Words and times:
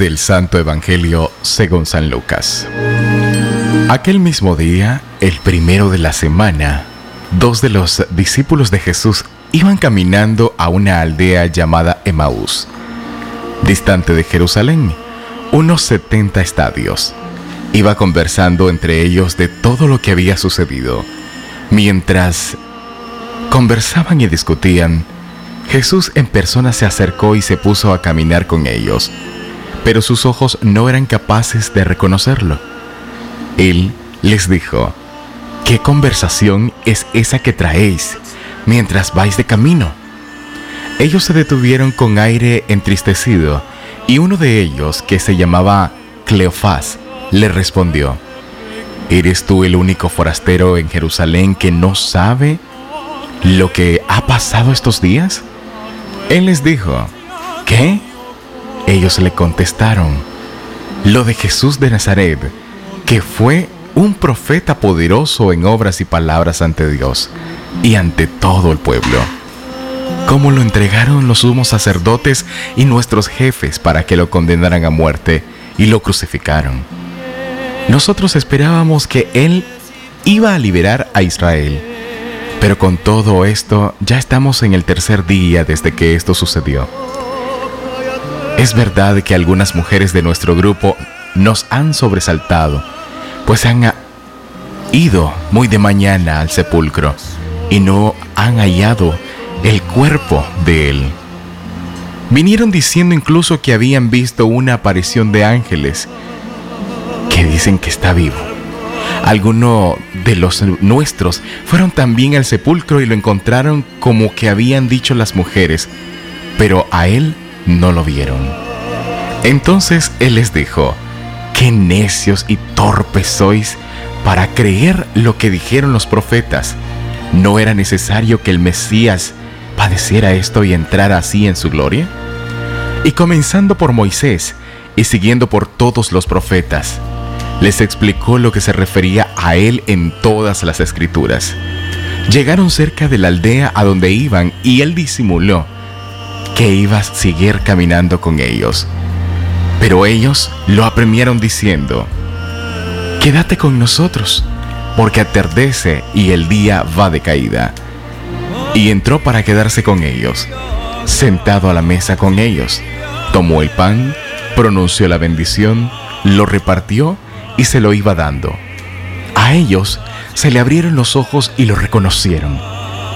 Del 0.00 0.16
Santo 0.16 0.58
Evangelio 0.58 1.30
según 1.42 1.84
San 1.84 2.08
Lucas. 2.08 2.66
Aquel 3.90 4.18
mismo 4.18 4.56
día, 4.56 5.02
el 5.20 5.38
primero 5.40 5.90
de 5.90 5.98
la 5.98 6.14
semana, 6.14 6.84
dos 7.32 7.60
de 7.60 7.68
los 7.68 8.06
discípulos 8.08 8.70
de 8.70 8.78
Jesús 8.78 9.26
iban 9.52 9.76
caminando 9.76 10.54
a 10.56 10.70
una 10.70 11.02
aldea 11.02 11.44
llamada 11.44 12.00
Emaús, 12.06 12.66
distante 13.66 14.14
de 14.14 14.24
Jerusalén, 14.24 14.94
unos 15.52 15.82
70 15.82 16.40
estadios. 16.40 17.12
Iba 17.74 17.96
conversando 17.96 18.70
entre 18.70 19.02
ellos 19.02 19.36
de 19.36 19.48
todo 19.48 19.86
lo 19.86 20.00
que 20.00 20.12
había 20.12 20.38
sucedido. 20.38 21.04
Mientras 21.68 22.56
conversaban 23.50 24.22
y 24.22 24.28
discutían, 24.28 25.04
Jesús 25.68 26.10
en 26.14 26.26
persona 26.26 26.72
se 26.72 26.86
acercó 26.86 27.36
y 27.36 27.42
se 27.42 27.58
puso 27.58 27.92
a 27.92 28.00
caminar 28.00 28.46
con 28.46 28.66
ellos, 28.66 29.10
pero 29.84 30.02
sus 30.02 30.26
ojos 30.26 30.58
no 30.62 30.88
eran 30.88 31.06
capaces 31.06 31.72
de 31.74 31.84
reconocerlo. 31.84 32.58
Él 33.56 33.92
les 34.22 34.48
dijo, 34.48 34.92
¿qué 35.64 35.78
conversación 35.78 36.72
es 36.84 37.06
esa 37.14 37.38
que 37.38 37.52
traéis 37.52 38.18
mientras 38.66 39.14
vais 39.14 39.36
de 39.36 39.44
camino? 39.44 39.92
Ellos 40.98 41.24
se 41.24 41.32
detuvieron 41.32 41.92
con 41.92 42.18
aire 42.18 42.64
entristecido 42.68 43.62
y 44.06 44.18
uno 44.18 44.36
de 44.36 44.60
ellos, 44.60 45.02
que 45.02 45.18
se 45.18 45.36
llamaba 45.36 45.92
Cleofás, 46.26 46.98
le 47.30 47.48
respondió, 47.48 48.16
¿eres 49.08 49.44
tú 49.44 49.64
el 49.64 49.76
único 49.76 50.08
forastero 50.08 50.76
en 50.76 50.88
Jerusalén 50.88 51.54
que 51.54 51.70
no 51.70 51.94
sabe 51.94 52.58
lo 53.44 53.72
que 53.72 54.02
ha 54.08 54.26
pasado 54.26 54.72
estos 54.72 55.00
días? 55.00 55.42
Él 56.28 56.46
les 56.46 56.62
dijo, 56.64 57.06
¿qué? 57.66 58.00
Ellos 58.90 59.20
le 59.20 59.30
contestaron, 59.30 60.08
lo 61.04 61.22
de 61.22 61.34
Jesús 61.34 61.78
de 61.78 61.90
Nazaret, 61.90 62.40
que 63.06 63.22
fue 63.22 63.68
un 63.94 64.14
profeta 64.14 64.80
poderoso 64.80 65.52
en 65.52 65.64
obras 65.64 66.00
y 66.00 66.04
palabras 66.04 66.60
ante 66.60 66.90
Dios 66.90 67.30
y 67.84 67.94
ante 67.94 68.26
todo 68.26 68.72
el 68.72 68.78
pueblo. 68.78 69.20
Cómo 70.26 70.50
lo 70.50 70.60
entregaron 70.60 71.28
los 71.28 71.38
sumos 71.38 71.68
sacerdotes 71.68 72.44
y 72.74 72.84
nuestros 72.84 73.28
jefes 73.28 73.78
para 73.78 74.04
que 74.06 74.16
lo 74.16 74.28
condenaran 74.28 74.84
a 74.84 74.90
muerte 74.90 75.44
y 75.78 75.86
lo 75.86 76.00
crucificaron. 76.02 76.82
Nosotros 77.86 78.34
esperábamos 78.34 79.06
que 79.06 79.28
Él 79.34 79.64
iba 80.24 80.52
a 80.52 80.58
liberar 80.58 81.08
a 81.14 81.22
Israel 81.22 81.80
pero 82.60 82.78
con 82.78 82.98
todo 82.98 83.46
esto, 83.46 83.94
ya 84.00 84.18
estamos 84.18 84.62
en 84.62 84.74
el 84.74 84.84
tercer 84.84 85.24
día 85.24 85.64
desde 85.64 85.92
que 85.92 86.14
esto 86.14 86.34
sucedió. 86.34 86.86
Es 88.60 88.74
verdad 88.74 89.22
que 89.22 89.34
algunas 89.34 89.74
mujeres 89.74 90.12
de 90.12 90.20
nuestro 90.20 90.54
grupo 90.54 90.94
nos 91.34 91.64
han 91.70 91.94
sobresaltado, 91.94 92.84
pues 93.46 93.64
han 93.64 93.90
ido 94.92 95.32
muy 95.50 95.66
de 95.66 95.78
mañana 95.78 96.42
al 96.42 96.50
sepulcro 96.50 97.14
y 97.70 97.80
no 97.80 98.14
han 98.36 98.58
hallado 98.58 99.18
el 99.64 99.80
cuerpo 99.80 100.44
de 100.66 100.90
él. 100.90 101.04
Vinieron 102.28 102.70
diciendo 102.70 103.14
incluso 103.14 103.62
que 103.62 103.72
habían 103.72 104.10
visto 104.10 104.44
una 104.44 104.74
aparición 104.74 105.32
de 105.32 105.46
ángeles 105.46 106.06
que 107.30 107.44
dicen 107.44 107.78
que 107.78 107.88
está 107.88 108.12
vivo. 108.12 108.36
Algunos 109.24 109.94
de 110.26 110.36
los 110.36 110.62
nuestros 110.82 111.40
fueron 111.64 111.90
también 111.92 112.36
al 112.36 112.44
sepulcro 112.44 113.00
y 113.00 113.06
lo 113.06 113.14
encontraron 113.14 113.86
como 114.00 114.34
que 114.34 114.50
habían 114.50 114.86
dicho 114.86 115.14
las 115.14 115.34
mujeres, 115.34 115.88
pero 116.58 116.86
a 116.90 117.08
él 117.08 117.34
no 117.66 117.92
lo 117.92 118.04
vieron. 118.04 118.38
Entonces 119.42 120.12
él 120.20 120.34
les 120.34 120.52
dijo, 120.52 120.94
qué 121.54 121.70
necios 121.70 122.44
y 122.48 122.56
torpes 122.74 123.26
sois 123.26 123.76
para 124.24 124.48
creer 124.48 125.06
lo 125.14 125.38
que 125.38 125.50
dijeron 125.50 125.92
los 125.92 126.06
profetas. 126.06 126.76
¿No 127.32 127.58
era 127.58 127.74
necesario 127.74 128.42
que 128.42 128.50
el 128.50 128.58
Mesías 128.58 129.32
padeciera 129.76 130.32
esto 130.32 130.64
y 130.64 130.74
entrara 130.74 131.16
así 131.16 131.46
en 131.46 131.56
su 131.56 131.70
gloria? 131.70 132.08
Y 133.04 133.12
comenzando 133.12 133.76
por 133.76 133.92
Moisés 133.92 134.54
y 134.96 135.04
siguiendo 135.04 135.48
por 135.48 135.66
todos 135.66 136.12
los 136.12 136.26
profetas, 136.26 136.98
les 137.60 137.80
explicó 137.80 138.38
lo 138.38 138.52
que 138.52 138.60
se 138.60 138.72
refería 138.72 139.28
a 139.36 139.56
él 139.56 139.82
en 139.86 140.12
todas 140.22 140.62
las 140.64 140.80
escrituras. 140.80 141.54
Llegaron 142.30 142.70
cerca 142.70 143.08
de 143.08 143.16
la 143.16 143.28
aldea 143.28 143.72
a 143.74 143.84
donde 143.84 144.10
iban 144.10 144.52
y 144.62 144.82
él 144.82 144.94
disimuló 144.94 145.66
que 146.60 146.68
iba 146.68 146.98
a 146.98 147.02
seguir 147.02 147.60
caminando 147.60 148.20
con 148.20 148.38
ellos. 148.38 148.86
Pero 149.80 150.04
ellos 150.04 150.50
lo 150.66 150.84
apremiaron 150.84 151.40
diciendo, 151.40 152.06
Quédate 153.18 153.56
con 153.56 153.78
nosotros, 153.78 154.44
porque 154.94 155.22
atardece 155.22 156.04
y 156.12 156.32
el 156.32 156.50
día 156.50 156.84
va 156.98 157.08
de 157.08 157.20
caída. 157.20 157.72
Y 158.74 158.90
entró 158.90 159.24
para 159.24 159.42
quedarse 159.42 159.82
con 159.82 160.02
ellos. 160.02 160.46
Sentado 161.06 161.70
a 161.70 161.72
la 161.72 161.80
mesa 161.80 162.18
con 162.18 162.38
ellos, 162.38 162.82
tomó 163.32 163.62
el 163.62 163.70
pan, 163.70 164.14
pronunció 164.54 165.08
la 165.08 165.16
bendición, 165.16 165.90
lo 166.24 166.44
repartió 166.44 167.16
y 167.56 167.64
se 167.64 167.80
lo 167.80 167.94
iba 167.94 168.14
dando. 168.14 168.54
A 169.34 169.54
ellos 169.54 169.98
se 170.34 170.50
le 170.50 170.60
abrieron 170.60 170.94
los 170.94 171.16
ojos 171.16 171.52
y 171.56 171.64
lo 171.64 171.74
reconocieron, 171.74 172.60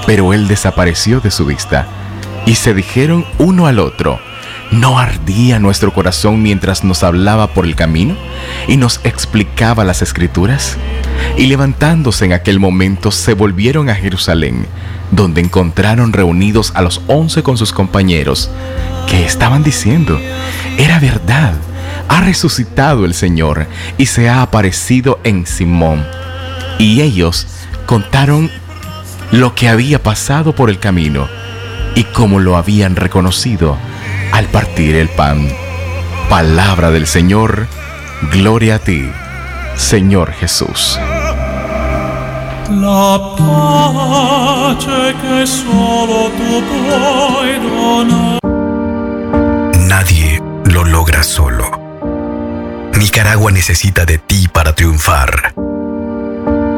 pero 0.07 0.33
él 0.33 0.49
desapareció 0.49 1.21
de 1.21 1.31
su 1.31 1.45
vista. 1.45 2.04
Y 2.47 2.57
se 2.57 2.75
dijeron 2.75 3.25
uno 3.39 3.67
al 3.67 3.79
otro, 3.79 4.21
¿no 4.71 4.99
ardía 4.99 5.59
nuestro 5.59 5.93
corazón 5.93 6.43
mientras 6.43 6.85
nos 6.85 7.03
hablaba 7.03 7.49
por 7.49 7.65
el 7.65 7.75
camino 7.75 8.17
y 8.69 8.77
nos 8.77 9.01
explicaba 9.05 9.85
las 9.85 10.03
escrituras? 10.03 10.77
Y 11.39 11.47
levantándose 11.47 12.27
en 12.27 12.33
aquel 12.33 12.61
momento 12.61 13.11
se 13.11 13.35
volvieron 13.35 13.89
a 13.89 13.95
Jerusalén, 13.95 14.67
donde 15.11 15.41
encontraron 15.41 16.13
reunidos 16.13 16.73
a 16.75 16.83
los 16.83 17.01
once 17.07 17.43
con 17.43 17.57
sus 17.57 17.73
compañeros, 17.73 18.51
que 19.09 19.25
estaban 19.25 19.63
diciendo, 19.63 20.21
era 20.77 20.99
verdad 20.99 21.55
ha 22.09 22.21
resucitado 22.21 23.05
el 23.05 23.15
Señor 23.15 23.67
y 23.99 24.07
se 24.07 24.29
ha 24.29 24.43
aparecido 24.43 25.21
en 25.25 25.47
Simón. 25.47 26.05
Y 26.79 27.01
ellos 27.01 27.47
contaron 27.87 28.51
lo 29.33 29.55
que 29.55 29.69
había 29.69 30.03
pasado 30.03 30.55
por 30.55 30.71
el 30.71 30.79
camino 30.79 31.29
y 31.95 32.05
cómo 32.05 32.41
lo 32.41 32.57
habían 32.57 32.97
reconocido 32.97 33.77
al 34.33 34.47
partir 34.47 34.97
el 34.97 35.09
pan. 35.09 35.49
Palabra 36.29 36.91
del 36.91 37.07
Señor, 37.07 37.67
gloria 38.33 38.77
a 38.77 38.79
ti, 38.79 39.09
Señor 39.77 40.33
Jesús. 40.33 40.99
La 42.71 43.35
que 45.23 45.47
solo 45.47 46.31
Nadie 49.89 50.43
lo 50.65 50.85
logra 50.85 51.23
solo 51.23 51.85
Nicaragua 53.05 53.51
necesita 53.51 54.07
de 54.07 54.19
ti 54.19 54.49
para 54.49 54.75
triunfar. 54.75 55.53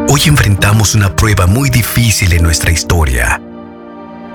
Hoy 0.09 0.21
enfrentamos 0.27 0.95
una 0.95 1.15
prueba 1.15 1.47
muy 1.47 1.71
difícil 1.71 2.33
en 2.33 2.43
nuestra 2.43 2.73
historia, 2.73 3.41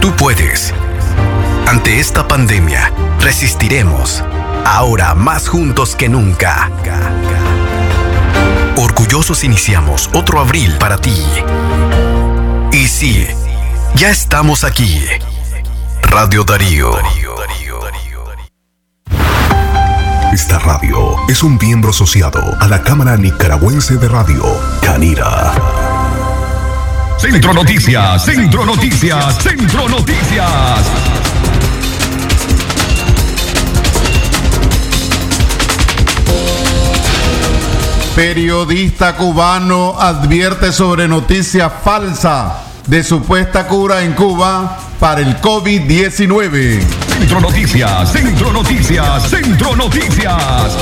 tú 0.00 0.14
puedes. 0.16 0.74
Ante 1.66 2.00
esta 2.00 2.26
pandemia, 2.26 2.92
resistiremos, 3.20 4.24
ahora 4.64 5.14
más 5.14 5.48
juntos 5.48 5.94
que 5.94 6.08
nunca. 6.08 6.70
Orgullosos 8.76 9.44
iniciamos 9.44 10.10
otro 10.14 10.40
abril 10.40 10.76
para 10.78 10.96
ti. 10.98 11.22
Y 12.72 12.88
sí, 12.88 13.26
ya 13.94 14.10
estamos 14.10 14.64
aquí. 14.64 15.04
Radio 16.02 16.44
Darío. 16.44 16.92
Esta 20.32 20.60
radio 20.60 21.16
es 21.28 21.42
un 21.42 21.58
miembro 21.60 21.90
asociado 21.90 22.56
a 22.60 22.68
la 22.68 22.82
Cámara 22.82 23.16
Nicaragüense 23.16 23.96
de 23.96 24.08
Radio, 24.08 24.44
Canira. 24.80 25.89
Centro 27.20 27.52
Noticias, 27.52 28.24
Centro 28.24 28.64
Noticias, 28.64 29.42
Centro 29.42 29.86
Noticias. 29.90 30.48
Periodista 38.16 39.16
cubano 39.16 40.00
advierte 40.00 40.72
sobre 40.72 41.06
noticia 41.08 41.68
falsa 41.68 42.62
de 42.86 43.04
supuesta 43.04 43.66
cura 43.66 44.02
en 44.02 44.14
Cuba 44.14 44.78
para 44.98 45.20
el 45.20 45.38
COVID-19. 45.42 46.80
Centro 47.18 47.40
Noticias, 47.42 48.12
Centro 48.12 48.50
Noticias, 48.50 49.28
Centro 49.28 49.76
Noticias. 49.76 50.74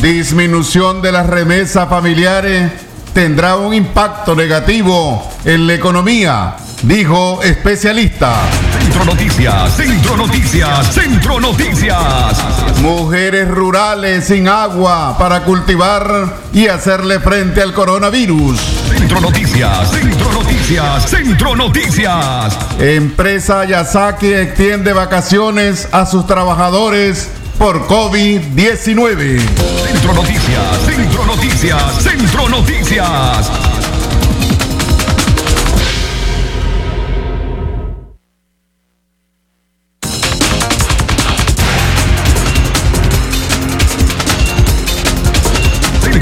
Disminución 0.00 1.02
de 1.02 1.12
las 1.12 1.26
remesas 1.26 1.86
familiares 1.86 2.91
tendrá 3.12 3.56
un 3.56 3.74
impacto 3.74 4.34
negativo 4.34 5.30
en 5.44 5.66
la 5.66 5.74
economía, 5.74 6.56
dijo 6.82 7.42
especialista. 7.42 8.34
Centro 8.78 9.04
Noticias, 9.04 9.76
Centro 9.76 10.16
Noticias, 10.16 10.94
Centro 10.94 11.40
Noticias. 11.40 12.78
Mujeres 12.80 13.48
rurales 13.48 14.24
sin 14.24 14.48
agua 14.48 15.16
para 15.18 15.44
cultivar 15.44 16.36
y 16.52 16.66
hacerle 16.68 17.20
frente 17.20 17.62
al 17.62 17.72
coronavirus. 17.72 18.58
Centro 18.88 19.20
Noticias, 19.20 19.90
Centro 19.90 20.32
Noticias, 20.32 21.10
Centro 21.10 21.56
Noticias. 21.56 22.58
Empresa 22.78 23.64
Yasaki 23.64 24.32
extiende 24.32 24.92
vacaciones 24.92 25.88
a 25.92 26.06
sus 26.06 26.26
trabajadores 26.26 27.28
por 27.58 27.86
COVID-19. 27.86 29.38
Centro 29.38 30.14
Noticias, 30.14 30.78
Centro 30.84 31.21
Noticias, 31.42 32.04
Centro 32.04 32.48
Noticias. 32.48 33.71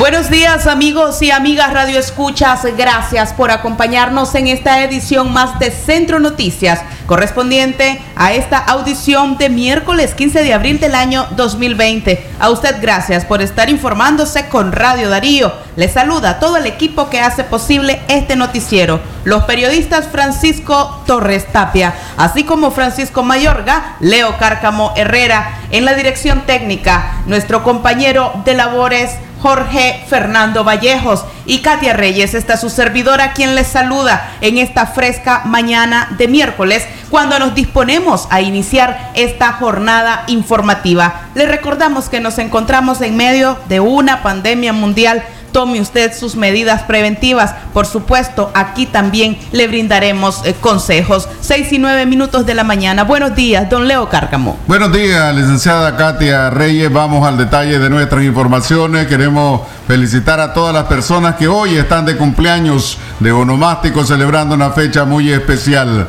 Buenos 0.00 0.30
días 0.30 0.66
amigos 0.66 1.20
y 1.20 1.30
amigas 1.30 1.74
Radio 1.74 1.98
Escuchas, 1.98 2.64
gracias 2.74 3.34
por 3.34 3.50
acompañarnos 3.50 4.34
en 4.34 4.46
esta 4.46 4.82
edición 4.82 5.30
más 5.30 5.58
de 5.58 5.70
Centro 5.70 6.18
Noticias, 6.18 6.80
correspondiente 7.04 8.00
a 8.16 8.32
esta 8.32 8.56
audición 8.56 9.36
de 9.36 9.50
miércoles 9.50 10.14
15 10.14 10.42
de 10.42 10.54
abril 10.54 10.80
del 10.80 10.94
año 10.94 11.26
2020. 11.36 12.26
A 12.38 12.48
usted 12.48 12.76
gracias 12.80 13.26
por 13.26 13.42
estar 13.42 13.68
informándose 13.68 14.48
con 14.48 14.72
Radio 14.72 15.10
Darío. 15.10 15.52
Le 15.76 15.90
saluda 15.90 16.38
todo 16.40 16.56
el 16.56 16.64
equipo 16.64 17.10
que 17.10 17.20
hace 17.20 17.44
posible 17.44 18.00
este 18.08 18.36
noticiero, 18.36 19.00
los 19.24 19.44
periodistas 19.44 20.08
Francisco 20.08 21.02
Torres 21.06 21.46
Tapia, 21.52 21.92
así 22.16 22.44
como 22.44 22.70
Francisco 22.70 23.22
Mayorga, 23.22 23.96
Leo 24.00 24.38
Cárcamo 24.38 24.94
Herrera, 24.96 25.58
en 25.70 25.84
la 25.84 25.92
dirección 25.92 26.46
técnica, 26.46 27.20
nuestro 27.26 27.62
compañero 27.62 28.32
de 28.46 28.54
labores 28.54 29.10
Jorge 29.40 30.04
Fernando 30.08 30.64
Vallejos 30.64 31.24
y 31.46 31.60
Katia 31.60 31.94
Reyes, 31.94 32.34
está 32.34 32.56
su 32.56 32.68
servidora 32.68 33.32
quien 33.32 33.54
les 33.54 33.66
saluda 33.66 34.30
en 34.40 34.58
esta 34.58 34.86
fresca 34.86 35.42
mañana 35.46 36.08
de 36.18 36.28
miércoles 36.28 36.86
cuando 37.08 37.38
nos 37.38 37.54
disponemos 37.54 38.28
a 38.30 38.40
iniciar 38.40 39.10
esta 39.14 39.52
jornada 39.52 40.24
informativa. 40.26 41.22
Le 41.34 41.46
recordamos 41.46 42.08
que 42.08 42.20
nos 42.20 42.38
encontramos 42.38 43.00
en 43.00 43.16
medio 43.16 43.58
de 43.68 43.80
una 43.80 44.22
pandemia 44.22 44.72
mundial 44.72 45.24
tome 45.52 45.80
usted 45.80 46.12
sus 46.16 46.36
medidas 46.36 46.82
preventivas. 46.82 47.54
Por 47.72 47.86
supuesto, 47.86 48.50
aquí 48.54 48.86
también 48.86 49.38
le 49.52 49.68
brindaremos 49.68 50.42
eh, 50.44 50.54
consejos. 50.60 51.28
Seis 51.40 51.72
y 51.72 51.78
nueve 51.78 52.06
minutos 52.06 52.46
de 52.46 52.54
la 52.54 52.64
mañana. 52.64 53.04
Buenos 53.04 53.34
días, 53.34 53.68
don 53.68 53.86
Leo 53.86 54.08
Cárcamo. 54.08 54.58
Buenos 54.66 54.92
días, 54.92 55.34
licenciada 55.34 55.96
Katia 55.96 56.50
Reyes. 56.50 56.92
Vamos 56.92 57.26
al 57.26 57.36
detalle 57.36 57.78
de 57.78 57.90
nuestras 57.90 58.22
informaciones. 58.24 59.06
Queremos 59.06 59.62
felicitar 59.86 60.40
a 60.40 60.52
todas 60.52 60.74
las 60.74 60.84
personas 60.84 61.36
que 61.36 61.48
hoy 61.48 61.76
están 61.76 62.04
de 62.04 62.16
cumpleaños 62.16 62.98
de 63.18 63.32
onomástico 63.32 64.04
celebrando 64.04 64.54
una 64.54 64.70
fecha 64.70 65.04
muy 65.04 65.30
especial. 65.30 66.08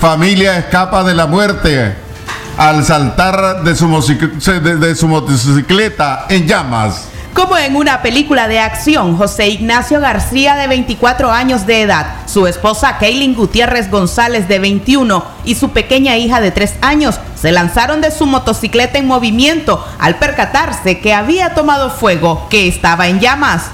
Familia 0.00 0.58
escapa 0.58 1.04
de 1.04 1.14
la 1.14 1.26
muerte 1.26 1.96
al 2.58 2.84
saltar 2.84 3.62
de 3.64 3.74
su, 3.74 3.88
de, 4.62 4.76
de 4.76 4.94
su 4.94 5.08
motocicleta 5.08 6.26
en 6.28 6.46
llamas. 6.46 7.08
Como 7.36 7.58
en 7.58 7.76
una 7.76 8.00
película 8.00 8.48
de 8.48 8.60
acción, 8.60 9.18
José 9.18 9.48
Ignacio 9.48 10.00
García, 10.00 10.54
de 10.54 10.68
24 10.68 11.30
años 11.30 11.66
de 11.66 11.82
edad, 11.82 12.06
su 12.24 12.46
esposa 12.46 12.96
Kaylin 12.98 13.34
Gutiérrez 13.34 13.90
González, 13.90 14.48
de 14.48 14.58
21, 14.58 15.22
y 15.44 15.54
su 15.54 15.68
pequeña 15.68 16.16
hija 16.16 16.40
de 16.40 16.50
3 16.50 16.76
años 16.80 17.20
se 17.38 17.52
lanzaron 17.52 18.00
de 18.00 18.10
su 18.10 18.24
motocicleta 18.24 18.96
en 18.96 19.06
movimiento 19.06 19.86
al 19.98 20.16
percatarse 20.16 21.00
que 21.00 21.12
había 21.12 21.52
tomado 21.52 21.90
fuego, 21.90 22.46
que 22.48 22.68
estaba 22.68 23.08
en 23.08 23.20
llamas. 23.20 23.64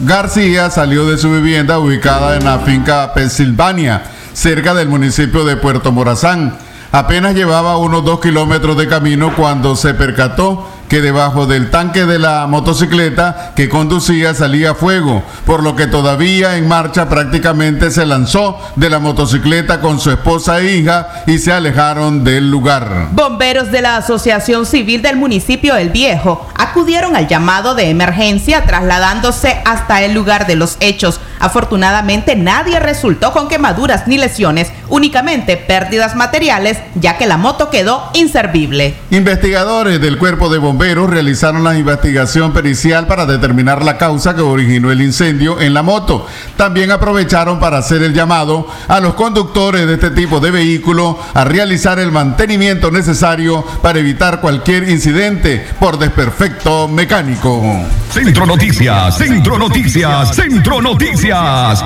García 0.00 0.68
salió 0.70 1.06
de 1.06 1.16
su 1.16 1.30
vivienda 1.30 1.78
ubicada 1.78 2.34
en 2.34 2.44
la 2.44 2.58
finca 2.58 3.14
Pensilvania, 3.14 4.02
cerca 4.32 4.74
del 4.74 4.88
municipio 4.88 5.44
de 5.44 5.56
Puerto 5.56 5.92
Morazán. 5.92 6.58
Apenas 6.90 7.36
llevaba 7.36 7.76
unos 7.76 8.04
dos 8.04 8.18
kilómetros 8.18 8.76
de 8.76 8.88
camino 8.88 9.32
cuando 9.36 9.76
se 9.76 9.94
percató 9.94 10.71
que 10.92 11.00
debajo 11.00 11.46
del 11.46 11.70
tanque 11.70 12.04
de 12.04 12.18
la 12.18 12.46
motocicleta 12.46 13.52
que 13.56 13.70
conducía 13.70 14.34
salía 14.34 14.74
fuego, 14.74 15.22
por 15.46 15.62
lo 15.62 15.74
que 15.74 15.86
todavía 15.86 16.58
en 16.58 16.68
marcha 16.68 17.08
prácticamente 17.08 17.90
se 17.90 18.04
lanzó 18.04 18.58
de 18.76 18.90
la 18.90 18.98
motocicleta 18.98 19.80
con 19.80 19.98
su 19.98 20.10
esposa 20.10 20.60
e 20.60 20.76
hija 20.76 21.24
y 21.26 21.38
se 21.38 21.50
alejaron 21.50 22.24
del 22.24 22.50
lugar. 22.50 23.08
Bomberos 23.12 23.72
de 23.72 23.80
la 23.80 23.96
Asociación 23.96 24.66
Civil 24.66 25.00
del 25.00 25.16
municipio 25.16 25.76
El 25.76 25.88
Viejo 25.88 26.46
acudieron 26.56 27.16
al 27.16 27.26
llamado 27.26 27.74
de 27.74 27.88
emergencia 27.88 28.66
trasladándose 28.66 29.62
hasta 29.64 30.02
el 30.02 30.12
lugar 30.12 30.46
de 30.46 30.56
los 30.56 30.76
hechos. 30.80 31.20
Afortunadamente 31.40 32.36
nadie 32.36 32.78
resultó 32.78 33.32
con 33.32 33.48
quemaduras 33.48 34.06
ni 34.06 34.18
lesiones, 34.18 34.70
únicamente 34.90 35.56
pérdidas 35.56 36.14
materiales, 36.16 36.78
ya 36.96 37.16
que 37.16 37.26
la 37.26 37.38
moto 37.38 37.70
quedó 37.70 38.10
inservible. 38.12 38.94
Investigadores 39.10 39.98
del 39.98 40.18
cuerpo 40.18 40.50
de 40.50 40.58
bomberos 40.58 40.81
realizaron 40.82 41.62
la 41.62 41.78
investigación 41.78 42.52
pericial 42.52 43.06
para 43.06 43.24
determinar 43.24 43.84
la 43.84 43.98
causa 43.98 44.34
que 44.34 44.40
originó 44.42 44.90
el 44.90 45.00
incendio 45.00 45.60
en 45.60 45.74
la 45.74 45.82
moto. 45.82 46.26
También 46.56 46.90
aprovecharon 46.90 47.60
para 47.60 47.78
hacer 47.78 48.02
el 48.02 48.12
llamado 48.12 48.66
a 48.88 48.98
los 48.98 49.14
conductores 49.14 49.86
de 49.86 49.94
este 49.94 50.10
tipo 50.10 50.40
de 50.40 50.50
vehículo 50.50 51.18
a 51.34 51.44
realizar 51.44 52.00
el 52.00 52.10
mantenimiento 52.10 52.90
necesario 52.90 53.64
para 53.80 54.00
evitar 54.00 54.40
cualquier 54.40 54.88
incidente 54.88 55.64
por 55.78 55.98
desperfecto 55.98 56.88
mecánico. 56.88 57.62
Centro 58.10 58.44
Noticias, 58.44 59.16
Centro 59.16 59.58
Noticias, 59.58 60.34
Centro 60.34 60.82
Noticias. 60.82 61.82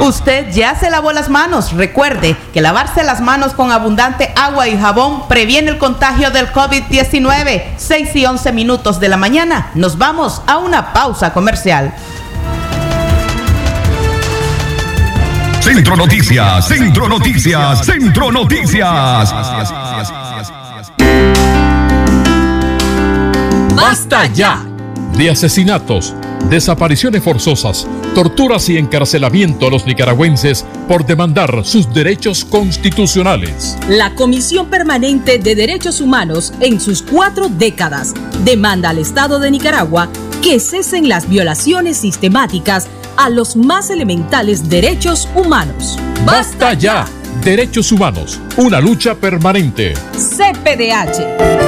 Usted 0.00 0.50
ya 0.52 0.78
se 0.78 0.90
lavó 0.90 1.12
las 1.12 1.28
manos. 1.28 1.72
Recuerde 1.72 2.36
que 2.54 2.60
lavarse 2.60 3.02
las 3.02 3.20
manos 3.20 3.52
con 3.52 3.72
abundante 3.72 4.32
agua 4.36 4.68
y 4.68 4.78
jabón 4.78 5.28
previene 5.28 5.70
el 5.70 5.78
contagio 5.78 6.30
del 6.30 6.52
COVID-19. 6.52 7.62
6 7.76 8.08
y 8.14 8.27
11 8.28 8.52
minutos 8.52 9.00
de 9.00 9.08
la 9.08 9.16
mañana. 9.16 9.70
Nos 9.74 9.98
vamos 9.98 10.42
a 10.46 10.58
una 10.58 10.92
pausa 10.92 11.32
comercial. 11.32 11.94
Centro 15.60 15.96
Noticias, 15.96 16.66
Centro 16.66 17.08
Noticias, 17.08 17.84
Centro 17.84 18.32
Noticias. 18.32 19.34
¡Basta 23.74 24.26
ya! 24.26 24.77
De 25.16 25.30
asesinatos, 25.30 26.14
desapariciones 26.48 27.22
forzosas, 27.22 27.86
torturas 28.14 28.68
y 28.68 28.78
encarcelamiento 28.78 29.66
a 29.66 29.70
los 29.70 29.84
nicaragüenses 29.84 30.64
por 30.86 31.04
demandar 31.04 31.64
sus 31.64 31.92
derechos 31.92 32.44
constitucionales. 32.44 33.76
La 33.88 34.14
Comisión 34.14 34.68
Permanente 34.68 35.38
de 35.38 35.54
Derechos 35.54 36.00
Humanos, 36.00 36.52
en 36.60 36.80
sus 36.80 37.02
cuatro 37.02 37.48
décadas, 37.48 38.14
demanda 38.44 38.90
al 38.90 38.98
Estado 38.98 39.40
de 39.40 39.50
Nicaragua 39.50 40.08
que 40.42 40.60
cesen 40.60 41.08
las 41.08 41.28
violaciones 41.28 41.96
sistemáticas 41.96 42.86
a 43.16 43.28
los 43.28 43.56
más 43.56 43.90
elementales 43.90 44.68
derechos 44.68 45.28
humanos. 45.34 45.98
¡Basta 46.24 46.74
ya! 46.74 47.04
Derechos 47.42 47.92
humanos, 47.92 48.40
una 48.56 48.80
lucha 48.80 49.14
permanente. 49.14 49.94
CPDH. 50.12 51.67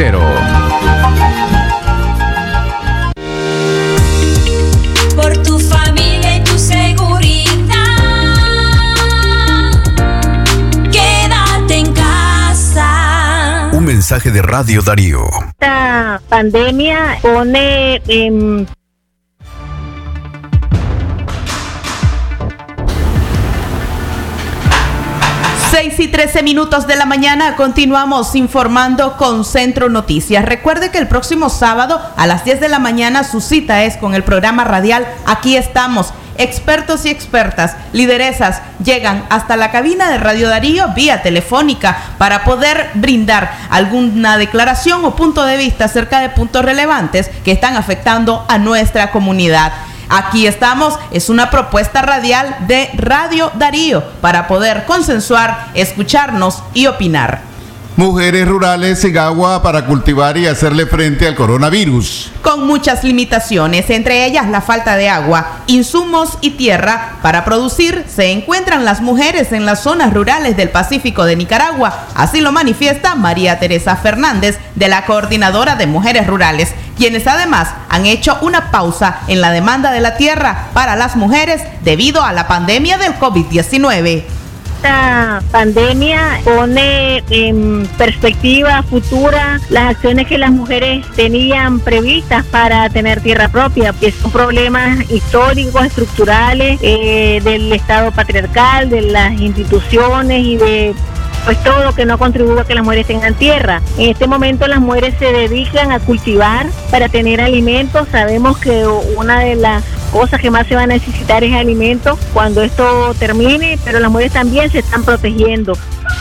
por 5.15 5.37
tu 5.43 5.59
familia 5.59 6.37
y 6.37 6.43
tu 6.43 6.57
seguridad, 6.57 7.45
quédate 10.91 11.75
en 11.75 11.93
casa. 11.93 13.69
Un 13.73 13.85
mensaje 13.85 14.31
de 14.31 14.41
Radio 14.41 14.81
Darío. 14.81 15.27
Esta 15.59 16.19
pandemia 16.27 17.19
pone 17.21 18.01
en 18.07 18.67
6 25.81 25.99
y 25.99 26.07
13 26.09 26.43
minutos 26.43 26.85
de 26.85 26.95
la 26.95 27.05
mañana 27.05 27.55
continuamos 27.55 28.35
informando 28.35 29.17
con 29.17 29.43
Centro 29.43 29.89
Noticias. 29.89 30.45
Recuerde 30.45 30.91
que 30.91 30.99
el 30.99 31.07
próximo 31.07 31.49
sábado 31.49 31.99
a 32.17 32.27
las 32.27 32.45
10 32.45 32.59
de 32.59 32.69
la 32.69 32.77
mañana 32.77 33.23
su 33.23 33.41
cita 33.41 33.83
es 33.83 33.97
con 33.97 34.13
el 34.13 34.23
programa 34.23 34.63
radial 34.63 35.07
Aquí 35.25 35.55
estamos. 35.55 36.13
Expertos 36.37 37.07
y 37.07 37.09
expertas, 37.09 37.75
lideresas, 37.93 38.61
llegan 38.83 39.25
hasta 39.31 39.57
la 39.57 39.71
cabina 39.71 40.11
de 40.11 40.19
Radio 40.19 40.49
Darío 40.49 40.89
vía 40.89 41.23
telefónica 41.23 41.97
para 42.19 42.43
poder 42.43 42.91
brindar 42.93 43.51
alguna 43.71 44.37
declaración 44.37 45.03
o 45.03 45.15
punto 45.15 45.43
de 45.45 45.57
vista 45.57 45.85
acerca 45.85 46.19
de 46.19 46.29
puntos 46.29 46.63
relevantes 46.63 47.31
que 47.43 47.53
están 47.53 47.75
afectando 47.75 48.45
a 48.47 48.59
nuestra 48.59 49.09
comunidad. 49.09 49.71
Aquí 50.13 50.45
estamos, 50.45 50.99
es 51.11 51.29
una 51.29 51.49
propuesta 51.49 52.01
radial 52.01 52.67
de 52.67 52.89
Radio 52.95 53.49
Darío 53.55 54.03
para 54.19 54.45
poder 54.49 54.83
consensuar, 54.83 55.69
escucharnos 55.73 56.61
y 56.73 56.87
opinar. 56.87 57.50
Mujeres 57.97 58.47
rurales 58.47 59.01
sin 59.01 59.17
agua 59.17 59.61
para 59.61 59.85
cultivar 59.85 60.37
y 60.37 60.47
hacerle 60.47 60.85
frente 60.85 61.27
al 61.27 61.35
coronavirus. 61.35 62.31
Con 62.41 62.65
muchas 62.65 63.03
limitaciones, 63.03 63.89
entre 63.89 64.25
ellas 64.25 64.47
la 64.47 64.61
falta 64.61 64.95
de 64.95 65.09
agua, 65.09 65.59
insumos 65.67 66.37
y 66.39 66.51
tierra 66.51 67.17
para 67.21 67.43
producir, 67.43 68.05
se 68.07 68.31
encuentran 68.31 68.85
las 68.85 69.01
mujeres 69.01 69.51
en 69.51 69.65
las 69.65 69.83
zonas 69.83 70.13
rurales 70.13 70.55
del 70.55 70.69
Pacífico 70.69 71.25
de 71.25 71.35
Nicaragua. 71.35 72.05
Así 72.15 72.39
lo 72.39 72.53
manifiesta 72.53 73.15
María 73.15 73.59
Teresa 73.59 73.97
Fernández, 73.97 74.57
de 74.75 74.87
la 74.87 75.05
Coordinadora 75.05 75.75
de 75.75 75.85
Mujeres 75.85 76.27
Rurales, 76.27 76.73
quienes 76.97 77.27
además 77.27 77.69
han 77.89 78.05
hecho 78.05 78.37
una 78.41 78.71
pausa 78.71 79.19
en 79.27 79.41
la 79.41 79.51
demanda 79.51 79.91
de 79.91 79.99
la 79.99 80.15
tierra 80.15 80.69
para 80.73 80.95
las 80.95 81.17
mujeres 81.17 81.61
debido 81.83 82.23
a 82.23 82.31
la 82.31 82.47
pandemia 82.47 82.97
del 82.97 83.19
COVID-19 83.19 84.23
esta 84.81 85.43
pandemia 85.51 86.41
pone 86.43 87.23
en 87.29 87.87
perspectiva 87.99 88.81
futura 88.81 89.59
las 89.69 89.91
acciones 89.91 90.25
que 90.25 90.39
las 90.39 90.49
mujeres 90.49 91.05
tenían 91.15 91.79
previstas 91.79 92.43
para 92.47 92.89
tener 92.89 93.21
tierra 93.21 93.47
propia, 93.49 93.93
que 93.93 94.11
son 94.11 94.31
problemas 94.31 95.07
históricos, 95.11 95.85
estructurales 95.85 96.79
eh, 96.81 97.41
del 97.43 97.71
Estado 97.71 98.11
patriarcal, 98.11 98.89
de 98.89 99.03
las 99.03 99.39
instituciones 99.39 100.43
y 100.43 100.57
de 100.57 100.95
pues 101.45 101.63
todo 101.63 101.83
lo 101.83 101.93
que 101.93 102.07
no 102.07 102.17
contribuye 102.17 102.61
a 102.61 102.63
que 102.63 102.73
las 102.73 102.83
mujeres 102.83 103.05
tengan 103.05 103.35
tierra. 103.35 103.83
En 103.99 104.09
este 104.09 104.25
momento 104.25 104.67
las 104.67 104.79
mujeres 104.79 105.13
se 105.19 105.25
dedican 105.25 105.91
a 105.91 105.99
cultivar 105.99 106.65
para 106.89 107.07
tener 107.07 107.39
alimentos. 107.39 108.07
Sabemos 108.11 108.57
que 108.57 108.87
una 109.15 109.41
de 109.41 109.55
las 109.55 109.83
cosas 110.11 110.41
que 110.41 110.51
más 110.51 110.67
se 110.67 110.75
va 110.75 110.83
a 110.83 110.87
necesitar 110.87 111.43
es 111.43 111.53
alimento 111.53 112.17
cuando 112.33 112.61
esto 112.61 113.13
termine, 113.17 113.79
pero 113.83 113.99
las 113.99 114.11
mujeres 114.11 114.33
también 114.33 114.69
se 114.69 114.79
están 114.79 115.03
protegiendo. 115.03 115.73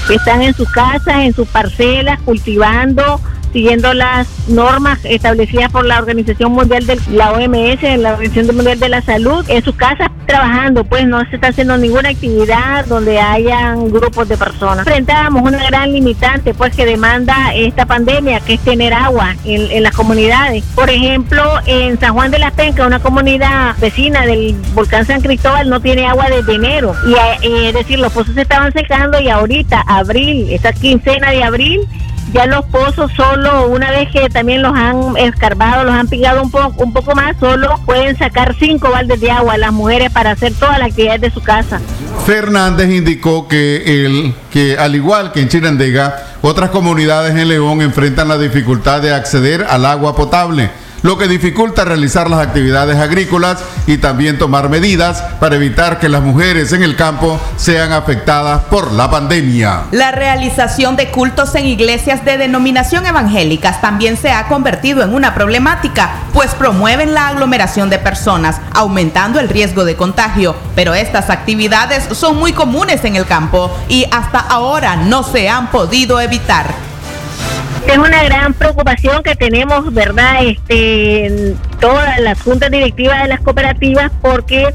Están 0.09 0.43
en 0.43 0.55
sus 0.55 0.71
casas, 0.71 1.21
en 1.21 1.35
sus 1.35 1.49
parcelas, 1.49 2.21
cultivando, 2.23 3.21
siguiendo 3.53 3.95
las 3.95 4.29
normas 4.49 4.99
establecidas 5.05 5.71
por 5.71 5.85
la 5.85 5.99
Organización 5.99 6.53
Mundial 6.53 6.87
de 6.87 6.99
la 7.11 7.33
OMS, 7.33 7.83
la 7.99 8.13
Organización 8.13 8.57
Mundial 8.57 8.79
de 8.79 8.89
la 8.89 9.03
Salud, 9.03 9.45
en 9.49 9.63
sus 9.63 9.75
casas 9.75 10.11
trabajando, 10.31 10.85
pues 10.85 11.07
no 11.07 11.21
se 11.29 11.37
está 11.37 11.49
haciendo 11.49 11.77
ninguna 11.77 12.11
actividad 12.11 12.87
donde 12.87 13.19
hayan 13.19 13.91
grupos 13.91 14.29
de 14.29 14.37
personas. 14.37 14.87
Enfrentamos 14.87 15.43
una 15.43 15.65
gran 15.67 15.93
limitante, 15.93 16.55
pues 16.55 16.75
que 16.75 16.87
demanda 16.87 17.53
esta 17.55 17.85
pandemia, 17.85 18.39
que 18.41 18.55
es 18.55 18.61
tener 18.61 18.95
agua 18.95 19.35
en, 19.45 19.83
las 19.83 19.95
comunidades. 19.95 20.63
Por 20.75 20.89
ejemplo, 20.89 21.43
en 21.67 21.99
San 21.99 22.15
Juan 22.15 22.31
de 22.31 22.39
las 22.39 22.53
Pencas, 22.53 22.87
una 22.87 23.01
comunidad 23.01 23.77
vecina 23.79 24.25
del 24.25 24.55
volcán 24.75 25.05
San 25.05 25.21
Cristóbal, 25.21 25.69
no 25.69 25.81
tiene 25.81 26.07
agua 26.07 26.27
desde 26.29 26.55
enero. 26.55 26.95
Y 27.07 27.13
eh, 27.47 27.69
es 27.69 27.75
decir, 27.75 27.99
los 27.99 28.13
pozos 28.13 28.35
se 28.35 28.43
estaban 28.43 28.73
secando 28.73 29.21
y 29.21 29.29
ahorita, 29.29 29.83
abril, 29.87 30.47
esta 30.51 30.73
quincena 30.73 31.31
de 31.31 31.43
abril, 31.43 31.81
ya 32.33 32.47
los 32.47 32.65
pozos 32.67 33.11
solo, 33.17 33.69
una 33.69 33.91
vez 33.91 34.09
que 34.11 34.29
también 34.29 34.63
los 34.63 34.75
han 34.75 35.17
escarbado, 35.17 35.85
los 35.85 35.95
han 35.95 36.09
picado 36.09 36.43
un 36.43 36.51
poco, 36.51 36.83
un 36.83 36.93
poco 36.93 37.15
más, 37.15 37.37
solo 37.39 37.81
pueden 37.85 38.17
sacar 38.17 38.55
cinco 38.59 38.91
baldes 38.91 39.21
de 39.21 39.31
agua 39.31 39.55
a 39.55 39.59
las 39.59 39.73
mujeres 39.73 40.11
para 40.13 40.33
hacer 40.33 40.53
todas 40.55 40.79
las 40.79 40.89
actividades 40.89 41.21
de 41.21 41.31
su 41.31 41.43
casa. 41.43 41.81
Fernández 42.27 42.91
indicó 42.91 43.49
que, 43.49 44.05
el, 44.05 44.35
que 44.51 44.77
al 44.79 44.95
igual 44.95 45.33
que 45.33 45.41
en 45.41 45.49
Chirandega, 45.49 46.23
otras 46.43 46.71
comunidades 46.71 47.35
en 47.37 47.49
León 47.49 47.83
enfrentan 47.83 48.29
la 48.29 48.39
dificultad 48.39 49.03
de 49.03 49.13
acceder 49.13 49.67
al 49.69 49.85
agua 49.85 50.15
potable 50.15 50.71
lo 51.03 51.19
que 51.19 51.29
dificulta 51.29 51.85
realizar 51.85 52.29
las 52.29 52.41
actividades 52.41 52.99
agrícolas 52.99 53.59
y 53.87 53.99
también 53.99 54.39
tomar 54.39 54.69
medidas 54.69 55.23
para 55.41 55.57
evitar 55.57 55.99
que 55.99 56.09
las 56.09 56.23
mujeres 56.23 56.73
en 56.73 56.83
el 56.83 56.97
campo 56.97 57.41
sean 57.57 57.93
afectadas 57.93 58.63
por 58.65 58.93
la 58.93 59.11
pandemia. 59.11 59.85
La 59.93 60.13
realización 60.13 60.97
de 60.97 61.11
cultos 61.11 61.55
en 61.55 61.67
iglesias 61.67 62.25
de 62.25 62.39
denominación 62.39 63.07
evangélicas 63.07 63.81
también 63.81 64.17
se 64.17 64.31
ha 64.31 64.47
convertido 64.49 65.03
en 65.03 65.15
una 65.15 65.35
problemática, 65.35 66.11
pues 66.33 66.55
promueven 66.55 67.15
la 67.15 67.29
aglomeración 67.29 67.91
de 67.91 67.99
personas, 67.99 68.61
aumentando 68.73 69.41
el 69.41 69.49
riesgo 69.49 69.85
de 69.85 69.97
contagio, 69.97 70.55
pero 70.75 70.95
estas 70.95 71.31
actividades 71.31 72.05
son 72.17 72.37
muy 72.39 72.53
comunes 72.53 73.05
en 73.05 73.17
el 73.17 73.27
campo 73.27 73.71
y 73.89 74.07
hasta 74.11 74.39
ahora 74.39 74.97
no 74.97 75.23
se 75.23 75.49
han 75.49 75.71
podido 75.71 76.21
evitar 76.21 76.90
es 77.87 77.99
una 77.99 78.23
gran 78.25 78.55
preocupación 78.55 79.23
que 79.23 79.35
tenemos, 79.35 79.93
¿verdad? 79.93 80.45
Este, 80.45 81.27
en 81.27 81.57
todas 81.81 82.19
las 82.21 82.41
juntas 82.41 82.71
directivas 82.71 83.23
de 83.23 83.29
las 83.29 83.41
cooperativas 83.41 84.11
porque 84.23 84.73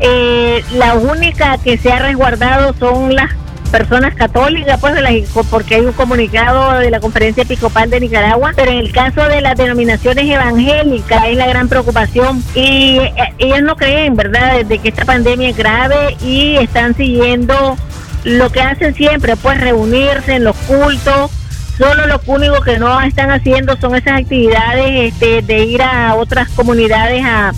eh, 0.00 0.64
la 0.74 0.94
única 0.94 1.58
que 1.58 1.78
se 1.78 1.92
ha 1.92 1.98
resguardado 1.98 2.74
son 2.78 3.14
las 3.14 3.30
personas 3.70 4.14
católicas, 4.14 4.78
pues, 4.80 4.94
porque 5.50 5.74
hay 5.74 5.80
un 5.80 5.92
comunicado 5.92 6.78
de 6.78 6.90
la 6.90 7.00
Conferencia 7.00 7.42
Episcopal 7.42 7.90
de 7.90 7.98
Nicaragua, 7.98 8.52
pero 8.54 8.70
en 8.70 8.78
el 8.78 8.92
caso 8.92 9.26
de 9.26 9.40
las 9.40 9.56
denominaciones 9.56 10.30
evangélicas 10.30 11.24
es 11.26 11.36
la 11.36 11.48
gran 11.48 11.68
preocupación 11.68 12.42
y 12.54 12.98
eh, 12.98 13.12
ellas 13.38 13.62
no 13.62 13.74
creen, 13.74 14.14
¿verdad?, 14.14 14.64
de 14.64 14.78
que 14.78 14.90
esta 14.90 15.04
pandemia 15.04 15.48
es 15.48 15.56
grave 15.56 16.16
y 16.22 16.54
están 16.56 16.94
siguiendo 16.94 17.76
lo 18.22 18.50
que 18.50 18.60
hacen 18.60 18.94
siempre, 18.94 19.34
pues 19.34 19.60
reunirse 19.60 20.36
en 20.36 20.44
los 20.44 20.56
cultos, 20.56 21.32
Solo 21.78 22.06
lo 22.06 22.20
único 22.26 22.60
que 22.60 22.78
no 22.78 23.00
están 23.00 23.30
haciendo 23.30 23.76
son 23.80 23.96
esas 23.96 24.20
actividades 24.20 25.12
este, 25.12 25.42
de 25.42 25.64
ir 25.64 25.82
a 25.82 26.14
otras 26.14 26.48
comunidades 26.50 27.24
a, 27.24 27.52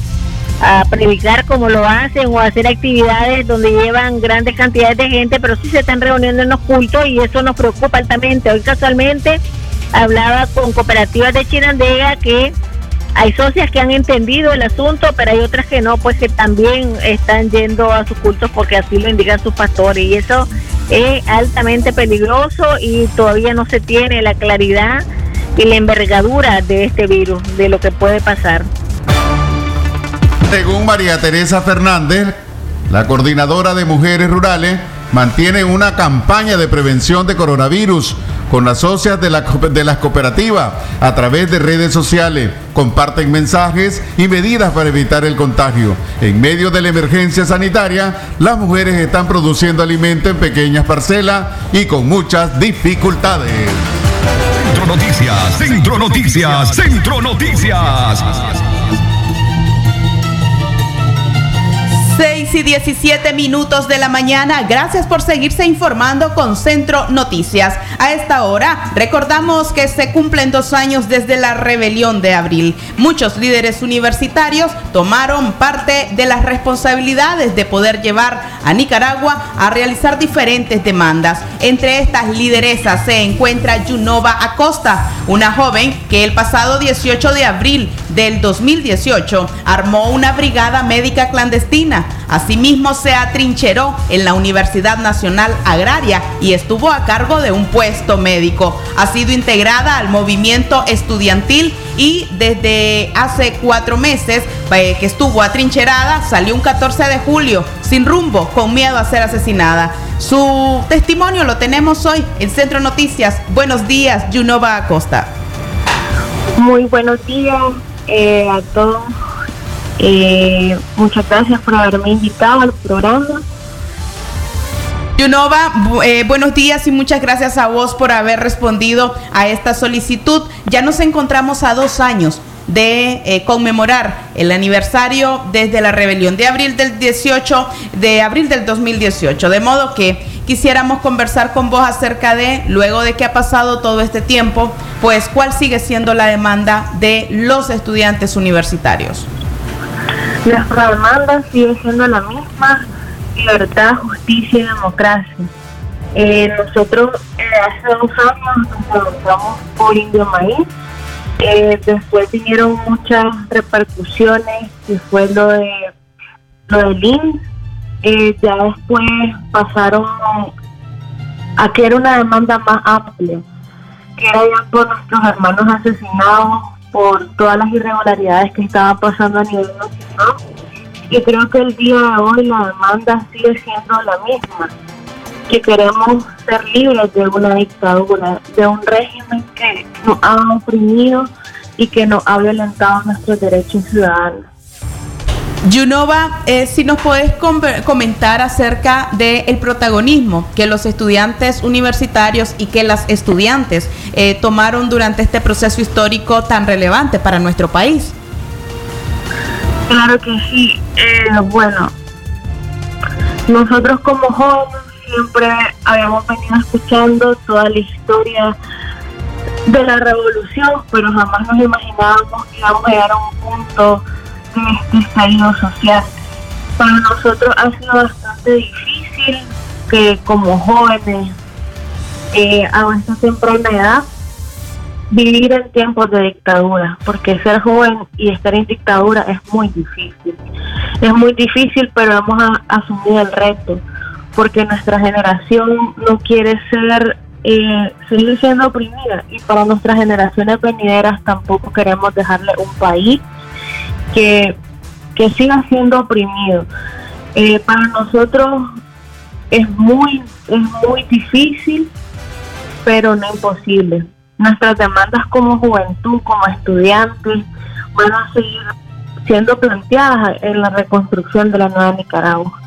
predicar 0.89 1.45
como 1.45 1.69
lo 1.69 1.87
hacen 1.87 2.29
o 2.29 2.41
hacer 2.41 2.67
actividades 2.67 3.47
donde 3.47 3.71
llevan 3.73 4.23
grandes 4.23 4.57
cantidades 4.57 4.97
de 4.97 5.11
gente, 5.11 5.39
pero 5.39 5.55
sí 5.57 5.69
se 5.69 5.81
están 5.81 6.01
reuniendo 6.01 6.43
en 6.43 6.49
los 6.49 6.61
cultos 6.61 7.07
y 7.07 7.19
eso 7.19 7.43
nos 7.43 7.55
preocupa 7.55 7.99
altamente. 7.99 8.51
Hoy 8.51 8.63
casualmente 8.63 9.39
hablaba 9.93 10.47
con 10.47 10.73
cooperativas 10.73 11.35
de 11.35 11.45
Chinandega 11.45 12.17
que 12.17 12.55
hay 13.15 13.33
socias 13.33 13.71
que 13.71 13.81
han 13.81 13.91
entendido 13.91 14.53
el 14.53 14.63
asunto, 14.63 15.09
pero 15.15 15.33
hay 15.33 15.41
otras 15.41 15.67
que 15.67 15.83
no, 15.83 15.99
pues 15.99 16.17
que 16.17 16.31
también 16.31 16.95
están 17.03 17.51
yendo 17.51 17.93
a 17.93 18.07
sus 18.07 18.17
cultos 18.19 18.51
porque 18.51 18.77
así 18.77 18.99
lo 18.99 19.11
indican 19.11 19.39
sus 19.39 19.53
pastores. 19.53 20.05
Y 20.05 20.15
eso 20.15 20.49
es 20.91 21.27
altamente 21.29 21.93
peligroso 21.93 22.65
y 22.81 23.07
todavía 23.09 23.55
no 23.55 23.67
se 23.67 23.81
tiene 23.81 24.23
la 24.23 24.35
claridad 24.35 25.05
y 25.57 25.65
la 25.65 25.77
envergadura 25.77 26.61
de 26.61 26.85
este 26.85 27.07
virus, 27.07 27.43
de 27.57 27.69
lo 27.69 27.81
que 27.81 27.91
puede 27.91 28.21
pasar. 28.21 28.65
Según 30.51 30.87
María 30.87 31.21
Teresa 31.21 31.61
Fernández, 31.63 32.35
la 32.91 33.07
coordinadora 33.07 33.75
de 33.75 33.85
mujeres 33.85 34.31
rurales, 34.31 34.79
mantiene 35.13 35.65
una 35.65 35.97
campaña 35.97 36.57
de 36.57 36.69
prevención 36.69 37.27
de 37.27 37.37
coronavirus 37.37 38.17
con 38.51 38.65
las 38.65 38.79
socias 38.79 39.21
de, 39.21 39.31
la, 39.31 39.41
de 39.41 39.85
las 39.85 39.99
cooperativas 39.99 40.73
a 41.01 41.15
través 41.15 41.51
de 41.51 41.59
redes 41.59 41.93
sociales. 41.93 42.51
Comparten 42.73 43.31
mensajes 43.31 44.03
y 44.17 44.29
medidas 44.29 44.73
para 44.73 44.89
evitar 44.89 45.25
el 45.25 45.37
contagio. 45.37 45.97
En 46.21 46.41
medio 46.41 46.71
de 46.71 46.83
la 46.83 46.89
emergencia 46.89 47.45
sanitaria, 47.45 48.15
las 48.39 48.59
mujeres 48.59 48.95
están 48.95 49.27
produciendo 49.27 49.83
alimento 49.83 50.29
en 50.29 50.37
pequeñas 50.37 50.85
parcelas 50.85 51.47
y 51.73 51.87
con 51.87 52.09
muchas 52.09 52.59
dificultades. 52.61 53.71
Centro 54.65 54.87
Noticias, 54.87 55.59
Centro 55.59 55.99
Noticias, 55.99 56.77
Centro 56.77 57.23
Noticias. 57.23 58.66
6 62.47 62.55
y 62.55 62.63
17 62.63 63.33
minutos 63.33 63.89
de 63.89 63.99
la 63.99 64.09
mañana. 64.09 64.63
Gracias 64.69 65.07
por 65.07 65.21
seguirse 65.21 65.65
informando 65.65 66.35
con 66.35 66.57
Centro 66.57 67.09
Noticias. 67.09 67.75
A 67.99 68.13
esta 68.13 68.45
hora 68.45 68.93
recordamos 68.95 69.73
que 69.73 69.89
se 69.89 70.13
cumplen 70.13 70.51
dos 70.51 70.73
años 70.73 71.09
desde 71.09 71.39
la 71.39 71.55
rebelión 71.55 72.21
de 72.23 72.35
abril. 72.35 72.77
Muchos 72.99 73.37
líderes 73.37 73.83
universitarios 73.83 74.71
tomaron 74.93 75.53
parte 75.55 76.11
de 76.13 76.27
las 76.27 76.45
responsabilidades 76.45 77.57
de 77.57 77.65
poder 77.65 78.03
llevar 78.03 78.43
a 78.65 78.73
Nicaragua 78.75 79.55
a 79.59 79.71
realizar 79.71 80.19
diferentes 80.19 80.85
demandas. 80.85 81.41
Entre 81.61 82.01
estas 82.01 82.29
lideresas 82.29 83.05
se 83.07 83.23
encuentra 83.23 83.85
Yunova 83.85 84.37
Acosta, 84.41 85.11
una 85.27 85.53
joven 85.53 85.99
que 86.09 86.23
el 86.23 86.35
pasado 86.35 86.79
18 86.79 87.33
de 87.33 87.45
abril 87.45 87.91
del 88.11 88.41
2018 88.41 89.49
armó 89.65 90.11
una 90.11 90.33
brigada 90.33 90.83
médica 90.83 91.31
clandestina 91.31 92.07
Asimismo, 92.37 92.93
se 92.93 93.15
atrincheró 93.15 93.97
en 94.11 94.27
la 94.27 94.35
Universidad 94.35 94.99
Nacional 94.99 95.57
Agraria 95.65 96.23
y 96.39 96.53
estuvo 96.53 96.93
a 96.93 97.07
cargo 97.07 97.41
de 97.41 97.51
un 97.51 97.65
puesto 97.65 98.19
médico. 98.19 98.79
Ha 98.99 99.07
sido 99.07 99.33
integrada 99.33 99.97
al 99.97 100.11
movimiento 100.11 100.85
estudiantil 100.87 101.73
y 101.97 102.29
desde 102.33 103.11
hace 103.15 103.55
cuatro 103.63 103.97
meses 103.97 104.45
eh, 104.71 104.99
que 105.01 105.07
estuvo 105.07 105.41
atrincherada, 105.41 106.29
salió 106.29 106.55
un 106.55 106.61
14 106.61 107.05
de 107.05 107.19
julio 107.21 107.65
sin 107.81 108.05
rumbo, 108.05 108.51
con 108.51 108.75
miedo 108.75 108.99
a 108.99 109.07
ser 109.07 109.23
asesinada. 109.23 109.95
Su 110.19 110.85
testimonio 110.91 111.45
lo 111.45 111.57
tenemos 111.57 112.05
hoy 112.05 112.23
en 112.39 112.51
Centro 112.51 112.81
Noticias. 112.81 113.41
Buenos 113.55 113.89
días, 113.89 114.25
Junova 114.31 114.77
Acosta. 114.77 115.27
Muy 116.59 116.85
buenos 116.85 117.25
días 117.25 117.63
eh, 118.09 118.47
a 118.51 118.61
todos 118.75 119.05
eh, 119.99 120.79
muchas 120.97 121.29
gracias 121.29 121.61
por 121.61 121.75
haberme 121.75 122.11
invitado 122.11 122.61
al 122.61 122.73
programa. 122.73 123.41
Yunova, 125.19 125.73
eh, 126.05 126.25
buenos 126.25 126.55
días 126.55 126.87
y 126.87 126.91
muchas 126.91 127.23
gracias 127.23 127.57
a 127.57 127.69
vos 127.69 127.95
por 127.95 128.13
haber 128.13 128.39
respondido 128.41 129.15
a 129.33 129.49
esta 129.49 129.73
solicitud. 129.73 130.43
Ya 130.67 130.83
nos 130.83 131.01
encontramos 131.01 131.63
a 131.63 131.75
dos 131.75 132.01
años 132.01 132.43
de 132.67 133.23
eh, 133.25 133.45
conmemorar 133.45 134.29
el 134.35 134.53
aniversario 134.53 135.41
desde 135.53 135.81
la 135.81 135.93
rebelión 135.93 136.37
de 136.37 136.47
abril 136.47 136.77
del 136.77 136.99
18 136.99 137.69
de 137.95 138.21
abril 138.21 138.49
del 138.49 138.67
2018, 138.67 139.49
de 139.49 139.61
modo 139.61 139.95
que 139.95 140.19
quisiéramos 140.47 141.01
conversar 141.01 141.53
con 141.55 141.71
vos 141.71 141.89
acerca 141.89 142.35
de 142.35 142.65
luego 142.69 143.01
de 143.03 143.15
que 143.15 143.25
ha 143.25 143.33
pasado 143.33 143.79
todo 143.79 144.01
este 144.01 144.21
tiempo, 144.21 144.73
pues 145.01 145.29
cuál 145.33 145.53
sigue 145.53 145.79
siendo 145.79 146.13
la 146.13 146.27
demanda 146.27 146.93
de 147.01 147.29
los 147.31 147.71
estudiantes 147.71 148.37
universitarios. 148.37 149.27
Nuestra 150.45 150.91
demanda 150.91 151.43
sigue 151.51 151.77
siendo 151.81 152.07
la 152.07 152.21
misma, 152.23 152.87
libertad, 153.35 153.97
justicia 153.97 154.61
y 154.61 154.63
democracia. 154.63 155.37
Eh, 156.15 156.51
nosotros 156.57 157.21
eh, 157.37 157.45
hace 157.69 157.95
dos 157.95 158.11
años 158.11 158.69
nos 158.71 158.87
preguntamos 158.87 159.59
por 159.77 159.97
Indio 159.97 160.25
Maíz, 160.25 160.67
eh, 161.41 161.79
después 161.85 162.31
vinieron 162.31 162.79
muchas 162.89 163.27
repercusiones, 163.51 164.71
que 164.87 164.99
fue 164.99 165.29
lo 165.35 165.49
de 165.49 165.71
lo 166.69 166.79
del 166.79 167.05
IN, 167.05 167.43
ya 168.03 168.57
después 168.57 169.07
pasaron 169.53 170.07
a 171.57 171.73
que 171.73 171.87
era 171.87 171.97
una 171.97 172.19
demanda 172.19 172.59
más 172.61 172.81
amplia, 172.85 173.41
que 174.17 174.27
era 174.27 174.41
ya 174.41 174.71
por 174.71 174.89
nuestros 174.89 175.25
hermanos 175.25 175.75
asesinados, 175.75 176.63
por 176.93 177.29
todas 177.37 177.59
las 177.59 177.69
irregularidades 177.73 178.53
que 178.53 178.63
estaban 178.63 178.99
pasando 178.99 179.41
a 179.41 179.45
nivel 179.45 179.67
nacional. 179.67 180.37
Y 181.11 181.23
creo 181.23 181.49
que 181.49 181.59
el 181.59 181.77
día 181.77 181.97
de 181.97 182.23
hoy 182.23 182.47
la 182.47 182.67
demanda 182.67 183.27
sigue 183.33 183.59
siendo 183.59 184.03
la 184.03 184.19
misma, 184.25 184.69
que 185.49 185.61
queremos 185.61 186.25
ser 186.45 186.65
libres 186.65 187.13
de 187.15 187.29
una 187.29 187.55
dictadura, 187.55 188.41
de 188.57 188.67
un 188.67 188.83
régimen 188.83 189.45
que 189.55 189.87
nos 190.05 190.19
ha 190.23 190.57
oprimido 190.57 191.25
y 191.77 191.87
que 191.87 192.07
nos 192.07 192.27
ha 192.27 192.39
violentado 192.39 193.03
nuestros 193.05 193.39
derechos 193.41 193.85
ciudadanos. 193.85 194.56
Yunova, 195.69 196.43
eh, 196.47 196.67
si 196.67 196.85
nos 196.85 197.01
puedes 197.01 197.33
comentar 197.85 198.41
acerca 198.41 199.09
del 199.13 199.59
protagonismo 199.59 200.49
que 200.55 200.67
los 200.67 200.87
estudiantes 200.87 201.63
universitarios 201.63 202.55
y 202.59 202.67
que 202.67 202.85
las 202.85 203.05
estudiantes 203.09 203.91
eh, 204.13 204.35
tomaron 204.41 204.89
durante 204.89 205.23
este 205.23 205.41
proceso 205.41 205.81
histórico 205.81 206.45
tan 206.45 206.67
relevante 206.67 207.19
para 207.19 207.39
nuestro 207.39 207.69
país. 207.69 208.13
Claro 209.89 210.19
que 210.21 210.39
sí. 210.51 210.81
Eh, 210.97 211.41
bueno, 211.45 211.91
nosotros 213.49 214.01
como 214.01 214.29
jóvenes 214.29 214.83
siempre 215.05 215.49
habíamos 215.85 216.27
venido 216.27 216.57
escuchando 216.61 217.35
toda 217.47 217.69
la 217.69 217.79
historia 217.79 218.57
de 219.67 219.83
la 219.83 219.97
revolución, 219.97 220.83
pero 220.91 221.11
jamás 221.13 221.47
nos 221.49 221.59
imaginábamos 221.59 222.45
que 222.47 222.59
íbamos 222.59 222.85
a 222.85 222.91
llegar 222.91 223.11
a 223.11 223.17
un 223.17 223.37
punto 223.37 224.05
este 224.81 224.99
estallido 224.99 225.55
social. 225.57 226.05
Para 226.77 226.93
nosotros 226.93 227.55
ha 227.57 227.71
sido 227.71 227.93
bastante 227.95 228.55
difícil 228.55 229.39
que 229.91 230.19
como 230.25 230.59
jóvenes 230.59 231.31
a 232.73 232.97
esta 232.99 233.15
temprana 233.17 233.71
edad 233.71 234.03
vivir 235.11 235.53
en 235.53 235.71
tiempos 235.71 236.11
de 236.11 236.21
dictadura, 236.23 236.99
porque 237.05 237.39
ser 237.39 237.61
joven 237.61 238.01
y 238.17 238.31
estar 238.31 238.55
en 238.55 238.67
dictadura 238.67 239.23
es 239.23 239.39
muy 239.53 239.69
difícil. 239.69 240.37
Es 241.01 241.15
muy 241.15 241.33
difícil, 241.33 241.91
pero 241.95 242.19
hemos 242.19 242.43
asumido 242.69 243.21
el 243.21 243.33
reto, 243.33 243.81
porque 244.35 244.65
nuestra 244.65 244.99
generación 244.99 245.95
no 245.97 246.19
quiere 246.19 246.61
ser 246.71 247.17
eh, 247.45 247.93
seguir 248.09 248.39
siendo 248.41 248.67
oprimida 248.67 249.25
y 249.31 249.39
para 249.41 249.65
nuestras 249.65 249.97
generaciones 249.97 250.61
venideras 250.61 251.23
tampoco 251.23 251.73
queremos 251.73 252.13
dejarle 252.13 252.53
un 252.59 252.75
país 252.75 253.21
que, 254.15 254.57
siga 255.37 255.65
siendo 255.69 256.01
oprimido. 256.01 256.67
Eh, 257.35 257.59
para 257.61 257.87
nosotros 257.89 258.71
es 259.51 259.69
muy, 259.71 260.23
es 260.49 260.61
muy 260.87 261.03
difícil, 261.05 261.91
pero 262.85 263.17
no 263.17 263.27
imposible. 263.33 264.07
Nuestras 264.39 264.77
demandas 264.77 265.27
como 265.29 265.59
juventud, 265.59 266.21
como 266.23 266.47
estudiantes, 266.47 267.45
van 267.95 268.13
a 268.13 268.33
seguir 268.33 268.63
siendo 269.27 269.59
planteadas 269.59 270.43
en 270.43 270.61
la 270.61 270.71
reconstrucción 270.71 271.51
de 271.51 271.59
la 271.59 271.69
nueva 271.69 271.93
Nicaragua. 271.93 272.61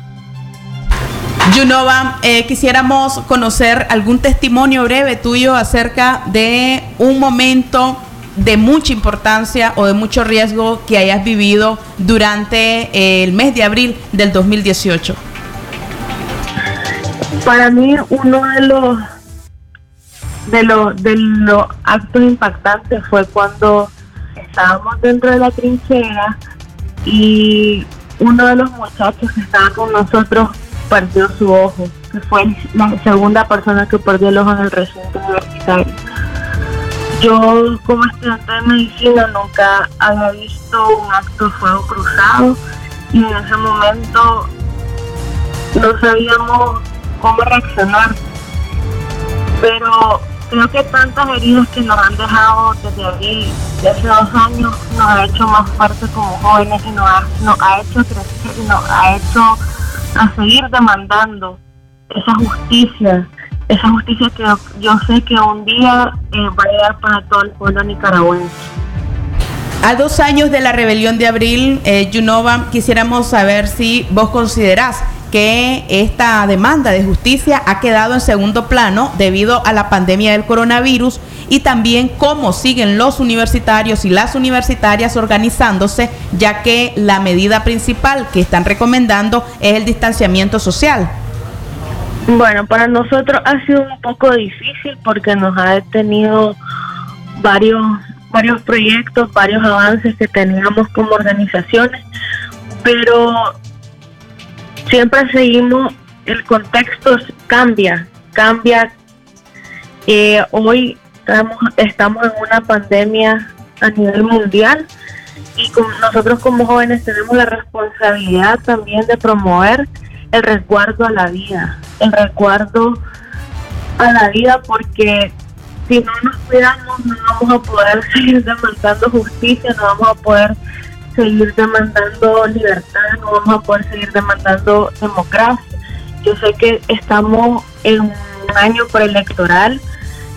Junova, 1.54 2.18
eh, 2.22 2.46
quisiéramos 2.46 3.20
conocer 3.20 3.86
algún 3.90 4.20
testimonio 4.20 4.84
breve 4.84 5.16
tuyo 5.16 5.54
acerca 5.54 6.22
de 6.26 6.82
un 6.98 7.18
momento 7.18 7.96
de 8.36 8.56
mucha 8.56 8.92
importancia 8.92 9.72
o 9.76 9.86
de 9.86 9.92
mucho 9.92 10.24
riesgo 10.24 10.82
que 10.86 10.98
hayas 10.98 11.24
vivido 11.24 11.78
durante 11.98 12.90
eh, 12.92 13.24
el 13.24 13.32
mes 13.32 13.54
de 13.54 13.62
abril 13.62 13.96
del 14.12 14.32
2018? 14.32 15.14
Para 17.44 17.70
mí 17.70 17.96
uno 18.08 18.44
de 18.44 18.60
los 18.62 18.98
de 20.50 20.62
los 20.62 21.02
de 21.02 21.16
los 21.16 21.66
actos 21.84 22.22
impactantes 22.22 23.06
fue 23.08 23.24
cuando 23.26 23.88
estábamos 24.36 25.00
dentro 25.00 25.30
de 25.30 25.38
la 25.38 25.50
trinchera 25.50 26.36
y 27.04 27.84
uno 28.18 28.46
de 28.46 28.56
los 28.56 28.70
muchachos 28.72 29.30
que 29.32 29.40
estaba 29.40 29.70
con 29.70 29.92
nosotros 29.92 30.50
perdió 30.88 31.28
su 31.38 31.52
ojo, 31.52 31.88
que 32.10 32.20
fue 32.20 32.56
la 32.74 33.00
segunda 33.02 33.46
persona 33.46 33.88
que 33.88 33.98
perdió 33.98 34.28
el 34.28 34.38
ojo 34.38 34.52
en 34.52 34.58
el 34.58 34.70
recinto 34.70 35.18
universitario 35.18 36.09
Yo 37.20 37.78
como 37.84 38.04
estudiante 38.06 38.50
de 38.50 38.62
medicina 38.62 39.26
nunca 39.26 39.88
había 39.98 40.30
visto 40.30 40.88
un 40.88 41.12
acto 41.12 41.44
de 41.44 41.50
fuego 41.50 41.86
cruzado 41.86 42.56
y 43.12 43.18
en 43.22 43.36
ese 43.36 43.56
momento 43.56 44.48
no 45.74 46.00
sabíamos 46.00 46.80
cómo 47.20 47.42
reaccionar. 47.42 48.14
Pero 49.60 50.20
creo 50.48 50.70
que 50.70 50.82
tantas 50.84 51.28
heridas 51.28 51.68
que 51.68 51.82
nos 51.82 51.98
han 51.98 52.16
dejado 52.16 52.74
desde 52.82 53.04
abril 53.04 53.52
de 53.82 53.90
hace 53.90 54.08
dos 54.08 54.34
años 54.34 54.74
nos 54.96 55.06
ha 55.06 55.24
hecho 55.24 55.46
más 55.46 55.70
fuertes 55.72 56.10
como 56.10 56.38
jóvenes 56.38 56.82
y 56.86 56.90
nos 56.90 57.06
ha, 57.06 57.24
nos 57.42 57.60
ha 57.60 57.80
hecho 57.80 58.02
crecer 58.02 58.52
y 58.58 58.66
nos 58.66 58.90
ha 58.90 59.16
hecho 59.16 59.58
a 60.18 60.34
seguir 60.36 60.68
demandando 60.70 61.58
esa 62.08 62.34
justicia, 62.34 63.28
esa 63.70 63.88
justicia 63.88 64.28
que 64.36 64.44
yo 64.80 64.98
sé 65.06 65.22
que 65.22 65.34
un 65.34 65.64
día 65.64 66.12
eh, 66.32 66.38
va 66.58 66.64
a 66.64 66.72
llegar 66.72 67.00
para 67.00 67.22
todo 67.28 67.42
el 67.42 67.50
pueblo 67.50 67.82
nicaragüense. 67.84 68.48
A 69.84 69.94
dos 69.94 70.20
años 70.20 70.50
de 70.50 70.60
la 70.60 70.72
rebelión 70.72 71.16
de 71.18 71.26
abril, 71.26 71.80
eh, 71.84 72.10
Yunova, 72.10 72.66
quisiéramos 72.70 73.28
saber 73.28 73.68
si 73.68 74.06
vos 74.10 74.30
considerás 74.30 75.02
que 75.30 75.84
esta 75.88 76.44
demanda 76.48 76.90
de 76.90 77.04
justicia 77.04 77.62
ha 77.64 77.78
quedado 77.78 78.14
en 78.14 78.20
segundo 78.20 78.66
plano 78.66 79.12
debido 79.16 79.64
a 79.64 79.72
la 79.72 79.88
pandemia 79.88 80.32
del 80.32 80.44
coronavirus 80.44 81.20
y 81.48 81.60
también 81.60 82.10
cómo 82.18 82.52
siguen 82.52 82.98
los 82.98 83.20
universitarios 83.20 84.04
y 84.04 84.10
las 84.10 84.34
universitarias 84.34 85.16
organizándose, 85.16 86.10
ya 86.36 86.62
que 86.62 86.92
la 86.96 87.20
medida 87.20 87.62
principal 87.62 88.26
que 88.32 88.40
están 88.40 88.64
recomendando 88.64 89.44
es 89.60 89.76
el 89.76 89.84
distanciamiento 89.84 90.58
social. 90.58 91.08
Bueno, 92.26 92.66
para 92.66 92.86
nosotros 92.86 93.40
ha 93.44 93.64
sido 93.66 93.82
un 93.82 94.00
poco 94.00 94.30
difícil 94.32 94.96
porque 95.04 95.34
nos 95.34 95.56
ha 95.58 95.74
detenido 95.74 96.54
varios 97.40 97.82
varios 98.30 98.62
proyectos, 98.62 99.32
varios 99.32 99.62
avances 99.64 100.16
que 100.16 100.28
teníamos 100.28 100.88
como 100.88 101.10
organizaciones, 101.10 102.02
pero 102.82 103.34
siempre 104.88 105.30
seguimos, 105.32 105.92
el 106.26 106.44
contexto 106.44 107.16
cambia, 107.46 108.06
cambia. 108.32 108.92
Eh, 110.06 110.42
hoy 110.50 110.96
estamos, 111.18 111.58
estamos 111.76 112.24
en 112.24 112.32
una 112.40 112.60
pandemia 112.60 113.50
a 113.80 113.90
nivel 113.90 114.24
mundial 114.24 114.86
y 115.56 115.70
nosotros 116.00 116.38
como 116.40 116.64
jóvenes 116.66 117.04
tenemos 117.04 117.36
la 117.36 117.46
responsabilidad 117.46 118.58
también 118.64 119.06
de 119.06 119.16
promover 119.16 119.88
el 120.32 120.42
resguardo 120.42 121.06
a 121.06 121.10
la 121.10 121.26
vida, 121.26 121.78
el 121.98 122.12
resguardo 122.12 122.94
a 123.98 124.12
la 124.12 124.28
vida 124.30 124.60
porque 124.62 125.32
si 125.88 126.00
no 126.00 126.12
nos 126.22 126.36
cuidamos 126.36 127.04
no 127.04 127.16
vamos 127.40 127.54
a 127.54 127.70
poder 127.70 128.02
seguir 128.12 128.44
demandando 128.44 129.10
justicia, 129.10 129.74
no 129.76 129.82
vamos 129.82 130.08
a 130.08 130.14
poder 130.14 130.56
seguir 131.16 131.54
demandando 131.54 132.46
libertad, 132.46 133.00
no 133.20 133.32
vamos 133.32 133.54
a 133.56 133.60
poder 133.60 133.90
seguir 133.90 134.12
demandando 134.12 134.92
democracia. 135.00 135.78
Yo 136.22 136.36
sé 136.36 136.54
que 136.54 136.80
estamos 136.88 137.64
en 137.82 138.00
un 138.00 138.12
año 138.56 138.86
preelectoral, 138.92 139.80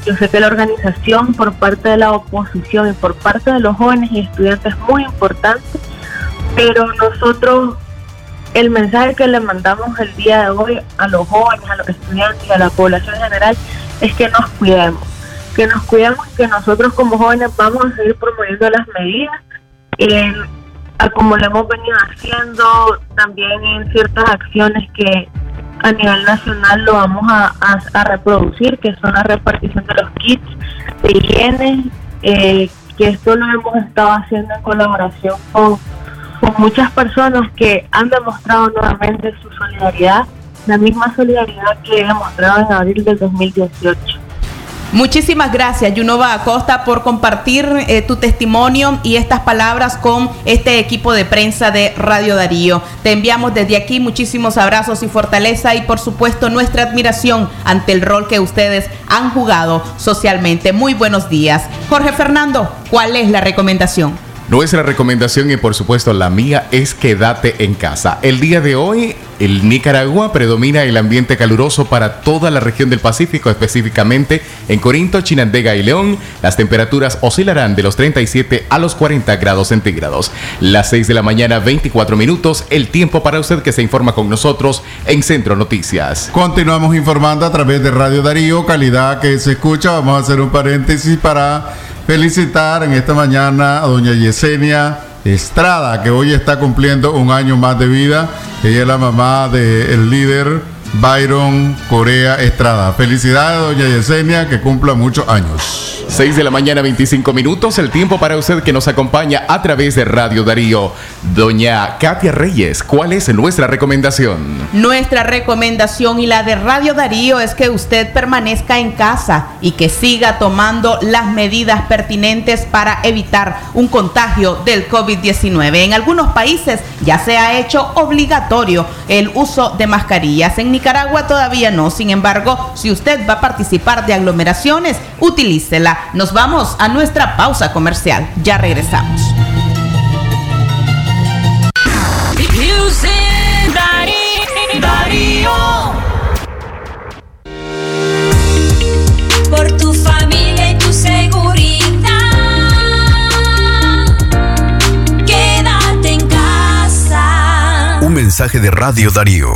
yo 0.05 0.15
sé 0.15 0.27
que 0.29 0.39
la 0.39 0.47
organización 0.47 1.33
por 1.33 1.53
parte 1.53 1.89
de 1.89 1.97
la 1.97 2.13
oposición 2.13 2.89
y 2.89 2.93
por 2.93 3.15
parte 3.15 3.51
de 3.51 3.59
los 3.59 3.75
jóvenes 3.77 4.11
y 4.11 4.21
estudiantes 4.21 4.73
es 4.73 4.79
muy 4.79 5.03
importante, 5.03 5.79
pero 6.55 6.87
nosotros 6.93 7.75
el 8.53 8.69
mensaje 8.69 9.15
que 9.15 9.27
le 9.27 9.39
mandamos 9.39 9.99
el 9.99 10.13
día 10.15 10.43
de 10.43 10.49
hoy 10.49 10.79
a 10.97 11.07
los 11.07 11.27
jóvenes, 11.27 11.69
a 11.69 11.75
los 11.77 11.89
estudiantes 11.89 12.51
a 12.51 12.57
la 12.57 12.69
población 12.69 13.15
en 13.15 13.21
general 13.21 13.57
es 14.01 14.13
que 14.15 14.29
nos 14.29 14.49
cuidemos, 14.51 15.01
que 15.55 15.67
nos 15.67 15.83
cuidemos 15.83 16.27
y 16.27 16.35
que 16.35 16.47
nosotros 16.47 16.93
como 16.93 17.17
jóvenes 17.17 17.55
vamos 17.57 17.85
a 17.85 17.95
seguir 17.95 18.15
promoviendo 18.15 18.69
las 18.69 18.87
medidas, 18.99 19.41
eh, 19.97 20.33
como 21.15 21.35
lo 21.35 21.45
hemos 21.45 21.67
venido 21.67 21.95
haciendo 22.09 22.99
también 23.15 23.63
en 23.63 23.91
ciertas 23.91 24.29
acciones 24.29 24.89
que 24.93 25.27
a 25.79 25.91
nivel 25.91 26.23
nacional 26.23 26.85
lo 26.85 26.93
vamos 26.93 27.23
a, 27.29 28.03
reproducir, 28.05 28.77
que 28.79 28.95
son 28.95 29.13
la 29.13 29.23
repartición 29.23 29.85
de 29.85 29.93
los 29.95 30.11
kits 30.11 30.47
de 31.01 31.11
higiene, 31.11 31.83
eh, 32.21 32.69
que 32.97 33.09
esto 33.09 33.35
lo 33.35 33.45
hemos 33.45 33.75
estado 33.77 34.11
haciendo 34.11 34.53
en 34.53 34.61
colaboración 34.61 35.35
con 35.51 35.77
con 36.43 36.53
muchas 36.57 36.91
personas 36.91 37.49
que 37.55 37.87
han 37.91 38.09
demostrado 38.09 38.69
nuevamente 38.69 39.33
su 39.41 39.49
solidaridad, 39.51 40.25
la 40.67 40.77
misma 40.77 41.13
solidaridad 41.15 41.77
que 41.83 42.03
demostrado 42.03 42.65
en 42.65 42.73
abril 42.73 43.03
del 43.05 43.17
2018. 43.17 44.19
Muchísimas 44.91 45.51
gracias, 45.51 45.95
Yunova 45.95 46.33
Acosta, 46.33 46.83
por 46.83 47.01
compartir 47.01 47.65
eh, 47.87 48.03
tu 48.03 48.17
testimonio 48.17 48.99
y 49.03 49.15
estas 49.15 49.39
palabras 49.39 49.97
con 49.97 50.29
este 50.45 50.77
equipo 50.79 51.13
de 51.13 51.25
prensa 51.25 51.71
de 51.71 51.93
Radio 51.97 52.35
Darío. 52.35 52.83
Te 53.01 53.13
enviamos 53.13 53.55
desde 53.55 53.77
aquí 53.77 53.99
muchísimos 53.99 54.57
abrazos 54.57 55.01
y 55.01 55.07
fortaleza 55.07 55.73
y, 55.73 55.81
por 55.81 55.97
supuesto, 55.97 56.49
nuestra 56.49 56.83
admiración 56.83 57.49
ante 57.63 57.93
el 57.93 58.01
rol 58.01 58.27
que 58.27 58.39
ustedes 58.39 58.87
han 59.07 59.31
jugado 59.31 59.81
socialmente. 59.97 60.73
Muy 60.73 60.93
buenos 60.93 61.27
días. 61.27 61.63
Jorge 61.89 62.11
Fernando, 62.11 62.69
¿cuál 62.91 63.15
es 63.15 63.29
la 63.31 63.41
recomendación? 63.41 64.32
Nuestra 64.53 64.83
recomendación 64.83 65.49
y 65.49 65.57
por 65.57 65.73
supuesto 65.73 66.13
la 66.13 66.29
mía 66.29 66.67
es 66.69 66.93
quédate 66.93 67.63
en 67.63 67.73
casa. 67.73 68.19
El 68.21 68.39
día 68.39 68.61
de 68.61 68.75
hoy, 68.75 69.15
el 69.39 69.67
Nicaragua 69.67 70.31
predomina 70.31 70.83
el 70.83 70.95
ambiente 70.95 71.37
caluroso 71.37 71.85
para 71.85 72.21
toda 72.21 72.51
la 72.51 72.59
región 72.59 72.91
del 72.91 72.99
Pacífico, 72.99 73.49
específicamente 73.49 74.43
en 74.67 74.79
Corinto, 74.79 75.21
Chinandega 75.21 75.75
y 75.75 75.81
León. 75.81 76.19
Las 76.43 76.55
temperaturas 76.55 77.17
oscilarán 77.21 77.75
de 77.75 77.81
los 77.81 77.95
37 77.95 78.67
a 78.69 78.77
los 78.77 78.93
40 78.93 79.35
grados 79.37 79.69
centígrados. 79.69 80.31
Las 80.59 80.91
6 80.91 81.07
de 81.07 81.15
la 81.15 81.23
mañana, 81.23 81.57
24 81.57 82.15
minutos, 82.15 82.65
el 82.69 82.89
tiempo 82.89 83.23
para 83.23 83.39
usted 83.39 83.63
que 83.63 83.71
se 83.71 83.81
informa 83.81 84.13
con 84.13 84.29
nosotros 84.29 84.83
en 85.07 85.23
Centro 85.23 85.55
Noticias. 85.55 86.29
Continuamos 86.31 86.95
informando 86.95 87.47
a 87.47 87.51
través 87.51 87.81
de 87.81 87.89
Radio 87.89 88.21
Darío, 88.21 88.67
calidad 88.67 89.19
que 89.19 89.39
se 89.39 89.53
escucha. 89.53 89.93
Vamos 89.93 90.15
a 90.15 90.19
hacer 90.19 90.39
un 90.39 90.51
paréntesis 90.51 91.17
para 91.17 91.73
felicitar 92.05 92.83
en 92.83 92.93
esta 92.93 93.13
mañana 93.13 93.79
a 93.79 93.87
doña 93.87 94.13
Yesenia 94.13 94.99
Estrada, 95.23 96.03
que 96.03 96.09
hoy 96.09 96.33
está 96.33 96.59
cumpliendo 96.59 97.13
un 97.13 97.31
año 97.31 97.55
más 97.55 97.79
de 97.79 97.87
vida. 97.87 98.29
Ella 98.63 98.81
es 98.81 98.87
la 98.87 98.97
mamá 98.97 99.47
del 99.49 100.09
líder 100.09 100.72
Byron 100.93 101.75
Corea 101.89 102.35
Estrada. 102.35 102.93
Felicidades, 102.93 103.77
doña 103.77 103.95
Yesenia, 103.95 104.47
que 104.47 104.61
cumpla 104.61 104.93
muchos 104.93 105.27
años. 105.27 105.93
6 106.07 106.35
de 106.35 106.43
la 106.43 106.51
mañana, 106.51 106.83
25 106.83 107.33
minutos, 107.33 107.79
el 107.79 107.89
tiempo 107.89 108.19
para 108.19 108.37
usted 108.37 108.61
que 108.61 108.71
nos 108.71 108.87
acompaña 108.87 109.45
a 109.47 109.63
través 109.63 109.95
de 109.95 110.05
Radio 110.05 110.43
Darío. 110.43 110.91
Doña 111.33 111.97
Katia 111.97 112.31
Reyes, 112.31 112.83
¿cuál 112.83 113.13
es 113.13 113.33
nuestra 113.33 113.65
recomendación? 113.65 114.37
Nuestra 114.73 115.23
recomendación 115.23 116.19
y 116.19 116.27
la 116.27 116.43
de 116.43 116.55
Radio 116.55 116.93
Darío 116.93 117.39
es 117.39 117.55
que 117.55 117.69
usted 117.69 118.13
permanezca 118.13 118.77
en 118.77 118.91
casa 118.91 119.47
y 119.59 119.71
que 119.71 119.89
siga 119.89 120.37
tomando 120.37 120.99
las 121.01 121.25
medidas 121.25 121.87
pertinentes 121.87 122.67
para 122.69 122.99
evitar 123.01 123.57
un 123.73 123.87
contagio 123.87 124.55
del 124.65 124.87
COVID-19. 124.87 125.77
En 125.77 125.93
algunos 125.93 126.33
países 126.33 126.81
ya 127.01 127.17
se 127.17 127.37
ha 127.37 127.57
hecho 127.57 127.91
obligatorio 127.95 128.85
el 129.07 129.31
uso 129.33 129.71
de 129.77 129.87
mascarillas. 129.87 130.59
En 130.59 130.71
Nicaragua 130.83 131.27
todavía 131.27 131.71
no. 131.71 131.89
Sin 131.89 132.09
embargo, 132.09 132.73
si 132.75 132.91
usted 132.91 133.25
va 133.25 133.35
a 133.35 133.39
participar 133.39 134.05
de 134.05 134.15
aglomeraciones, 134.15 134.97
utilícela 135.21 135.97
nos 136.11 136.33
vamos 136.33 136.75
a 136.77 136.89
nuestra 136.89 137.37
pausa 137.37 137.71
comercial. 137.71 138.29
Ya 138.43 138.57
regresamos. 138.57 139.21
Por 149.49 149.77
tu 149.77 149.93
familia 149.93 150.71
y 150.71 150.77
tu 150.79 150.91
seguridad. 150.91 151.79
Quédate 155.25 156.09
en 156.09 156.27
casa. 156.27 157.99
Un 158.01 158.13
mensaje 158.13 158.59
de 158.59 158.69
Radio 158.69 159.11
Darío. 159.11 159.55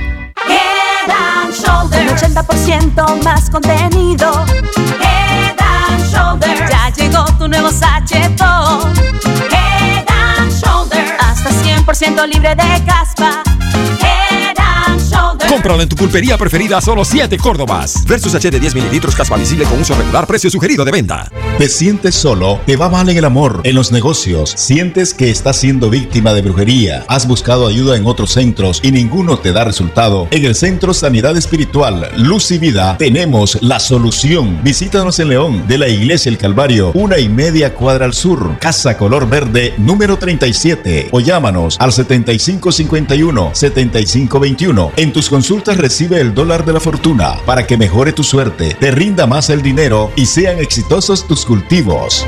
Un 1.51 1.57
80% 1.57 3.23
más 3.25 3.49
contenido. 3.49 4.45
Head 5.01 5.57
and 5.59 6.09
Shoulders. 6.09 6.69
Ya 6.69 6.89
llegó 6.95 7.25
tu 7.37 7.49
nuevo 7.49 7.69
sachetón. 7.69 8.93
Head 9.51 10.05
and 10.07 10.49
Shoulders. 10.49 11.11
Hasta 11.19 11.49
100% 11.49 12.25
libre 12.27 12.55
de 12.55 12.85
caspa. 12.85 13.50
Cómpralo 15.51 15.81
en 15.81 15.89
tu 15.89 15.97
pulpería 15.97 16.37
preferida 16.37 16.79
solo 16.79 17.03
7 17.03 17.37
Córdobas. 17.37 18.05
Versus 18.05 18.33
H 18.33 18.49
de 18.49 18.57
10 18.57 18.73
mililitros 18.73 19.13
caspa 19.13 19.35
visible 19.35 19.65
con 19.65 19.81
uso 19.81 19.93
regular, 19.95 20.25
precio 20.25 20.49
sugerido 20.49 20.85
de 20.85 20.93
venta. 20.93 21.29
¿Te 21.57 21.67
sientes 21.67 22.15
solo? 22.15 22.61
¿Te 22.65 22.77
va 22.77 22.87
mal 22.87 23.09
en 23.09 23.17
el 23.17 23.25
amor? 23.25 23.59
¿En 23.65 23.75
los 23.75 23.91
negocios? 23.91 24.53
¿Sientes 24.55 25.13
que 25.13 25.29
estás 25.29 25.57
siendo 25.57 25.89
víctima 25.89 26.33
de 26.33 26.41
brujería? 26.41 27.03
¿Has 27.09 27.27
buscado 27.27 27.67
ayuda 27.67 27.97
en 27.97 28.05
otros 28.05 28.31
centros 28.31 28.79
y 28.81 28.93
ninguno 28.93 29.39
te 29.39 29.51
da 29.51 29.65
resultado? 29.65 30.29
En 30.31 30.45
el 30.45 30.55
Centro 30.55 30.93
Sanidad 30.93 31.35
Espiritual 31.35 32.09
Luz 32.15 32.49
y 32.51 32.57
Vida 32.57 32.95
tenemos 32.97 33.57
la 33.61 33.81
solución. 33.81 34.61
Visítanos 34.63 35.19
en 35.19 35.27
León, 35.27 35.67
de 35.67 35.77
la 35.77 35.89
Iglesia 35.89 36.29
El 36.29 36.37
Calvario, 36.37 36.91
una 36.93 37.19
y 37.19 37.27
media 37.27 37.73
cuadra 37.73 38.05
al 38.05 38.13
sur, 38.13 38.57
Casa 38.59 38.95
Color 38.95 39.27
Verde, 39.27 39.73
número 39.77 40.17
37. 40.17 41.09
O 41.11 41.19
llámanos 41.19 41.75
al 41.77 41.91
7551-7521. 41.91 44.91
En 44.95 45.11
tus 45.11 45.27
consultas 45.41 45.77
recibe 45.77 46.21
el 46.21 46.35
dólar 46.35 46.65
de 46.65 46.73
la 46.73 46.79
fortuna 46.79 47.39
para 47.47 47.65
que 47.65 47.75
mejore 47.75 48.13
tu 48.13 48.23
suerte, 48.23 48.75
te 48.79 48.91
rinda 48.91 49.25
más 49.25 49.49
el 49.49 49.63
dinero 49.63 50.11
y 50.15 50.27
sean 50.27 50.59
exitosos 50.59 51.25
tus 51.25 51.47
cultivos. 51.47 52.27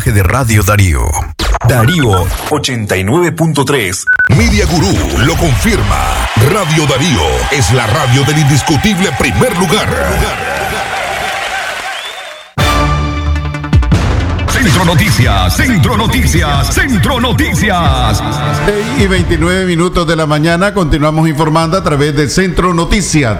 Mensaje 0.00 0.12
de 0.12 0.22
Radio 0.22 0.62
Darío. 0.62 1.00
Darío 1.68 2.24
89.3. 2.48 4.04
Media 4.36 4.64
Gurú 4.66 4.92
lo 5.26 5.34
confirma. 5.36 6.26
Radio 6.50 6.86
Darío 6.86 7.20
es 7.50 7.70
la 7.72 7.86
radio 7.86 8.24
del 8.24 8.38
indiscutible 8.38 9.10
primer 9.18 9.56
lugar. 9.58 9.88
Centro 14.48 14.84
Noticias, 14.84 15.56
Centro 15.56 15.96
Noticias, 15.96 16.74
Centro 16.74 17.20
Noticias. 17.20 18.22
6 18.64 18.86
y 19.00 19.06
29 19.06 19.66
minutos 19.66 20.06
de 20.06 20.16
la 20.16 20.26
mañana 20.26 20.72
continuamos 20.72 21.28
informando 21.28 21.76
a 21.76 21.84
través 21.84 22.16
de 22.16 22.28
Centro 22.28 22.72
Noticias. 22.72 23.38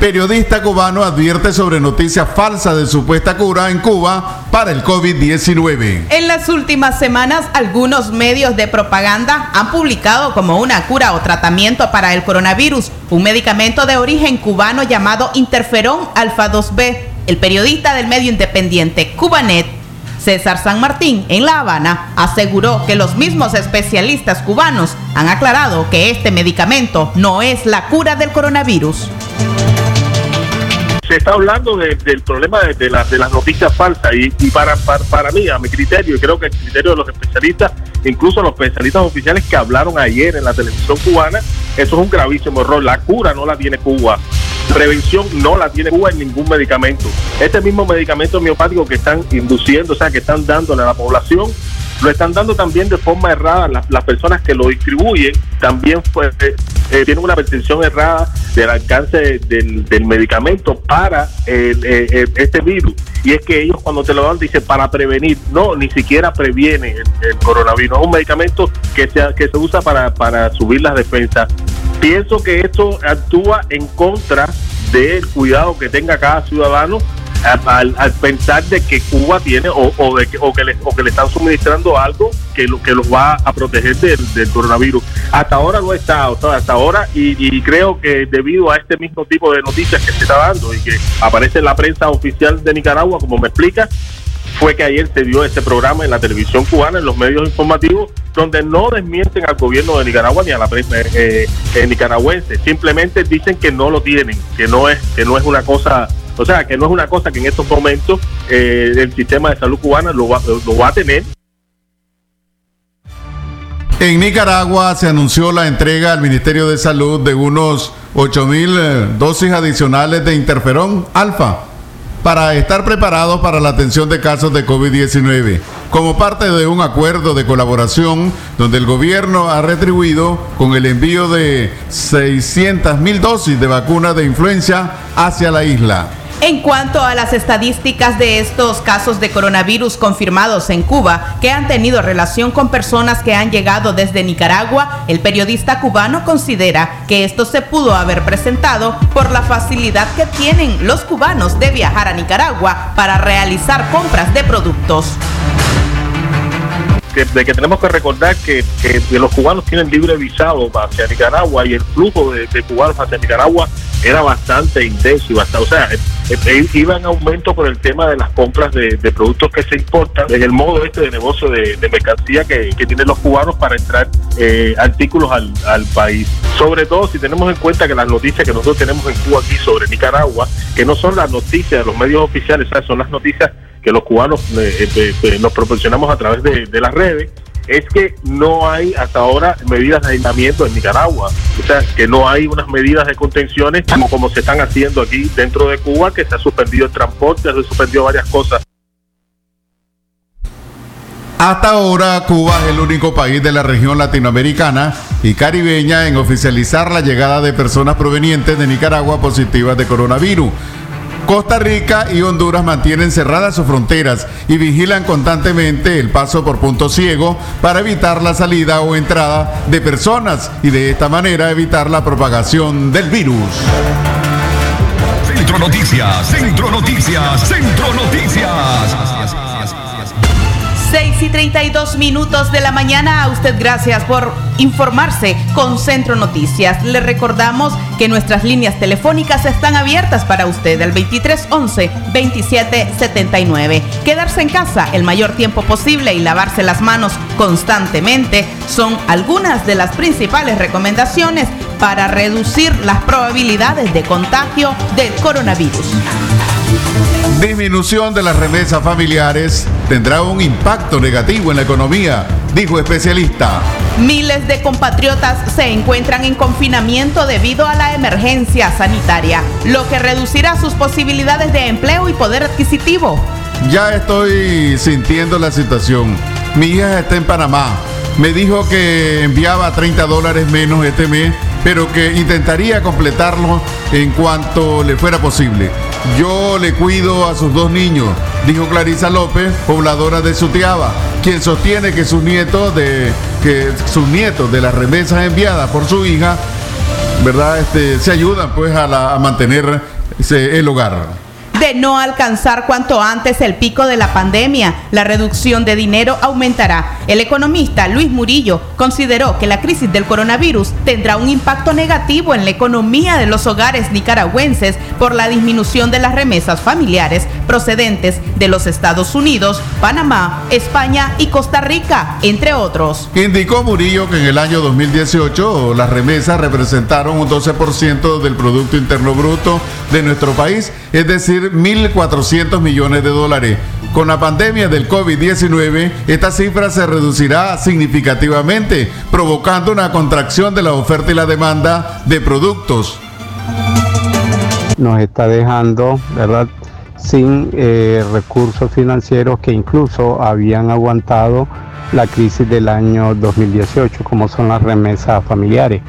Periodista 0.00 0.62
cubano 0.62 1.04
advierte 1.04 1.52
sobre 1.52 1.78
noticias 1.78 2.26
falsas 2.34 2.74
de 2.74 2.86
supuesta 2.86 3.36
cura 3.36 3.68
en 3.68 3.80
Cuba 3.80 4.46
para 4.50 4.70
el 4.72 4.82
COVID-19. 4.82 6.06
En 6.08 6.26
las 6.26 6.48
últimas 6.48 6.98
semanas, 6.98 7.44
algunos 7.52 8.10
medios 8.10 8.56
de 8.56 8.66
propaganda 8.66 9.50
han 9.52 9.70
publicado 9.70 10.32
como 10.32 10.58
una 10.58 10.86
cura 10.86 11.12
o 11.12 11.20
tratamiento 11.20 11.90
para 11.90 12.14
el 12.14 12.24
coronavirus 12.24 12.90
un 13.10 13.22
medicamento 13.22 13.84
de 13.84 13.98
origen 13.98 14.38
cubano 14.38 14.84
llamado 14.84 15.30
interferón 15.34 16.08
alfa 16.14 16.50
2B. 16.50 16.96
El 17.26 17.36
periodista 17.36 17.92
del 17.92 18.06
medio 18.06 18.30
independiente 18.30 19.12
Cubanet, 19.16 19.66
César 20.18 20.56
San 20.56 20.80
Martín, 20.80 21.26
en 21.28 21.44
La 21.44 21.60
Habana, 21.60 22.14
aseguró 22.16 22.86
que 22.86 22.94
los 22.94 23.16
mismos 23.16 23.52
especialistas 23.52 24.38
cubanos 24.38 24.92
han 25.14 25.28
aclarado 25.28 25.90
que 25.90 26.08
este 26.08 26.30
medicamento 26.30 27.12
no 27.16 27.42
es 27.42 27.66
la 27.66 27.88
cura 27.88 28.16
del 28.16 28.32
coronavirus. 28.32 29.10
Se 31.10 31.16
está 31.16 31.32
hablando 31.32 31.76
de- 31.76 31.96
del 31.96 32.20
problema 32.22 32.60
de, 32.60 32.74
de 32.74 32.88
de 32.88 33.18
las 33.18 33.32
noticias 33.32 33.74
falsas 33.74 34.12
y, 34.14 34.30
para, 34.50 34.76
para, 34.76 35.02
para 35.04 35.30
mí, 35.32 35.48
a 35.48 35.58
mi 35.58 35.68
criterio, 35.68 36.14
y 36.14 36.20
creo 36.20 36.38
que 36.38 36.46
el 36.46 36.52
criterio 36.52 36.92
de 36.92 36.96
los 36.98 37.08
especialistas, 37.08 37.72
incluso 38.04 38.40
los 38.42 38.52
especialistas 38.52 39.02
oficiales 39.02 39.44
que 39.44 39.56
hablaron 39.56 39.98
ayer 39.98 40.36
en 40.36 40.44
la 40.44 40.54
televisión 40.54 40.96
cubana, 40.98 41.40
eso 41.76 41.82
es 41.82 41.92
un 41.92 42.08
gravísimo 42.10 42.60
error. 42.60 42.82
La 42.82 42.98
cura 43.00 43.34
no 43.34 43.44
la 43.44 43.56
tiene 43.56 43.78
Cuba. 43.78 44.18
Prevención 44.72 45.26
no 45.42 45.56
la 45.56 45.70
tiene 45.70 45.90
Cuba 45.90 46.10
en 46.10 46.18
ningún 46.20 46.48
medicamento. 46.48 47.06
Este 47.40 47.60
mismo 47.60 47.84
medicamento 47.84 48.38
homeopático 48.38 48.86
que 48.86 48.94
están 48.94 49.24
induciendo, 49.32 49.94
o 49.94 49.96
sea, 49.96 50.10
que 50.12 50.18
están 50.18 50.46
dándole 50.46 50.82
a 50.82 50.86
la 50.86 50.94
población, 50.94 51.50
lo 52.02 52.10
están 52.10 52.32
dando 52.32 52.54
también 52.54 52.88
de 52.88 52.98
forma 52.98 53.32
errada. 53.32 53.66
Las, 53.66 53.90
las 53.90 54.04
personas 54.04 54.42
que 54.42 54.54
lo 54.54 54.68
distribuyen 54.68 55.32
también 55.58 56.00
fue, 56.12 56.30
eh, 56.90 57.04
tienen 57.04 57.22
una 57.22 57.34
percepción 57.34 57.82
errada 57.84 58.32
del 58.54 58.70
alcance 58.70 59.38
del, 59.38 59.84
del 59.84 60.04
medicamento 60.04 60.80
para 60.80 61.28
el, 61.46 61.84
eh, 61.84 62.06
eh, 62.10 62.26
este 62.36 62.60
virus. 62.60 62.94
Y 63.22 63.32
es 63.32 63.40
que 63.44 63.62
ellos 63.62 63.76
cuando 63.82 64.02
te 64.02 64.14
lo 64.14 64.22
dan 64.22 64.38
dicen 64.38 64.62
para 64.62 64.90
prevenir. 64.90 65.38
No, 65.52 65.76
ni 65.76 65.90
siquiera 65.90 66.32
previene 66.32 66.92
el, 66.92 67.28
el 67.28 67.36
coronavirus. 67.36 67.98
Es 67.98 68.04
un 68.04 68.10
medicamento 68.10 68.70
que 68.94 69.08
se, 69.08 69.22
que 69.36 69.48
se 69.48 69.56
usa 69.56 69.80
para, 69.82 70.12
para 70.14 70.52
subir 70.52 70.80
las 70.80 70.94
defensas. 70.94 71.48
Pienso 72.00 72.42
que 72.42 72.60
esto 72.60 72.98
actúa 73.06 73.60
en 73.68 73.86
contra 73.88 74.48
del 74.90 75.26
cuidado 75.28 75.78
que 75.78 75.88
tenga 75.88 76.18
cada 76.18 76.42
ciudadano 76.42 76.98
al, 77.44 78.12
pensar 78.20 78.62
de 78.64 78.80
que 78.80 79.00
Cuba 79.00 79.40
tiene 79.40 79.68
o, 79.68 79.92
o 79.96 80.16
de 80.16 80.26
que, 80.26 80.38
o, 80.40 80.52
que 80.52 80.64
le, 80.64 80.76
o 80.84 80.94
que 80.94 81.02
le 81.02 81.10
están 81.10 81.28
suministrando 81.28 81.98
algo 81.98 82.30
que 82.54 82.66
lo 82.66 82.82
que 82.82 82.94
los 82.94 83.12
va 83.12 83.34
a 83.34 83.52
proteger 83.52 83.96
del, 83.96 84.34
del 84.34 84.50
coronavirus. 84.50 85.02
Hasta 85.32 85.56
ahora 85.56 85.80
no 85.80 85.92
está, 85.92 86.30
o 86.30 86.50
hasta 86.50 86.72
ahora, 86.72 87.08
y, 87.14 87.36
y 87.38 87.62
creo 87.62 88.00
que 88.00 88.26
debido 88.26 88.70
a 88.70 88.76
este 88.76 88.96
mismo 88.96 89.24
tipo 89.24 89.52
de 89.52 89.62
noticias 89.62 90.04
que 90.04 90.12
se 90.12 90.22
está 90.22 90.36
dando 90.36 90.74
y 90.74 90.80
que 90.80 90.98
aparece 91.20 91.58
en 91.58 91.64
la 91.64 91.76
prensa 91.76 92.08
oficial 92.08 92.62
de 92.62 92.74
Nicaragua, 92.74 93.18
como 93.18 93.38
me 93.38 93.48
explica, 93.48 93.88
fue 94.58 94.76
que 94.76 94.82
ayer 94.82 95.08
se 95.12 95.24
dio 95.24 95.44
ese 95.44 95.62
programa 95.62 96.04
en 96.04 96.10
la 96.10 96.18
televisión 96.18 96.64
cubana, 96.64 96.98
en 96.98 97.04
los 97.04 97.16
medios 97.16 97.48
informativos, 97.48 98.10
donde 98.34 98.62
no 98.62 98.90
desmienten 98.90 99.44
al 99.48 99.56
gobierno 99.56 99.98
de 99.98 100.04
Nicaragua 100.04 100.42
ni 100.44 100.50
a 100.50 100.58
la 100.58 100.68
prensa 100.68 101.00
eh, 101.00 101.46
eh, 101.74 101.86
nicaragüense, 101.86 102.58
simplemente 102.58 103.24
dicen 103.24 103.56
que 103.56 103.72
no 103.72 103.90
lo 103.90 104.02
tienen, 104.02 104.38
que 104.56 104.68
no 104.68 104.88
es, 104.88 104.98
que 105.16 105.24
no 105.24 105.38
es 105.38 105.44
una 105.44 105.62
cosa, 105.62 106.08
o 106.40 106.46
sea, 106.46 106.66
que 106.66 106.78
no 106.78 106.86
es 106.86 106.90
una 106.90 107.06
cosa 107.06 107.30
que 107.30 107.38
en 107.38 107.46
estos 107.46 107.68
momentos 107.68 108.18
eh, 108.48 108.92
el 108.96 109.14
sistema 109.14 109.50
de 109.50 109.56
salud 109.58 109.78
cubana 109.78 110.10
lo 110.10 110.26
va, 110.26 110.40
lo 110.64 110.76
va 110.76 110.88
a 110.88 110.92
tener. 110.92 111.22
En 113.98 114.18
Nicaragua 114.18 114.94
se 114.94 115.06
anunció 115.06 115.52
la 115.52 115.66
entrega 115.66 116.14
al 116.14 116.22
Ministerio 116.22 116.66
de 116.66 116.78
Salud 116.78 117.20
de 117.20 117.34
unos 117.34 117.92
8 118.14 118.46
mil 118.46 118.74
eh, 118.78 119.06
dosis 119.18 119.52
adicionales 119.52 120.24
de 120.24 120.34
interferón 120.34 121.06
alfa 121.12 121.64
para 122.22 122.54
estar 122.54 122.86
preparados 122.86 123.40
para 123.40 123.60
la 123.60 123.70
atención 123.70 124.08
de 124.08 124.20
casos 124.20 124.52
de 124.54 124.66
COVID-19, 124.66 125.60
como 125.90 126.16
parte 126.16 126.50
de 126.50 126.66
un 126.66 126.80
acuerdo 126.80 127.34
de 127.34 127.44
colaboración 127.44 128.32
donde 128.56 128.78
el 128.78 128.86
gobierno 128.86 129.50
ha 129.50 129.60
retribuido 129.60 130.38
con 130.56 130.74
el 130.74 130.86
envío 130.86 131.28
de 131.28 131.70
600 131.90 132.98
mil 132.98 133.20
dosis 133.20 133.60
de 133.60 133.66
vacuna 133.66 134.14
de 134.14 134.24
influenza 134.24 134.92
hacia 135.16 135.50
la 135.50 135.64
isla. 135.64 136.19
En 136.42 136.62
cuanto 136.62 137.02
a 137.02 137.14
las 137.14 137.34
estadísticas 137.34 138.18
de 138.18 138.38
estos 138.38 138.80
casos 138.80 139.20
de 139.20 139.30
coronavirus 139.30 139.98
confirmados 139.98 140.70
en 140.70 140.82
Cuba 140.82 141.36
que 141.42 141.50
han 141.50 141.68
tenido 141.68 142.00
relación 142.00 142.50
con 142.50 142.70
personas 142.70 143.22
que 143.22 143.34
han 143.34 143.50
llegado 143.50 143.92
desde 143.92 144.24
Nicaragua, 144.24 145.04
el 145.06 145.20
periodista 145.20 145.80
cubano 145.80 146.24
considera 146.24 147.04
que 147.06 147.24
esto 147.24 147.44
se 147.44 147.60
pudo 147.60 147.94
haber 147.94 148.22
presentado 148.22 148.98
por 149.12 149.30
la 149.30 149.42
facilidad 149.42 150.08
que 150.16 150.24
tienen 150.24 150.86
los 150.86 151.02
cubanos 151.02 151.60
de 151.60 151.72
viajar 151.72 152.08
a 152.08 152.14
Nicaragua 152.14 152.94
para 152.96 153.18
realizar 153.18 153.90
compras 153.90 154.32
de 154.32 154.42
productos. 154.42 155.18
de 157.34 157.44
que 157.44 157.52
tenemos 157.52 157.78
que 157.80 157.88
recordar 157.88 158.34
que 158.36 158.64
los 159.10 159.30
cubanos 159.32 159.66
tienen 159.66 159.90
libre 159.90 160.16
visado 160.16 160.70
hacia 160.74 161.06
Nicaragua 161.06 161.66
y 161.66 161.74
el 161.74 161.82
flujo 161.82 162.32
de, 162.32 162.46
de 162.46 162.62
cubanos 162.62 162.98
hacia 162.98 163.18
Nicaragua 163.18 163.68
era 164.02 164.22
bastante 164.22 164.84
intenso 164.84 165.26
y 165.30 165.34
bastante, 165.34 165.66
o 165.66 165.68
sea, 165.68 165.88
eh, 165.92 165.98
eh, 166.46 166.66
iba 166.74 166.96
en 166.96 167.04
aumento 167.04 167.54
por 167.54 167.66
el 167.66 167.78
tema 167.78 168.08
de 168.08 168.16
las 168.16 168.30
compras 168.30 168.72
de, 168.72 168.96
productos 169.12 169.50
que 169.50 169.62
se 169.62 169.76
importan, 169.76 170.26
en 170.32 170.42
el 170.42 170.52
modo 170.52 170.84
este 170.84 171.02
de 171.02 171.10
negocio 171.10 171.50
de, 171.50 171.76
mercancía 171.90 172.44
que, 172.44 172.70
tienen 172.86 173.06
los 173.06 173.18
cubanos 173.18 173.56
para 173.56 173.76
entrar 173.76 174.08
eh, 174.38 174.74
artículos 174.78 175.30
al, 175.30 175.52
al 175.66 175.84
país. 175.86 176.28
Sobre 176.56 176.86
todo 176.86 177.06
si 177.08 177.18
tenemos 177.18 177.48
en 177.50 177.56
cuenta 177.56 177.86
que 177.86 177.94
las 177.94 178.08
noticias 178.08 178.44
que 178.44 178.52
nosotros 178.52 178.78
tenemos 178.78 179.06
en 179.06 179.14
Cuba 179.22 179.40
aquí 179.40 179.56
sobre 179.56 179.88
Nicaragua, 179.88 180.48
que 180.74 180.84
no 180.84 180.94
son 180.94 181.16
las 181.16 181.30
noticias 181.30 181.80
de 181.80 181.84
los 181.84 181.96
medios 181.96 182.22
oficiales, 182.22 182.68
son 182.86 182.98
las 182.98 183.10
noticias 183.10 183.50
que 183.82 183.92
los 183.92 184.02
cubanos 184.04 184.40
eh, 184.58 184.88
eh, 184.96 185.14
eh, 185.22 185.38
nos 185.40 185.52
proporcionamos 185.52 186.10
a 186.10 186.16
través 186.16 186.42
de 186.42 186.80
las 186.80 186.92
redes, 186.92 187.30
es 187.66 187.84
que 187.86 188.14
no 188.24 188.70
hay 188.70 188.94
hasta 188.94 189.20
ahora 189.20 189.56
medidas 189.68 190.02
de 190.02 190.12
aislamiento 190.12 190.66
en 190.66 190.74
Nicaragua. 190.74 191.30
O 191.62 191.66
sea, 191.66 191.80
que 191.96 192.08
no 192.08 192.28
hay 192.28 192.46
unas 192.46 192.68
medidas 192.68 193.06
de 193.06 193.14
contenciones 193.14 193.84
como, 193.90 194.08
como 194.08 194.28
se 194.28 194.40
están 194.40 194.60
haciendo 194.60 195.02
aquí 195.02 195.30
dentro 195.36 195.68
de 195.68 195.78
Cuba, 195.78 196.12
que 196.12 196.24
se 196.24 196.34
ha 196.34 196.38
suspendido 196.38 196.86
el 196.86 196.92
transporte, 196.92 197.42
se 197.42 197.50
ha 197.50 197.54
suspendido 197.54 198.04
varias 198.04 198.28
cosas. 198.28 198.62
Hasta 201.40 201.70
ahora, 201.70 202.22
Cuba 202.26 202.60
es 202.64 202.74
el 202.74 202.80
único 202.80 203.14
país 203.14 203.42
de 203.42 203.50
la 203.50 203.62
región 203.62 203.96
latinoamericana 203.96 204.92
y 205.22 205.32
caribeña 205.32 206.06
en 206.06 206.18
oficializar 206.18 206.90
la 206.90 207.00
llegada 207.00 207.40
de 207.40 207.54
personas 207.54 207.96
provenientes 207.96 208.58
de 208.58 208.66
Nicaragua 208.66 209.22
positivas 209.22 209.74
de 209.78 209.86
coronavirus. 209.86 210.50
Costa 211.30 211.60
Rica 211.60 212.08
y 212.12 212.22
Honduras 212.22 212.64
mantienen 212.64 213.12
cerradas 213.12 213.54
sus 213.54 213.64
fronteras 213.64 214.26
y 214.48 214.58
vigilan 214.58 215.04
constantemente 215.04 216.00
el 216.00 216.10
paso 216.10 216.44
por 216.44 216.58
punto 216.58 216.88
ciego 216.88 217.38
para 217.62 217.78
evitar 217.78 218.20
la 218.20 218.34
salida 218.34 218.80
o 218.80 218.96
entrada 218.96 219.62
de 219.68 219.80
personas 219.80 220.50
y 220.64 220.70
de 220.70 220.90
esta 220.90 221.08
manera 221.08 221.52
evitar 221.52 221.88
la 221.88 222.02
propagación 222.04 222.90
del 222.90 223.10
virus. 223.10 223.48
Centro 225.24 225.56
Noticias, 225.56 226.26
Centro 226.26 226.68
Noticias, 226.68 227.48
Centro 227.48 227.94
Noticias. 227.94 229.39
6 230.90 231.22
y 231.22 231.28
32 231.28 231.98
minutos 231.98 232.50
de 232.50 232.60
la 232.60 232.72
mañana. 232.72 233.22
A 233.22 233.28
usted 233.28 233.54
gracias 233.58 234.02
por 234.04 234.32
informarse 234.58 235.36
con 235.54 235.78
Centro 235.78 236.16
Noticias. 236.16 236.82
Le 236.82 236.98
recordamos 236.98 237.72
que 237.96 238.08
nuestras 238.08 238.42
líneas 238.42 238.80
telefónicas 238.80 239.44
están 239.44 239.76
abiertas 239.76 240.24
para 240.24 240.46
usted 240.46 240.82
al 240.82 240.92
2311-2779. 240.94 243.82
Quedarse 244.04 244.42
en 244.42 244.48
casa 244.48 244.88
el 244.92 245.04
mayor 245.04 245.36
tiempo 245.36 245.62
posible 245.62 246.12
y 246.12 246.18
lavarse 246.18 246.64
las 246.64 246.80
manos 246.80 247.12
constantemente 247.36 248.44
son 248.68 248.98
algunas 249.06 249.64
de 249.66 249.76
las 249.76 249.94
principales 249.94 250.58
recomendaciones 250.58 251.46
para 251.78 252.08
reducir 252.08 252.74
las 252.84 253.00
probabilidades 253.04 253.94
de 253.94 254.02
contagio 254.02 254.74
del 254.96 255.14
coronavirus. 255.22 255.86
Disminución 257.40 258.12
de 258.12 258.22
las 258.22 258.36
remesas 258.36 258.82
familiares 258.82 259.66
tendrá 259.88 260.20
un 260.22 260.42
impacto 260.42 261.00
negativo 261.00 261.50
en 261.50 261.56
la 261.56 261.62
economía, 261.62 262.26
dijo 262.54 262.78
especialista. 262.78 263.62
Miles 263.98 264.46
de 264.46 264.60
compatriotas 264.60 265.50
se 265.54 265.72
encuentran 265.72 266.24
en 266.24 266.34
confinamiento 266.34 267.26
debido 267.26 267.66
a 267.66 267.74
la 267.74 267.94
emergencia 267.94 268.70
sanitaria, 268.76 269.42
lo 269.64 269.88
que 269.88 269.98
reducirá 269.98 270.60
sus 270.60 270.74
posibilidades 270.74 271.52
de 271.52 271.68
empleo 271.68 272.08
y 272.10 272.12
poder 272.12 272.44
adquisitivo. 272.44 273.18
Ya 273.70 273.94
estoy 273.94 274.76
sintiendo 274.78 275.38
la 275.38 275.50
situación. 275.50 276.16
Mi 276.56 276.66
hija 276.66 276.98
está 276.98 277.16
en 277.16 277.24
Panamá. 277.24 277.76
Me 278.18 278.32
dijo 278.32 278.68
que 278.68 279.22
enviaba 279.22 279.72
30 279.72 280.06
dólares 280.06 280.50
menos 280.50 280.84
este 280.84 281.06
mes, 281.06 281.32
pero 281.64 281.90
que 281.92 282.12
intentaría 282.12 282.82
completarlo 282.82 283.62
en 283.92 284.10
cuanto 284.10 284.82
le 284.82 284.96
fuera 284.96 285.18
posible. 285.18 285.70
Yo 286.18 286.58
le 286.58 286.74
cuido 286.74 287.28
a 287.28 287.34
sus 287.34 287.52
dos 287.52 287.70
niños, 287.70 288.08
dijo 288.46 288.66
Clarisa 288.68 289.10
López, 289.10 289.52
pobladora 289.66 290.20
de 290.20 290.34
Sutiaba, 290.34 290.92
quien 291.22 291.42
sostiene 291.42 291.92
que 291.92 292.04
sus 292.04 292.22
nietos 292.22 292.74
de 292.74 293.12
que 293.42 293.72
sus 293.86 294.06
nietos 294.08 294.50
de 294.52 294.60
las 294.60 294.74
remesas 294.74 295.24
enviadas 295.24 295.70
por 295.70 295.86
su 295.86 296.04
hija, 296.04 296.36
¿verdad? 297.24 297.58
Este, 297.58 297.98
se 297.98 298.12
ayudan 298.12 298.54
pues 298.54 298.74
a, 298.74 299.18
mantener 299.18 299.80
el 300.30 300.68
hogar. 300.68 301.29
De 301.60 301.74
no 301.74 301.98
alcanzar 301.98 302.64
cuanto 302.66 303.02
antes 303.02 303.42
el 303.42 303.54
pico 303.54 303.86
de 303.86 303.98
la 303.98 304.14
pandemia, 304.14 304.74
la 304.92 305.04
reducción 305.04 305.66
de 305.66 305.76
dinero 305.76 306.16
aumentará. 306.22 307.00
El 307.06 307.20
economista 307.20 307.86
Luis 307.86 308.08
Murillo 308.08 308.62
consideró 308.76 309.38
que 309.38 309.46
la 309.46 309.60
crisis 309.60 309.92
del 309.92 310.06
coronavirus 310.06 310.72
tendrá 310.86 311.18
un 311.18 311.28
impacto 311.28 311.74
negativo 311.74 312.34
en 312.34 312.44
la 312.44 312.50
economía 312.50 313.18
de 313.18 313.26
los 313.26 313.46
hogares 313.46 313.92
nicaragüenses 313.92 314.76
por 314.98 315.14
la 315.14 315.28
disminución 315.28 315.90
de 315.90 315.98
las 315.98 316.14
remesas 316.14 316.62
familiares 316.62 317.26
procedentes 317.46 318.16
de 318.36 318.48
los 318.48 318.66
Estados 318.66 319.14
Unidos, 319.14 319.60
Panamá, 319.82 320.44
España 320.48 321.14
y 321.18 321.26
Costa 321.26 321.60
Rica, 321.60 322.16
entre 322.22 322.54
otros. 322.54 323.10
Indicó 323.14 323.64
Murillo 323.64 324.08
que 324.08 324.16
en 324.16 324.24
el 324.24 324.38
año 324.38 324.60
2018 324.60 325.74
las 325.74 325.90
remesas 325.90 326.40
representaron 326.40 327.18
un 327.18 327.28
12% 327.28 328.22
del 328.22 328.34
Producto 328.34 328.78
Interno 328.78 329.14
Bruto 329.14 329.60
de 329.92 330.02
nuestro 330.02 330.32
país, 330.32 330.72
es 330.92 331.06
decir, 331.06 331.49
1.400 331.52 332.60
millones 332.60 333.02
de 333.02 333.10
dólares. 333.10 333.58
Con 333.92 334.08
la 334.08 334.20
pandemia 334.20 334.68
del 334.68 334.88
COVID-19, 334.88 335.90
esta 336.06 336.30
cifra 336.30 336.70
se 336.70 336.86
reducirá 336.86 337.58
significativamente, 337.58 338.90
provocando 339.10 339.72
una 339.72 339.90
contracción 339.90 340.54
de 340.54 340.62
la 340.62 340.72
oferta 340.72 341.10
y 341.10 341.14
la 341.14 341.26
demanda 341.26 342.02
de 342.06 342.20
productos. 342.20 342.98
nos 344.78 345.00
está 345.00 345.28
dejando, 345.28 346.00
¿verdad? 346.16 346.48
Sin 346.96 347.50
eh, 347.52 348.04
recursos 348.12 348.70
financieros 348.70 349.40
que 349.40 349.52
incluso 349.52 350.22
habían 350.22 350.70
aguantado 350.70 351.48
la 351.92 352.06
crisis 352.06 352.48
del 352.48 352.68
año 352.68 353.14
2018, 353.14 354.04
como 354.04 354.28
son 354.28 354.48
las 354.48 354.62
remesas 354.62 355.24
familiares. 355.24 355.82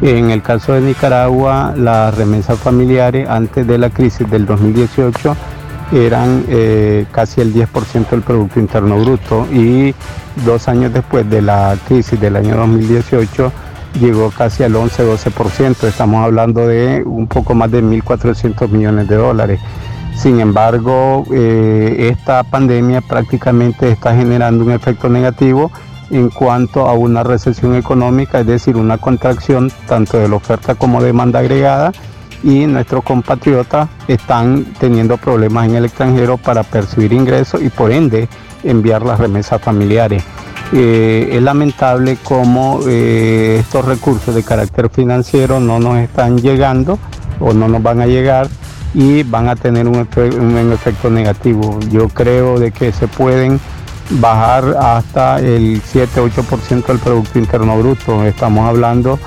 En 0.00 0.30
el 0.30 0.42
caso 0.42 0.72
de 0.72 0.80
Nicaragua, 0.80 1.74
las 1.76 2.14
remesas 2.16 2.58
familiares 2.58 3.28
antes 3.28 3.66
de 3.66 3.78
la 3.78 3.90
crisis 3.90 4.28
del 4.28 4.44
2018 4.44 5.36
eran 5.92 6.44
eh, 6.48 7.06
casi 7.12 7.40
el 7.40 7.54
10% 7.54 8.10
del 8.10 8.22
Producto 8.22 8.58
Interno 8.58 8.98
Bruto 8.98 9.46
y 9.52 9.94
dos 10.44 10.68
años 10.68 10.92
después 10.92 11.28
de 11.30 11.42
la 11.42 11.76
crisis 11.86 12.20
del 12.20 12.36
año 12.36 12.56
2018 12.56 13.52
llegó 14.00 14.30
casi 14.30 14.64
al 14.64 14.74
11-12%. 14.74 15.86
Estamos 15.86 16.24
hablando 16.24 16.66
de 16.66 17.02
un 17.04 17.26
poco 17.26 17.54
más 17.54 17.70
de 17.70 17.82
1.400 17.82 18.68
millones 18.68 19.08
de 19.08 19.16
dólares. 19.16 19.60
Sin 20.16 20.40
embargo, 20.40 21.24
eh, 21.32 22.08
esta 22.10 22.42
pandemia 22.44 23.00
prácticamente 23.00 23.90
está 23.90 24.14
generando 24.14 24.64
un 24.64 24.72
efecto 24.72 25.08
negativo 25.08 25.70
en 26.14 26.30
cuanto 26.30 26.88
a 26.88 26.92
una 26.92 27.24
recesión 27.24 27.74
económica, 27.74 28.38
es 28.38 28.46
decir, 28.46 28.76
una 28.76 28.98
contracción 28.98 29.72
tanto 29.88 30.16
de 30.16 30.28
la 30.28 30.36
oferta 30.36 30.76
como 30.76 31.02
demanda 31.02 31.40
agregada 31.40 31.90
y 32.44 32.66
nuestros 32.66 33.02
compatriotas 33.02 33.88
están 34.06 34.64
teniendo 34.78 35.16
problemas 35.16 35.68
en 35.68 35.74
el 35.74 35.86
extranjero 35.86 36.36
para 36.36 36.62
percibir 36.62 37.12
ingresos 37.12 37.60
y 37.62 37.68
por 37.68 37.90
ende 37.90 38.28
enviar 38.62 39.02
las 39.02 39.18
remesas 39.18 39.60
familiares. 39.60 40.22
Eh, 40.72 41.30
es 41.32 41.42
lamentable 41.42 42.16
cómo 42.22 42.78
eh, 42.86 43.56
estos 43.58 43.84
recursos 43.84 44.34
de 44.36 44.44
carácter 44.44 44.90
financiero 44.90 45.58
no 45.58 45.80
nos 45.80 45.98
están 45.98 46.38
llegando 46.38 46.96
o 47.40 47.52
no 47.52 47.66
nos 47.66 47.82
van 47.82 48.00
a 48.00 48.06
llegar 48.06 48.48
y 48.94 49.24
van 49.24 49.48
a 49.48 49.56
tener 49.56 49.88
un, 49.88 50.06
un 50.16 50.72
efecto 50.72 51.10
negativo. 51.10 51.80
Yo 51.90 52.08
creo 52.08 52.60
de 52.60 52.70
que 52.70 52.92
se 52.92 53.08
pueden 53.08 53.58
bajar 54.10 54.76
hasta 54.78 55.38
el 55.38 55.82
7-8% 55.82 56.86
del 56.86 56.98
Producto 56.98 57.38
Interno 57.38 57.78
Bruto. 57.78 58.24
Estamos 58.24 58.68
hablando 58.68 59.18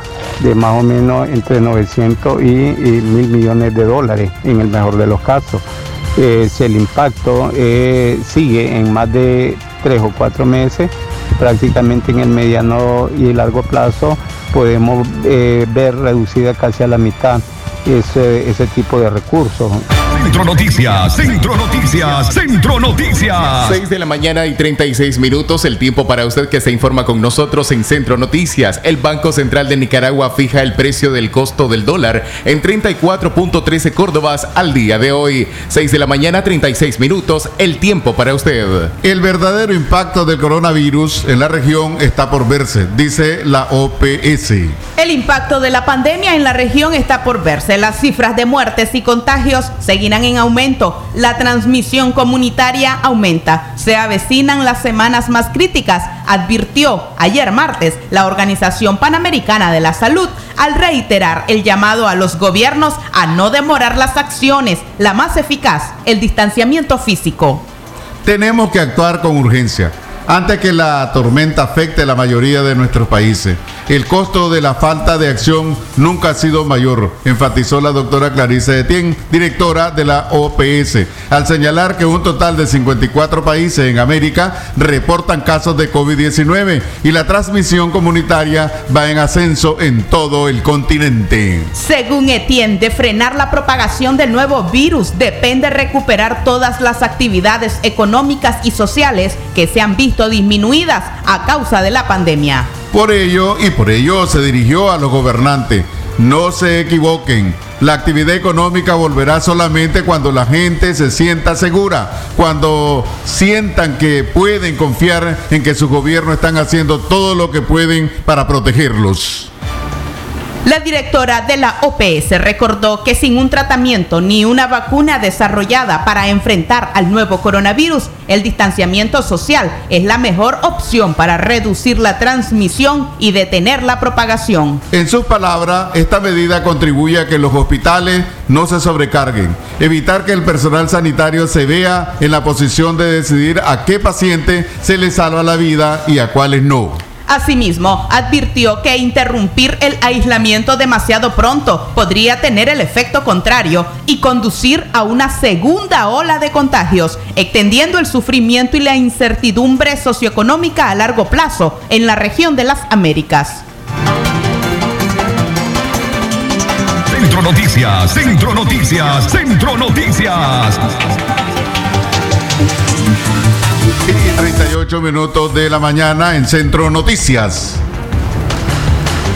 de 0.41 0.55
más 0.55 0.79
o 0.79 0.83
menos 0.83 1.27
entre 1.29 1.59
900 1.61 2.41
y, 2.41 2.45
y 2.45 3.01
1.000 3.01 3.03
millones 3.27 3.73
de 3.73 3.83
dólares 3.83 4.31
en 4.43 4.61
el 4.61 4.67
mejor 4.67 4.97
de 4.97 5.07
los 5.07 5.21
casos. 5.21 5.61
Eh, 6.17 6.49
si 6.51 6.63
el 6.63 6.75
impacto 6.75 7.51
eh, 7.55 8.19
sigue 8.25 8.75
en 8.75 8.91
más 8.91 9.11
de 9.13 9.55
tres 9.83 10.01
o 10.01 10.11
cuatro 10.17 10.47
meses, 10.47 10.89
prácticamente 11.37 12.11
en 12.11 12.19
el 12.19 12.29
mediano 12.29 13.07
y 13.15 13.33
largo 13.33 13.61
plazo 13.61 14.17
podemos 14.51 15.07
eh, 15.23 15.67
ver 15.69 15.95
reducida 15.95 16.55
casi 16.55 16.81
a 16.81 16.87
la 16.87 16.97
mitad 16.97 17.39
ese, 17.85 18.49
ese 18.49 18.65
tipo 18.65 18.99
de 18.99 19.11
recursos. 19.11 19.71
Centro 20.23 20.43
Noticias, 20.43 21.15
Centro 21.15 21.55
Noticias, 21.55 22.33
Centro 22.33 22.79
Noticias. 22.79 23.67
6 23.69 23.89
de 23.89 23.99
la 23.99 24.07
mañana 24.07 24.47
y 24.47 24.55
36 24.55 25.19
minutos, 25.19 25.63
el 25.63 25.77
tiempo 25.77 26.07
para 26.07 26.25
usted 26.25 26.49
que 26.49 26.59
se 26.59 26.71
informa 26.71 27.05
con 27.05 27.21
nosotros 27.21 27.71
en 27.71 27.83
Centro 27.83 28.17
Noticias. 28.17 28.81
El 28.83 28.97
Banco 28.97 29.31
Central 29.31 29.69
de 29.69 29.77
Nicaragua 29.77 30.31
fija 30.31 30.63
el 30.63 30.73
precio 30.73 31.11
del 31.11 31.29
costo 31.29 31.67
del 31.67 31.85
dólar 31.85 32.25
en 32.45 32.63
34.13 32.63 33.93
córdobas 33.93 34.47
al 34.55 34.73
día 34.73 34.97
de 34.97 35.11
hoy. 35.11 35.47
6 35.69 35.91
de 35.91 35.99
la 35.99 36.07
mañana, 36.07 36.43
36 36.43 36.99
minutos, 36.99 37.49
el 37.59 37.77
tiempo 37.77 38.15
para 38.15 38.33
usted. 38.33 38.89
El 39.03 39.21
verdadero 39.21 39.73
impacto 39.73 40.25
del 40.25 40.39
coronavirus 40.39 41.25
en 41.27 41.39
la 41.39 41.47
región 41.47 41.97
está 42.01 42.31
por 42.31 42.47
verse, 42.47 42.87
dice 42.95 43.45
la 43.45 43.67
OPS. 43.69 44.51
El 44.97 45.11
impacto 45.11 45.59
de 45.59 45.69
la 45.69 45.85
pandemia 45.85 46.35
en 46.35 46.43
la 46.43 46.53
región 46.53 46.95
está 46.95 47.23
por 47.23 47.43
verse. 47.43 47.77
Las 47.77 47.99
cifras 47.99 48.35
de 48.35 48.45
muertes 48.45 48.95
y 48.95 49.03
contagios 49.03 49.71
seguirán 49.79 50.06
en 50.15 50.37
aumento. 50.37 51.03
La 51.13 51.37
transmisión 51.37 52.11
comunitaria 52.11 52.93
aumenta. 52.93 53.73
Se 53.75 53.95
avecinan 53.95 54.65
las 54.65 54.81
semanas 54.81 55.29
más 55.29 55.47
críticas, 55.49 56.03
advirtió 56.25 57.03
ayer 57.17 57.51
martes 57.51 57.95
la 58.11 58.25
Organización 58.25 58.97
Panamericana 58.97 59.71
de 59.71 59.79
la 59.79 59.93
Salud 59.93 60.29
al 60.57 60.75
reiterar 60.75 61.45
el 61.47 61.63
llamado 61.63 62.07
a 62.07 62.15
los 62.15 62.37
gobiernos 62.37 62.93
a 63.13 63.27
no 63.27 63.49
demorar 63.49 63.97
las 63.97 64.17
acciones, 64.17 64.79
la 64.97 65.13
más 65.13 65.37
eficaz, 65.37 65.91
el 66.05 66.19
distanciamiento 66.19 66.97
físico. 66.97 67.61
Tenemos 68.25 68.71
que 68.71 68.79
actuar 68.79 69.21
con 69.21 69.37
urgencia 69.37 69.91
antes 70.27 70.59
que 70.59 70.73
la 70.73 71.11
tormenta 71.13 71.63
afecte 71.63 72.01
a 72.01 72.05
la 72.05 72.15
mayoría 72.15 72.61
de 72.61 72.75
nuestros 72.75 73.07
países. 73.07 73.57
El 73.87 74.05
costo 74.05 74.49
de 74.49 74.59
la 74.59 74.75
falta 74.75 75.17
de 75.17 75.29
acción 75.29 75.77
nunca 75.95 76.31
ha 76.31 76.33
sido 76.33 76.65
mayor, 76.65 77.13
enfatizó 77.23 77.79
la 77.79 77.91
doctora 77.91 78.33
Clarice 78.33 78.79
Etienne, 78.81 79.15
directora 79.31 79.91
de 79.91 80.03
la 80.03 80.27
OPS, 80.31 81.07
al 81.29 81.47
señalar 81.47 81.97
que 81.97 82.05
un 82.05 82.21
total 82.21 82.57
de 82.57 82.67
54 82.67 83.45
países 83.45 83.89
en 83.89 83.99
América 83.99 84.71
reportan 84.75 85.41
casos 85.41 85.77
de 85.77 85.91
COVID-19 85.91 86.81
y 87.05 87.11
la 87.11 87.25
transmisión 87.25 87.91
comunitaria 87.91 88.85
va 88.95 89.09
en 89.09 89.19
ascenso 89.19 89.79
en 89.79 90.03
todo 90.03 90.49
el 90.49 90.61
continente. 90.61 91.63
Según 91.71 92.27
Etienne, 92.27 92.79
de 92.79 92.91
frenar 92.91 93.35
la 93.35 93.49
propagación 93.49 94.17
del 94.17 94.33
nuevo 94.33 94.63
virus 94.63 95.17
depende 95.17 95.69
recuperar 95.69 96.43
todas 96.43 96.81
las 96.81 97.03
actividades 97.03 97.79
económicas 97.83 98.57
y 98.65 98.71
sociales 98.71 99.37
que 99.55 99.67
se 99.67 99.79
han 99.79 99.95
visto 99.95 100.16
disminuidas 100.25 101.03
a 101.25 101.45
causa 101.45 101.81
de 101.81 101.91
la 101.91 102.07
pandemia. 102.07 102.65
Por 102.91 103.11
ello, 103.11 103.57
y 103.59 103.69
por 103.69 103.89
ello 103.89 104.25
se 104.25 104.41
dirigió 104.41 104.91
a 104.91 104.97
los 104.97 105.11
gobernantes, 105.11 105.85
no 106.17 106.51
se 106.51 106.79
equivoquen. 106.79 107.53
La 107.79 107.93
actividad 107.93 108.35
económica 108.35 108.95
volverá 108.95 109.39
solamente 109.39 110.01
cuando 110.01 110.31
la 110.31 110.47
gente 110.47 110.95
se 110.95 111.11
sienta 111.11 111.55
segura, 111.55 112.09
cuando 112.35 113.05
sientan 113.23 113.99
que 113.99 114.23
pueden 114.23 114.75
confiar 114.77 115.37
en 115.51 115.61
que 115.61 115.75
sus 115.75 115.87
gobiernos 115.87 116.33
están 116.35 116.57
haciendo 116.57 116.97
todo 116.99 117.35
lo 117.35 117.51
que 117.51 117.61
pueden 117.61 118.11
para 118.25 118.47
protegerlos. 118.47 119.51
La 120.67 120.81
directora 120.81 121.43
de 121.47 121.55
la 121.55 121.77
OPS 121.79 122.41
recordó 122.41 123.01
que 123.05 123.15
sin 123.15 123.37
un 123.37 123.49
tratamiento 123.49 124.19
ni 124.19 124.43
una 124.43 124.67
vacuna 124.67 125.17
desarrollada 125.17 126.03
para 126.03 126.27
enfrentar 126.27 126.91
al 126.93 127.09
nuevo 127.09 127.39
coronavirus, 127.39 128.09
el 128.27 128.43
distanciamiento 128.43 129.21
social 129.21 129.71
es 129.89 130.03
la 130.03 130.17
mejor 130.17 130.57
opción 130.63 131.13
para 131.13 131.37
reducir 131.37 131.99
la 131.99 132.19
transmisión 132.19 133.07
y 133.17 133.31
detener 133.31 133.81
la 133.81 134.01
propagación. 134.01 134.81
En 134.91 135.07
sus 135.07 135.23
palabras, 135.23 135.91
esta 135.93 136.19
medida 136.19 136.63
contribuye 136.63 137.17
a 137.17 137.27
que 137.27 137.37
los 137.37 137.53
hospitales 137.53 138.25
no 138.49 138.67
se 138.67 138.81
sobrecarguen, 138.81 139.55
evitar 139.79 140.25
que 140.25 140.33
el 140.33 140.43
personal 140.43 140.89
sanitario 140.89 141.47
se 141.47 141.65
vea 141.65 142.15
en 142.19 142.31
la 142.31 142.43
posición 142.43 142.97
de 142.97 143.05
decidir 143.05 143.61
a 143.65 143.85
qué 143.85 144.01
paciente 144.01 144.69
se 144.81 144.97
le 144.97 145.11
salva 145.11 145.43
la 145.43 145.55
vida 145.55 146.03
y 146.07 146.19
a 146.19 146.33
cuáles 146.33 146.61
no. 146.61 147.06
Asimismo, 147.27 148.07
advirtió 148.09 148.81
que 148.81 148.95
interrumpir 148.95 149.77
el 149.81 149.97
aislamiento 150.01 150.77
demasiado 150.77 151.35
pronto 151.35 151.91
podría 151.93 152.39
tener 152.39 152.69
el 152.69 152.79
efecto 152.79 153.25
contrario 153.25 153.85
y 154.05 154.19
conducir 154.19 154.85
a 154.93 155.03
una 155.03 155.29
segunda 155.29 156.07
ola 156.07 156.39
de 156.39 156.51
contagios, 156.51 157.19
extendiendo 157.35 157.99
el 157.99 158.05
sufrimiento 158.05 158.77
y 158.77 158.79
la 158.79 158.95
incertidumbre 158.95 159.97
socioeconómica 159.97 160.89
a 160.89 160.95
largo 160.95 161.29
plazo 161.29 161.79
en 161.89 162.07
la 162.07 162.15
región 162.15 162.55
de 162.55 162.63
las 162.63 162.79
Américas. 162.89 163.63
Centro 167.11 167.41
Noticias, 167.41 168.13
Centro 168.13 168.53
Noticias, 168.53 169.31
Centro 169.31 169.77
Noticias. 169.77 170.79
Y 174.05 174.37
38 174.37 175.01
minutos 175.01 175.53
de 175.53 175.69
la 175.69 175.79
mañana 175.79 176.35
en 176.35 176.45
Centro 176.45 176.89
Noticias. 176.89 177.77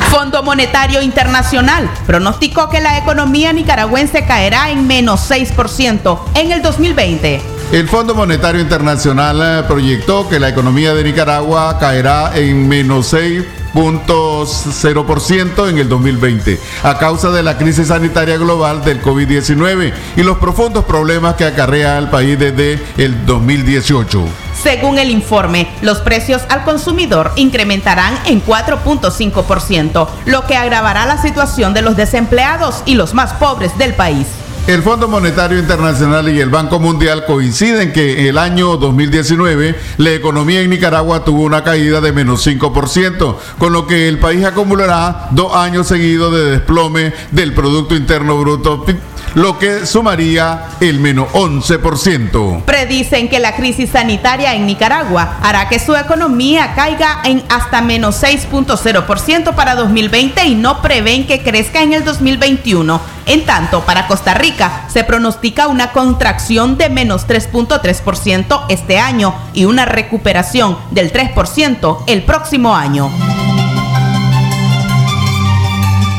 Fondo 0.09 0.43
Monetario 0.43 1.01
Internacional 1.01 1.89
pronosticó 2.05 2.69
que 2.69 2.81
la 2.81 2.97
economía 2.97 3.53
nicaragüense 3.53 4.25
caerá 4.25 4.69
en 4.69 4.85
menos 4.85 5.31
6% 5.31 6.19
en 6.35 6.51
el 6.51 6.61
2020. 6.61 7.41
El 7.71 7.87
Fondo 7.87 8.13
Monetario 8.13 8.59
Internacional 8.59 9.39
eh, 9.41 9.63
proyectó 9.65 10.27
que 10.27 10.41
la 10.41 10.49
economía 10.49 10.93
de 10.93 11.05
Nicaragua 11.05 11.79
caerá 11.79 12.37
en 12.37 12.67
menos 12.67 13.13
6.0% 13.13 15.69
en 15.69 15.77
el 15.77 15.87
2020 15.87 16.59
a 16.83 16.97
causa 16.97 17.31
de 17.31 17.43
la 17.43 17.57
crisis 17.57 17.87
sanitaria 17.87 18.35
global 18.35 18.83
del 18.83 19.01
COVID-19 19.01 19.93
y 20.17 20.23
los 20.23 20.39
profundos 20.39 20.83
problemas 20.83 21.35
que 21.35 21.45
acarrea 21.45 21.97
al 21.97 22.09
país 22.09 22.37
desde 22.37 22.77
el 22.97 23.25
2018. 23.25 24.40
Según 24.63 24.99
el 24.99 25.09
informe, 25.09 25.67
los 25.81 25.99
precios 26.01 26.43
al 26.49 26.63
consumidor 26.63 27.31
incrementarán 27.35 28.13
en 28.25 28.43
4.5%, 28.45 30.07
lo 30.25 30.45
que 30.45 30.55
agravará 30.55 31.07
la 31.07 31.19
situación 31.19 31.73
de 31.73 31.81
los 31.81 31.97
desempleados 31.97 32.83
y 32.85 32.93
los 32.93 33.15
más 33.15 33.33
pobres 33.33 33.75
del 33.79 33.95
país. 33.95 34.27
El 34.67 34.83
Fondo 34.83 35.07
Monetario 35.07 35.57
Internacional 35.57 36.29
y 36.29 36.39
el 36.39 36.49
Banco 36.49 36.79
Mundial 36.79 37.25
coinciden 37.25 37.91
que 37.91 38.29
el 38.29 38.37
año 38.37 38.77
2019 38.77 39.75
la 39.97 40.11
economía 40.11 40.61
en 40.61 40.69
Nicaragua 40.69 41.25
tuvo 41.25 41.41
una 41.41 41.63
caída 41.63 41.99
de 41.99 42.11
menos 42.11 42.45
5%, 42.45 43.37
con 43.57 43.73
lo 43.73 43.87
que 43.87 44.07
el 44.07 44.19
país 44.19 44.45
acumulará 44.45 45.29
dos 45.31 45.55
años 45.55 45.87
seguidos 45.87 46.31
de 46.35 46.51
desplome 46.51 47.11
del 47.31 47.55
Producto 47.55 47.95
Interno 47.95 48.37
Bruto 48.37 48.85
lo 49.33 49.57
que 49.57 49.85
sumaría 49.85 50.67
el 50.79 50.99
menos 50.99 51.29
11%. 51.33 52.63
Predicen 52.63 53.29
que 53.29 53.39
la 53.39 53.55
crisis 53.55 53.91
sanitaria 53.91 54.53
en 54.55 54.65
Nicaragua 54.65 55.37
hará 55.41 55.69
que 55.69 55.79
su 55.79 55.95
economía 55.95 56.73
caiga 56.75 57.21
en 57.23 57.43
hasta 57.49 57.81
menos 57.81 58.21
6.0% 58.21 59.55
para 59.55 59.75
2020 59.75 60.45
y 60.45 60.55
no 60.55 60.81
prevén 60.81 61.27
que 61.27 61.41
crezca 61.41 61.81
en 61.81 61.93
el 61.93 62.03
2021. 62.03 63.01
En 63.25 63.45
tanto, 63.45 63.81
para 63.81 64.07
Costa 64.07 64.33
Rica 64.33 64.85
se 64.89 65.03
pronostica 65.03 65.67
una 65.67 65.91
contracción 65.91 66.77
de 66.77 66.89
menos 66.89 67.27
3.3% 67.27 68.65
este 68.69 68.99
año 68.99 69.33
y 69.53 69.65
una 69.65 69.85
recuperación 69.85 70.77
del 70.91 71.13
3% 71.13 72.03
el 72.07 72.23
próximo 72.23 72.75
año. 72.75 73.11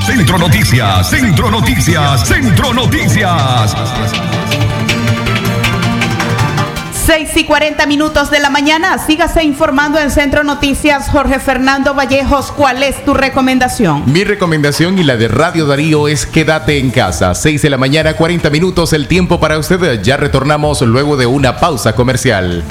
Centro 0.05 0.37
Noticias, 0.37 1.11
Centro 1.11 1.51
Noticias, 1.51 2.27
Centro 2.27 2.75
Noticias. 2.75 3.75
6 7.07 7.37
y 7.37 7.45
40 7.45 7.87
minutos 7.87 8.31
de 8.31 8.41
la 8.41 8.51
mañana, 8.51 8.99
sígase 8.99 9.45
informando 9.45 10.01
en 10.01 10.11
Centro 10.11 10.43
Noticias. 10.43 11.09
Jorge 11.09 11.39
Fernando 11.39 11.95
Vallejos, 11.95 12.51
¿cuál 12.51 12.83
es 12.83 13.05
tu 13.05 13.15
recomendación? 13.15 14.03
Mi 14.11 14.25
recomendación 14.25 14.99
y 14.99 15.05
la 15.05 15.17
de 15.17 15.29
Radio 15.29 15.67
Darío 15.67 16.09
es 16.09 16.27
quédate 16.27 16.79
en 16.79 16.91
casa. 16.91 17.35
6 17.35 17.63
de 17.63 17.71
la 17.71 17.79
mañana, 17.79 18.15
40 18.15 18.51
minutos, 18.51 18.93
el 18.93 19.07
tiempo 19.07 19.39
para 19.39 19.59
usted. 19.59 20.03
Ya 20.03 20.17
retornamos 20.17 20.83
luego 20.83 21.17
de 21.17 21.27
una 21.27 21.59
pausa 21.59 21.95
comercial. 21.95 22.65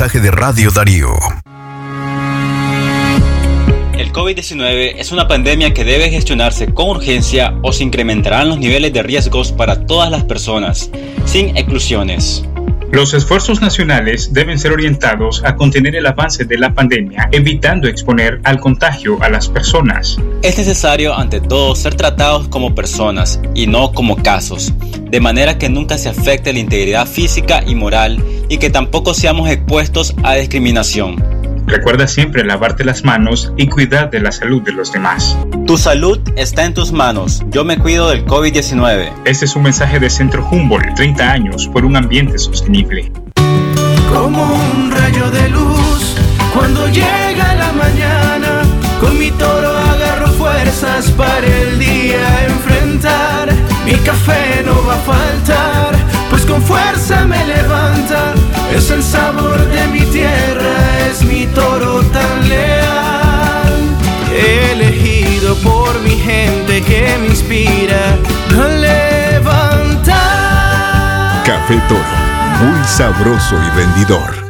Mensaje 0.00 0.20
de 0.20 0.30
Radio 0.30 0.70
Darío. 0.70 1.10
El 3.98 4.10
COVID-19 4.14 4.94
es 4.96 5.12
una 5.12 5.28
pandemia 5.28 5.74
que 5.74 5.84
debe 5.84 6.08
gestionarse 6.08 6.72
con 6.72 6.88
urgencia 6.88 7.54
o 7.60 7.70
se 7.74 7.84
incrementarán 7.84 8.48
los 8.48 8.56
niveles 8.56 8.94
de 8.94 9.02
riesgos 9.02 9.52
para 9.52 9.84
todas 9.84 10.10
las 10.10 10.24
personas, 10.24 10.90
sin 11.26 11.54
exclusiones. 11.54 12.42
Los 12.90 13.12
esfuerzos 13.12 13.60
nacionales 13.60 14.32
deben 14.32 14.58
ser 14.58 14.72
orientados 14.72 15.44
a 15.44 15.54
contener 15.54 15.94
el 15.94 16.06
avance 16.06 16.46
de 16.46 16.56
la 16.56 16.72
pandemia, 16.72 17.28
evitando 17.30 17.86
exponer 17.86 18.40
al 18.44 18.58
contagio 18.58 19.22
a 19.22 19.28
las 19.28 19.50
personas. 19.50 20.16
Es 20.42 20.56
necesario, 20.56 21.14
ante 21.14 21.42
todo, 21.42 21.76
ser 21.76 21.94
tratados 21.94 22.48
como 22.48 22.74
personas 22.74 23.38
y 23.54 23.66
no 23.66 23.92
como 23.92 24.16
casos, 24.16 24.72
de 25.10 25.20
manera 25.20 25.58
que 25.58 25.68
nunca 25.68 25.98
se 25.98 26.08
afecte 26.08 26.54
la 26.54 26.58
integridad 26.58 27.06
física 27.06 27.62
y 27.66 27.74
moral 27.74 28.24
y 28.50 28.58
que 28.58 28.68
tampoco 28.68 29.14
seamos 29.14 29.48
expuestos 29.48 30.14
a 30.24 30.34
discriminación. 30.34 31.24
Recuerda 31.66 32.08
siempre 32.08 32.44
lavarte 32.44 32.84
las 32.84 33.04
manos 33.04 33.52
y 33.56 33.68
cuidar 33.68 34.10
de 34.10 34.18
la 34.18 34.32
salud 34.32 34.60
de 34.62 34.72
los 34.72 34.92
demás. 34.92 35.38
Tu 35.66 35.78
salud 35.78 36.18
está 36.34 36.64
en 36.64 36.74
tus 36.74 36.90
manos. 36.90 37.44
Yo 37.50 37.64
me 37.64 37.78
cuido 37.78 38.10
del 38.10 38.26
COVID-19. 38.26 39.12
Este 39.24 39.44
es 39.44 39.54
un 39.54 39.62
mensaje 39.62 40.00
de 40.00 40.10
Centro 40.10 40.46
Humboldt, 40.50 40.96
30 40.96 41.30
años 41.30 41.68
por 41.68 41.84
un 41.84 41.96
ambiente 41.96 42.38
sostenible. 42.38 43.12
Como 44.12 44.42
un 44.42 44.90
rayo 44.90 45.30
de 45.30 45.48
luz, 45.50 46.16
cuando 46.52 46.88
llega 46.88 47.54
la 47.54 47.72
mañana, 47.72 48.62
con 49.00 49.16
mi 49.16 49.30
toro 49.30 49.68
agarro 49.68 50.26
fuerzas 50.32 51.08
para 51.12 51.46
el 51.46 51.78
día 51.78 52.46
enfrentar. 52.46 53.48
Mi 53.86 53.94
café 53.98 54.64
no 54.66 54.74
con 56.50 56.60
fuerza 56.62 57.24
me 57.24 57.46
levanta. 57.46 58.34
Es 58.74 58.90
el 58.90 59.02
sabor 59.02 59.58
de 59.66 59.86
mi 59.88 60.00
tierra, 60.06 61.06
es 61.08 61.22
mi 61.22 61.46
toro 61.46 62.02
tan 62.04 62.48
leal. 62.48 63.72
Elegido 64.32 65.54
por 65.56 66.00
mi 66.00 66.16
gente 66.16 66.82
que 66.82 67.16
me 67.20 67.28
inspira 67.28 68.16
a 68.58 68.68
levantar. 68.68 70.12
Café 71.44 71.80
Toro, 71.88 72.04
muy 72.60 72.84
sabroso 72.86 73.56
y 73.56 73.70
rendidor. 73.76 74.49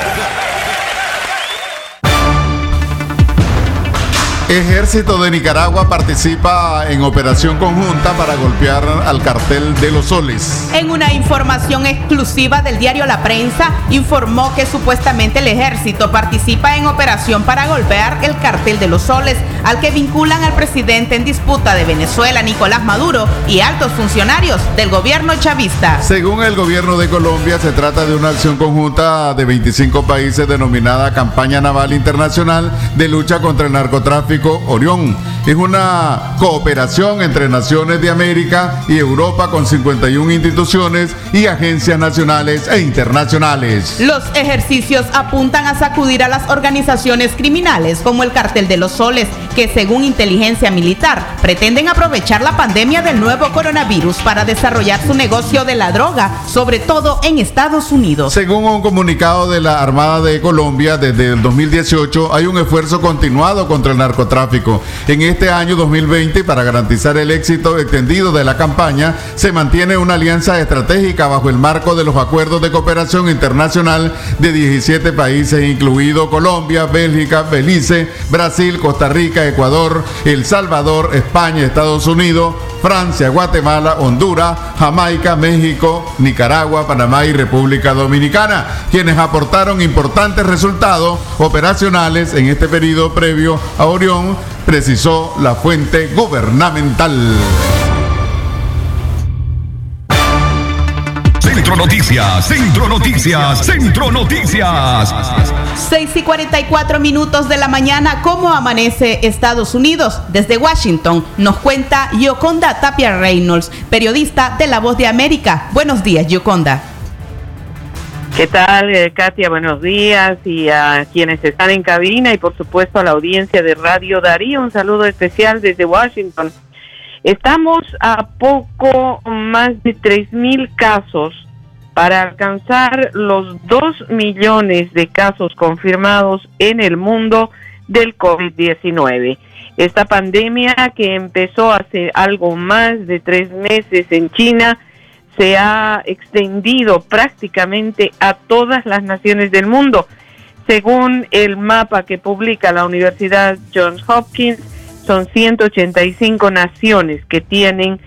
Ejército 4.51 5.17
de 5.23 5.31
Nicaragua 5.31 5.87
participa 5.87 6.83
en 6.89 7.03
operación 7.03 7.57
conjunta 7.57 8.11
para 8.17 8.35
golpear 8.35 8.83
al 9.05 9.21
cartel 9.21 9.73
de 9.79 9.91
los 9.91 10.07
soles. 10.07 10.69
En 10.73 10.91
una 10.91 11.13
información 11.13 11.85
exclusiva 11.85 12.61
del 12.61 12.77
diario 12.77 13.05
La 13.05 13.23
Prensa, 13.23 13.71
informó 13.91 14.53
que 14.53 14.65
supuestamente 14.65 15.39
el 15.39 15.47
ejército 15.47 16.11
participa 16.11 16.75
en 16.75 16.85
operación 16.85 17.43
para 17.43 17.67
golpear 17.67 18.17
el 18.25 18.37
cartel 18.39 18.77
de 18.77 18.89
los 18.89 19.03
soles, 19.03 19.37
al 19.63 19.79
que 19.79 19.89
vinculan 19.89 20.43
al 20.43 20.51
presidente 20.51 21.15
en 21.15 21.23
disputa 21.23 21.73
de 21.73 21.85
Venezuela, 21.85 22.41
Nicolás 22.41 22.83
Maduro, 22.83 23.29
y 23.47 23.61
altos 23.61 23.93
funcionarios 23.93 24.59
del 24.75 24.89
gobierno 24.89 25.33
chavista. 25.39 26.01
Según 26.01 26.43
el 26.43 26.57
gobierno 26.57 26.97
de 26.97 27.07
Colombia, 27.07 27.57
se 27.57 27.71
trata 27.71 28.05
de 28.05 28.15
una 28.15 28.29
acción 28.29 28.57
conjunta 28.57 29.33
de 29.33 29.45
25 29.45 30.03
países 30.03 30.45
denominada 30.45 31.13
Campaña 31.13 31.61
Naval 31.61 31.93
Internacional 31.93 32.69
de 32.97 33.07
Lucha 33.07 33.39
contra 33.39 33.67
el 33.67 33.71
Narcotráfico 33.71 34.40
Orión. 34.49 35.15
Es 35.45 35.55
una 35.55 36.35
cooperación 36.37 37.21
entre 37.21 37.49
naciones 37.49 38.01
de 38.01 38.09
América 38.09 38.83
y 38.87 38.97
Europa 38.97 39.49
con 39.49 39.65
51 39.65 40.31
instituciones 40.31 41.15
y 41.33 41.47
agencias 41.47 41.97
nacionales 41.97 42.67
e 42.67 42.79
internacionales. 42.81 43.99
Los 43.99 44.23
ejercicios 44.35 45.05
apuntan 45.13 45.65
a 45.65 45.77
sacudir 45.77 46.23
a 46.23 46.27
las 46.27 46.49
organizaciones 46.49 47.31
criminales 47.35 47.99
como 47.99 48.23
el 48.23 48.31
Cartel 48.31 48.67
de 48.67 48.77
los 48.77 48.91
Soles, 48.91 49.27
que 49.55 49.67
según 49.67 50.03
inteligencia 50.03 50.71
militar 50.71 51.25
pretenden 51.41 51.87
aprovechar 51.87 52.41
la 52.41 52.55
pandemia 52.55 53.01
del 53.01 53.19
nuevo 53.19 53.51
coronavirus 53.51 54.17
para 54.17 54.45
desarrollar 54.45 54.99
su 55.05 55.13
negocio 55.13 55.65
de 55.65 55.75
la 55.75 55.91
droga, 55.91 56.43
sobre 56.47 56.79
todo 56.79 57.19
en 57.23 57.39
Estados 57.39 57.91
Unidos. 57.91 58.33
Según 58.33 58.63
un 58.65 58.81
comunicado 58.81 59.49
de 59.49 59.61
la 59.61 59.81
Armada 59.81 60.21
de 60.21 60.39
Colombia, 60.41 60.97
desde 60.97 61.33
el 61.33 61.41
2018 61.41 62.33
hay 62.33 62.45
un 62.45 62.57
esfuerzo 62.57 63.01
continuado 63.01 63.67
contra 63.67 63.91
el 63.91 63.97
narcotráfico. 63.97 64.30
En 65.07 65.21
este 65.23 65.49
año 65.49 65.75
2020, 65.75 66.45
para 66.45 66.63
garantizar 66.63 67.17
el 67.17 67.31
éxito 67.31 67.77
extendido 67.77 68.31
de 68.31 68.45
la 68.45 68.55
campaña, 68.55 69.13
se 69.35 69.51
mantiene 69.51 69.97
una 69.97 70.13
alianza 70.13 70.57
estratégica 70.57 71.27
bajo 71.27 71.49
el 71.49 71.57
marco 71.57 71.95
de 71.95 72.05
los 72.05 72.15
acuerdos 72.15 72.61
de 72.61 72.71
cooperación 72.71 73.29
internacional 73.29 74.15
de 74.39 74.53
17 74.53 75.11
países, 75.11 75.69
incluido 75.69 76.29
Colombia, 76.29 76.85
Bélgica, 76.85 77.41
Belice, 77.41 78.09
Brasil, 78.29 78.79
Costa 78.79 79.09
Rica, 79.09 79.45
Ecuador, 79.45 80.01
El 80.23 80.45
Salvador, 80.45 81.09
España, 81.13 81.65
Estados 81.65 82.07
Unidos, 82.07 82.55
Francia, 82.81 83.29
Guatemala, 83.29 83.97
Honduras, 83.99 84.57
Jamaica, 84.79 85.35
México, 85.35 86.13
Nicaragua, 86.17 86.87
Panamá 86.87 87.25
y 87.25 87.33
República 87.33 87.93
Dominicana, 87.93 88.85
quienes 88.89 89.17
aportaron 89.17 89.81
importantes 89.81 90.45
resultados 90.45 91.19
operacionales 91.37 92.33
en 92.33 92.47
este 92.47 92.67
periodo 92.67 93.13
previo 93.13 93.59
a 93.77 93.85
Orión, 93.85 94.37
precisó 94.65 95.35
la 95.39 95.55
fuente 95.55 96.07
gubernamental. 96.15 97.35
Centro 101.71 101.85
Noticias, 101.85 102.47
Centro 102.49 102.89
Noticias, 102.89 103.65
Centro 103.65 104.11
Noticias. 104.11 105.15
6 105.89 106.17
y 106.17 106.21
44 106.21 106.99
minutos 106.99 107.47
de 107.47 107.57
la 107.57 107.69
mañana, 107.69 108.21
¿cómo 108.23 108.51
amanece 108.51 109.25
Estados 109.25 109.73
Unidos? 109.73 110.21
Desde 110.33 110.57
Washington 110.57 111.23
nos 111.37 111.59
cuenta 111.59 112.09
Yoconda 112.19 112.81
Tapia 112.81 113.17
Reynolds, 113.17 113.71
periodista 113.89 114.57
de 114.59 114.67
La 114.67 114.81
Voz 114.81 114.97
de 114.97 115.07
América. 115.07 115.69
Buenos 115.71 116.03
días, 116.03 116.27
Yoconda. 116.27 116.83
¿Qué 118.35 118.47
tal, 118.47 118.93
eh, 118.93 119.13
Katia? 119.13 119.47
Buenos 119.47 119.81
días 119.81 120.39
y 120.43 120.67
a 120.67 121.05
quienes 121.05 121.41
están 121.41 121.69
en 121.69 121.83
cabina 121.83 122.33
y 122.33 122.37
por 122.37 122.53
supuesto 122.57 122.99
a 122.99 123.03
la 123.05 123.11
audiencia 123.11 123.63
de 123.63 123.75
Radio 123.75 124.19
Darío. 124.19 124.59
Un 124.59 124.71
saludo 124.71 125.05
especial 125.05 125.61
desde 125.61 125.85
Washington. 125.85 126.51
Estamos 127.23 127.85
a 128.01 128.27
poco 128.27 129.21
más 129.23 129.81
de 129.83 129.95
3.000 129.95 130.75
casos 130.75 131.33
para 132.01 132.23
alcanzar 132.23 133.11
los 133.13 133.63
2 133.67 134.09
millones 134.09 134.91
de 134.91 135.05
casos 135.05 135.53
confirmados 135.53 136.49
en 136.57 136.79
el 136.79 136.97
mundo 136.97 137.51
del 137.87 138.17
COVID-19. 138.17 139.37
Esta 139.77 140.05
pandemia 140.05 140.73
que 140.95 141.13
empezó 141.13 141.71
hace 141.71 142.09
algo 142.15 142.55
más 142.55 143.05
de 143.05 143.19
tres 143.19 143.51
meses 143.51 144.07
en 144.09 144.31
China 144.31 144.79
se 145.37 145.59
ha 145.59 146.01
extendido 146.03 147.01
prácticamente 147.01 148.11
a 148.19 148.33
todas 148.33 148.83
las 148.87 149.03
naciones 149.03 149.51
del 149.51 149.67
mundo. 149.67 150.07
Según 150.65 151.27
el 151.29 151.55
mapa 151.55 152.01
que 152.01 152.17
publica 152.17 152.71
la 152.71 152.83
Universidad 152.83 153.59
Johns 153.75 154.03
Hopkins, 154.09 154.57
son 155.05 155.27
185 155.27 156.49
naciones 156.49 157.23
que 157.25 157.41
tienen 157.41 157.99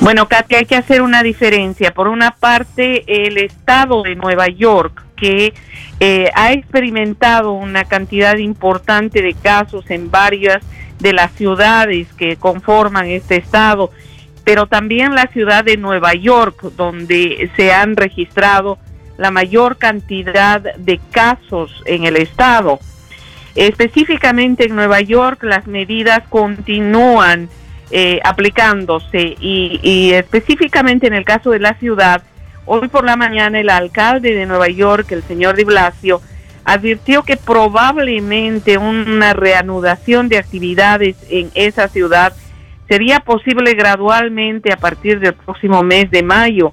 Bueno, 0.00 0.28
Katia, 0.28 0.58
hay 0.58 0.64
que 0.64 0.76
hacer 0.76 1.02
una 1.02 1.22
diferencia. 1.22 1.92
Por 1.92 2.08
una 2.08 2.30
parte, 2.30 3.04
el 3.06 3.36
estado 3.38 4.02
de 4.02 4.14
Nueva 4.14 4.48
York, 4.48 5.04
que 5.16 5.52
eh, 5.98 6.30
ha 6.34 6.52
experimentado 6.52 7.52
una 7.52 7.84
cantidad 7.84 8.36
importante 8.38 9.20
de 9.20 9.34
casos 9.34 9.90
en 9.90 10.10
varias 10.10 10.64
de 11.00 11.12
las 11.12 11.32
ciudades 11.32 12.08
que 12.14 12.36
conforman 12.36 13.06
este 13.06 13.36
estado, 13.36 13.90
pero 14.44 14.66
también 14.66 15.14
la 15.14 15.26
ciudad 15.26 15.64
de 15.64 15.76
Nueva 15.76 16.14
York, 16.14 16.62
donde 16.76 17.50
se 17.56 17.72
han 17.72 17.96
registrado 17.96 18.78
la 19.16 19.30
mayor 19.30 19.76
cantidad 19.76 20.60
de 20.60 21.00
casos 21.10 21.82
en 21.84 22.04
el 22.04 22.16
estado. 22.16 22.78
Específicamente 23.54 24.66
en 24.66 24.76
Nueva 24.76 25.00
York 25.00 25.42
las 25.42 25.66
medidas 25.66 26.22
continúan 26.28 27.48
eh, 27.90 28.20
aplicándose 28.22 29.36
y, 29.40 29.80
y 29.82 30.12
específicamente 30.12 31.06
en 31.06 31.14
el 31.14 31.24
caso 31.24 31.50
de 31.50 31.58
la 31.58 31.74
ciudad, 31.74 32.22
hoy 32.64 32.88
por 32.88 33.04
la 33.04 33.16
mañana 33.16 33.58
el 33.58 33.68
alcalde 33.68 34.34
de 34.34 34.46
Nueva 34.46 34.68
York, 34.68 35.10
el 35.10 35.22
señor 35.24 35.56
Di 35.56 35.64
Blasio, 35.64 36.22
advirtió 36.72 37.24
que 37.24 37.36
probablemente 37.36 38.78
una 38.78 39.32
reanudación 39.32 40.28
de 40.28 40.38
actividades 40.38 41.16
en 41.28 41.50
esa 41.54 41.88
ciudad 41.88 42.32
sería 42.88 43.18
posible 43.18 43.74
gradualmente 43.74 44.72
a 44.72 44.76
partir 44.76 45.18
del 45.18 45.34
próximo 45.34 45.82
mes 45.82 46.12
de 46.12 46.22
mayo, 46.22 46.72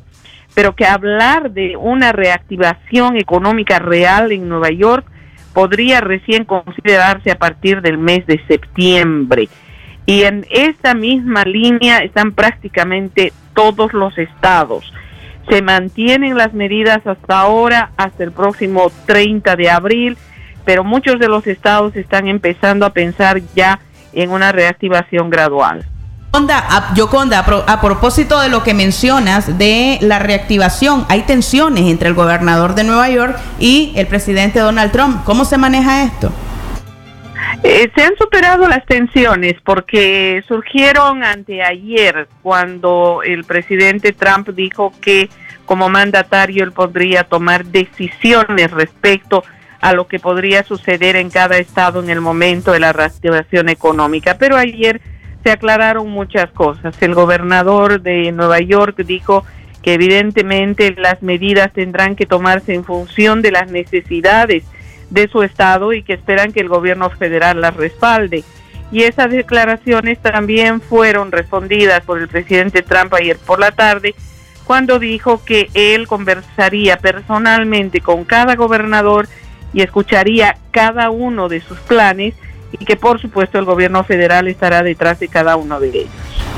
pero 0.53 0.75
que 0.75 0.85
hablar 0.85 1.49
de 1.49 1.75
una 1.77 2.11
reactivación 2.11 3.17
económica 3.17 3.79
real 3.79 4.31
en 4.31 4.47
Nueva 4.47 4.69
York 4.69 5.07
podría 5.53 5.99
recién 5.99 6.45
considerarse 6.45 7.31
a 7.31 7.39
partir 7.39 7.81
del 7.81 7.97
mes 7.97 8.23
de 8.27 8.39
septiembre. 8.47 9.49
Y 10.05 10.23
en 10.23 10.45
esta 10.51 10.93
misma 10.93 11.43
línea 11.43 11.99
están 11.99 12.33
prácticamente 12.33 13.33
todos 13.55 13.93
los 13.93 14.15
estados. 14.19 14.93
Se 15.49 15.61
mantienen 15.61 16.35
las 16.37 16.53
medidas 16.53 17.05
hasta 17.05 17.39
ahora, 17.39 17.91
hasta 17.97 18.23
el 18.23 18.31
próximo 18.31 18.91
30 19.05 19.55
de 19.55 19.69
abril, 19.69 20.17
pero 20.65 20.83
muchos 20.83 21.19
de 21.19 21.27
los 21.27 21.47
estados 21.47 21.95
están 21.95 22.27
empezando 22.27 22.85
a 22.85 22.89
pensar 22.91 23.41
ya 23.55 23.79
en 24.13 24.31
una 24.31 24.51
reactivación 24.51 25.29
gradual. 25.29 25.85
Yoconda, 26.93 27.39
a, 27.39 27.73
a 27.73 27.81
propósito 27.81 28.39
de 28.41 28.49
lo 28.49 28.63
que 28.63 28.73
mencionas 28.73 29.57
de 29.57 29.97
la 30.01 30.19
reactivación, 30.19 31.05
hay 31.09 31.21
tensiones 31.21 31.85
entre 31.85 32.09
el 32.09 32.13
gobernador 32.13 32.75
de 32.75 32.83
Nueva 32.83 33.09
York 33.09 33.37
y 33.59 33.93
el 33.95 34.07
presidente 34.07 34.59
Donald 34.59 34.91
Trump. 34.91 35.23
¿Cómo 35.23 35.45
se 35.45 35.57
maneja 35.57 36.03
esto? 36.03 36.31
Eh, 37.63 37.89
se 37.95 38.03
han 38.03 38.15
superado 38.17 38.67
las 38.67 38.85
tensiones 38.85 39.55
porque 39.63 40.43
surgieron 40.47 41.23
anteayer 41.23 42.27
cuando 42.43 43.21
el 43.23 43.43
presidente 43.45 44.13
Trump 44.13 44.49
dijo 44.49 44.93
que 45.01 45.29
como 45.65 45.89
mandatario 45.89 46.63
él 46.63 46.71
podría 46.71 47.23
tomar 47.23 47.65
decisiones 47.65 48.71
respecto 48.71 49.43
a 49.81 49.93
lo 49.93 50.07
que 50.07 50.19
podría 50.19 50.63
suceder 50.63 51.15
en 51.15 51.29
cada 51.29 51.57
estado 51.57 52.01
en 52.01 52.09
el 52.09 52.21
momento 52.21 52.71
de 52.71 52.79
la 52.79 52.93
reactivación 52.93 53.69
económica. 53.69 54.37
Pero 54.37 54.55
ayer 54.55 55.01
se 55.43 55.51
aclararon 55.51 56.09
muchas 56.09 56.51
cosas. 56.51 56.95
El 57.01 57.13
gobernador 57.13 58.01
de 58.01 58.31
Nueva 58.31 58.59
York 58.59 58.97
dijo 59.05 59.45
que 59.81 59.93
evidentemente 59.93 60.95
las 60.97 61.21
medidas 61.21 61.71
tendrán 61.73 62.15
que 62.15 62.25
tomarse 62.25 62.73
en 62.73 62.83
función 62.83 63.41
de 63.41 63.51
las 63.51 63.71
necesidades 63.71 64.63
de 65.09 65.27
su 65.27 65.43
estado 65.43 65.93
y 65.93 66.03
que 66.03 66.13
esperan 66.13 66.51
que 66.51 66.59
el 66.59 66.69
gobierno 66.69 67.09
federal 67.09 67.61
las 67.61 67.75
respalde. 67.75 68.43
Y 68.91 69.03
esas 69.03 69.29
declaraciones 69.29 70.19
también 70.21 70.81
fueron 70.81 71.31
respondidas 71.31 72.03
por 72.05 72.19
el 72.19 72.27
presidente 72.27 72.81
Trump 72.81 73.13
ayer 73.13 73.37
por 73.37 73.59
la 73.59 73.71
tarde, 73.71 74.15
cuando 74.63 74.99
dijo 74.99 75.43
que 75.43 75.69
él 75.73 76.07
conversaría 76.07 76.97
personalmente 76.97 78.01
con 78.01 78.25
cada 78.25 78.55
gobernador 78.55 79.27
y 79.73 79.81
escucharía 79.81 80.57
cada 80.71 81.09
uno 81.09 81.49
de 81.49 81.61
sus 81.61 81.79
planes 81.79 82.33
y 82.71 82.85
que 82.85 82.95
por 82.95 83.21
supuesto 83.21 83.57
el 83.59 83.65
gobierno 83.65 84.03
federal 84.03 84.47
estará 84.47 84.83
detrás 84.83 85.19
de 85.19 85.27
cada 85.27 85.55
uno 85.55 85.79
de 85.79 85.89
ellos. 85.89 86.09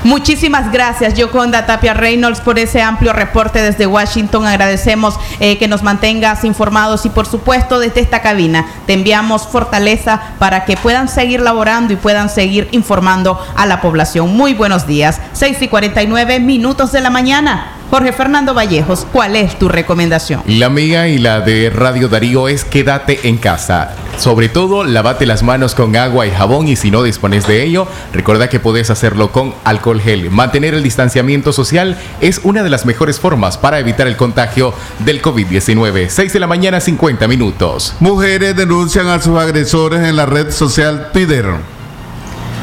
Muchísimas 0.04 0.72
gracias, 0.72 1.16
Yoconda 1.16 1.66
Tapia 1.66 1.94
Reynolds, 1.94 2.40
por 2.40 2.58
ese 2.58 2.82
amplio 2.82 3.12
reporte 3.12 3.62
desde 3.62 3.86
Washington. 3.86 4.48
Agradecemos 4.48 5.20
eh, 5.42 5.58
que 5.58 5.68
nos 5.68 5.84
mantengas 5.84 6.46
informados 6.46 7.06
y, 7.06 7.10
por 7.10 7.26
supuesto, 7.26 7.80
desde 7.80 8.00
esta 8.00 8.22
cabina 8.22 8.66
te 8.86 8.94
enviamos 8.94 9.46
fortaleza 9.46 10.22
para 10.40 10.64
que 10.64 10.78
puedan 10.78 11.10
seguir 11.10 11.42
laborando 11.42 11.92
y 11.92 11.98
puedan 11.98 12.30
seguir 12.30 12.70
informando 12.72 13.46
a 13.58 13.66
la 13.66 13.82
población. 13.82 14.38
Muy 14.38 14.54
buenos 14.54 14.88
días. 14.88 15.20
6 15.34 15.64
y 15.64 15.68
49 15.68 16.40
minutos 16.40 16.94
de 16.94 17.02
la 17.02 17.10
mañana. 17.10 17.79
Jorge 17.90 18.14
Fernando 18.14 18.54
Vallejos, 18.54 19.08
¿cuál 19.12 19.36
es 19.36 19.58
tu 19.58 19.68
recomendación? 19.68 20.44
La 20.46 20.70
mía 20.70 21.08
y 21.08 21.18
la 21.18 21.42
de 21.42 21.72
Radio 21.72 22.08
Darío 22.08 22.48
es 22.48 22.64
quédate 22.64 23.28
en 23.28 23.38
casa. 23.38 23.96
Sobre 24.20 24.48
todo, 24.48 24.84
lavate 24.84 25.26
las 25.26 25.42
manos 25.42 25.74
con 25.74 25.96
agua 25.96 26.28
y 26.28 26.32
jabón 26.32 26.68
y 26.68 26.76
si 26.76 26.92
no 26.92 27.02
dispones 27.02 27.48
de 27.48 27.64
ello, 27.64 27.88
recuerda 28.14 28.48
que 28.48 28.60
puedes 28.60 28.92
hacerlo 28.92 29.32
con 29.32 29.56
alcohol 29.64 30.00
gel. 30.00 30.30
Mantener 30.30 30.76
el 30.76 30.84
distanciamiento 30.84 31.52
social 31.52 31.98
es 32.22 32.42
una 32.44 32.62
de 32.62 32.70
las 32.70 32.86
mejores 32.86 33.20
formas 33.20 33.58
para 33.58 33.80
evitar 33.80 34.06
el 34.06 34.18
contagio 34.18 34.72
del 35.00 35.20
COVID-19. 35.20 36.10
6 36.10 36.34
de 36.34 36.40
la 36.40 36.48
mañana, 36.48 36.80
50 36.82 37.28
minutos. 37.28 37.96
Mujeres 38.00 38.56
denuncian 38.56 39.08
a 39.08 39.20
sus 39.20 39.40
agresores 39.40 40.02
en 40.02 40.16
la 40.16 40.28
red 40.28 40.52
social 40.52 41.10
Twitter. 41.12 41.79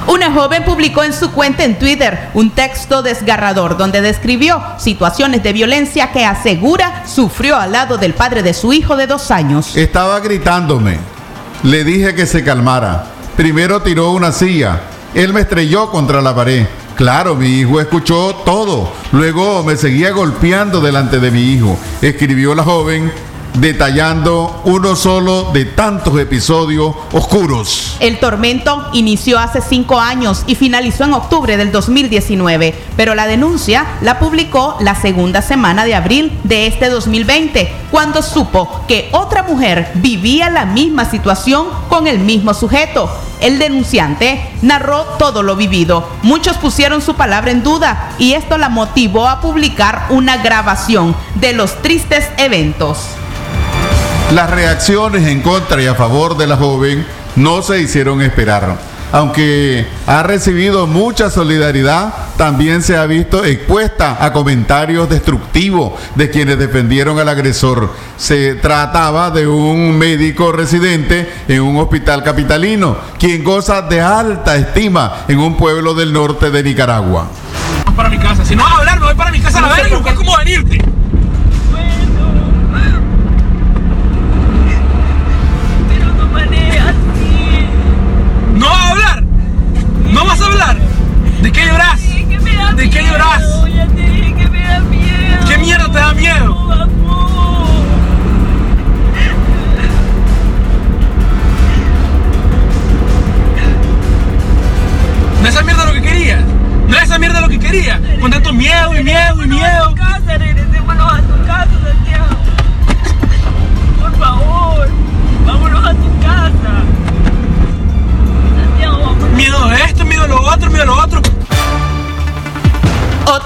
Una 0.09 0.33
joven 0.33 0.65
publicó 0.65 1.03
en 1.03 1.13
su 1.13 1.33
cuenta 1.33 1.65
en 1.65 1.81
Twitter 1.81 2.31
un 2.33 2.51
texto 2.51 3.03
desgarrador 3.03 3.77
donde 3.77 4.01
describió 4.01 4.63
situaciones 4.79 5.43
de 5.43 5.53
violencia 5.53 6.13
que 6.13 6.25
asegura 6.25 7.05
sufrió 7.07 7.57
al 7.57 7.73
lado 7.73 7.99
del 7.99 8.15
padre 8.15 8.45
de 8.45 8.55
su 8.55 8.73
hijo 8.73 8.97
de 8.97 9.09
dos 9.09 9.33
años. 9.33 9.77
Estaba 9.77 10.21
gritándome. 10.21 10.99
Le 11.65 11.83
dije 11.83 12.15
que 12.15 12.27
se 12.27 12.45
calmara. 12.45 13.07
Primero 13.37 13.83
tiró 13.83 14.13
una 14.13 14.31
silla. 14.31 14.81
Él 15.13 15.33
me 15.33 15.41
estrelló 15.41 15.91
contra 15.91 16.23
la 16.23 16.35
pared. 16.35 16.67
Claro, 16.95 17.35
mi 17.35 17.49
hijo 17.49 17.81
escuchó 17.81 18.43
todo. 18.45 18.93
Luego 19.11 19.65
me 19.65 19.77
seguía 19.77 20.13
golpeando 20.13 20.81
delante 20.81 21.19
de 21.19 21.33
mi 21.33 21.53
hijo. 21.53 21.77
Escribió 22.01 22.55
la 22.55 22.63
joven 22.63 23.13
detallando 23.61 24.63
uno 24.65 24.97
solo 24.97 25.51
de 25.53 25.65
tantos 25.65 26.19
episodios 26.19 26.95
oscuros. 27.13 27.97
El 28.01 28.19
tormento 28.19 28.89
inició 28.93 29.39
hace 29.39 29.61
cinco 29.61 29.99
años 29.99 30.45
y 30.47 30.55
finalizó 30.55 31.05
en 31.05 31.15
octubre 31.15 31.57
del 31.57 31.73
2019, 31.73 32.75
pero 32.97 33.15
la 33.15 33.27
denuncia 33.27 33.87
la 34.03 34.19
publicó 34.19 34.77
la 34.81 34.95
segunda 34.95 35.43
semana 35.43 35.85
de 35.85 35.95
abril 35.95 36.39
de 36.45 36.67
este 36.67 36.89
2020, 36.89 37.73
cuando 37.91 38.23
supo 38.23 38.83
que 38.87 39.09
otra 39.13 39.43
mujer 39.43 39.91
vivía 39.95 40.51
la 40.51 40.67
misma 40.67 41.05
situación 41.05 41.67
con 41.89 42.07
el 42.07 42.19
mismo 42.19 42.55
sujeto. 42.55 43.11
El 43.41 43.59
denunciante 43.59 44.51
narró 44.63 45.03
todo 45.19 45.43
lo 45.43 45.57
vivido. 45.57 46.09
Muchos 46.23 46.57
pusieron 46.57 47.03
su 47.03 47.15
palabra 47.15 47.51
en 47.51 47.63
duda 47.63 48.11
y 48.19 48.33
esto 48.33 48.57
la 48.57 48.69
motivó 48.69 49.29
a 49.29 49.41
publicar 49.41 50.07
una 50.11 50.39
grabación 50.39 51.15
de 51.35 51.53
los 51.53 51.83
tristes 51.83 52.27
eventos. 52.39 53.17
Las 54.33 54.51
reacciones 54.51 55.27
en 55.29 55.41
contra 55.41 55.81
y 55.81 55.87
a 55.87 55.95
favor 55.95 56.37
de 56.37 56.49
la 56.49 56.57
joven 56.57 57.07
no 57.37 57.63
se 57.63 57.81
hicieron 57.81 58.21
esperar. 58.23 58.77
Aunque 59.13 59.87
ha 60.09 60.25
recibido 60.25 60.89
mucha 60.89 61.31
solidaridad, 61.31 62.13
también 62.37 62.83
se 62.83 62.97
ha 62.97 63.07
visto 63.07 63.45
expuesta 63.45 64.19
a 64.21 64.33
comentarios 64.33 65.09
destructivos 65.09 65.93
de 66.17 66.29
quienes 66.29 66.59
defendieron 66.59 67.21
al 67.21 67.29
agresor. 67.29 67.93
Se 68.17 68.57
trataba 68.57 69.31
de 69.31 69.47
un 69.47 69.97
médico 69.97 70.51
residente 70.51 71.33
en 71.47 71.63
un 71.63 71.77
hospital 71.77 72.25
capitalino, 72.25 72.97
quien 73.21 73.45
goza 73.45 73.83
de 73.83 74.01
alta 74.01 74.57
estima 74.57 75.25
en 75.29 75.39
un 75.39 75.57
pueblo 75.57 75.95
del 75.95 76.13
norte 76.13 76.51
de 76.51 76.65
Nicaragua. 76.65 77.29
Para 77.95 78.09
mi 78.09 78.19
casa, 78.19 78.45
si 78.45 78.57
no 78.57 78.65
vas 78.65 78.73
a 78.73 78.79
hablar, 78.79 78.99
me 78.99 79.07
voy 79.07 79.15
para 79.15 79.31
mi 79.31 79.41
casa 79.41 79.59
a 79.59 79.63
la 79.63 79.69
verga, 79.69 79.97
buscar 79.97 80.15
cómo 80.17 80.37
venirte. 80.37 80.96
¿De 91.47 91.53
qué 91.53 91.65
lloras? 91.65 92.01
¿De 92.75 92.91
qué 92.91 93.03
lloras? 93.05 93.45
¿Qué 95.47 95.59
mierda 95.59 95.87
te 95.87 95.99
da 95.99 96.13
miedo? 96.13 96.89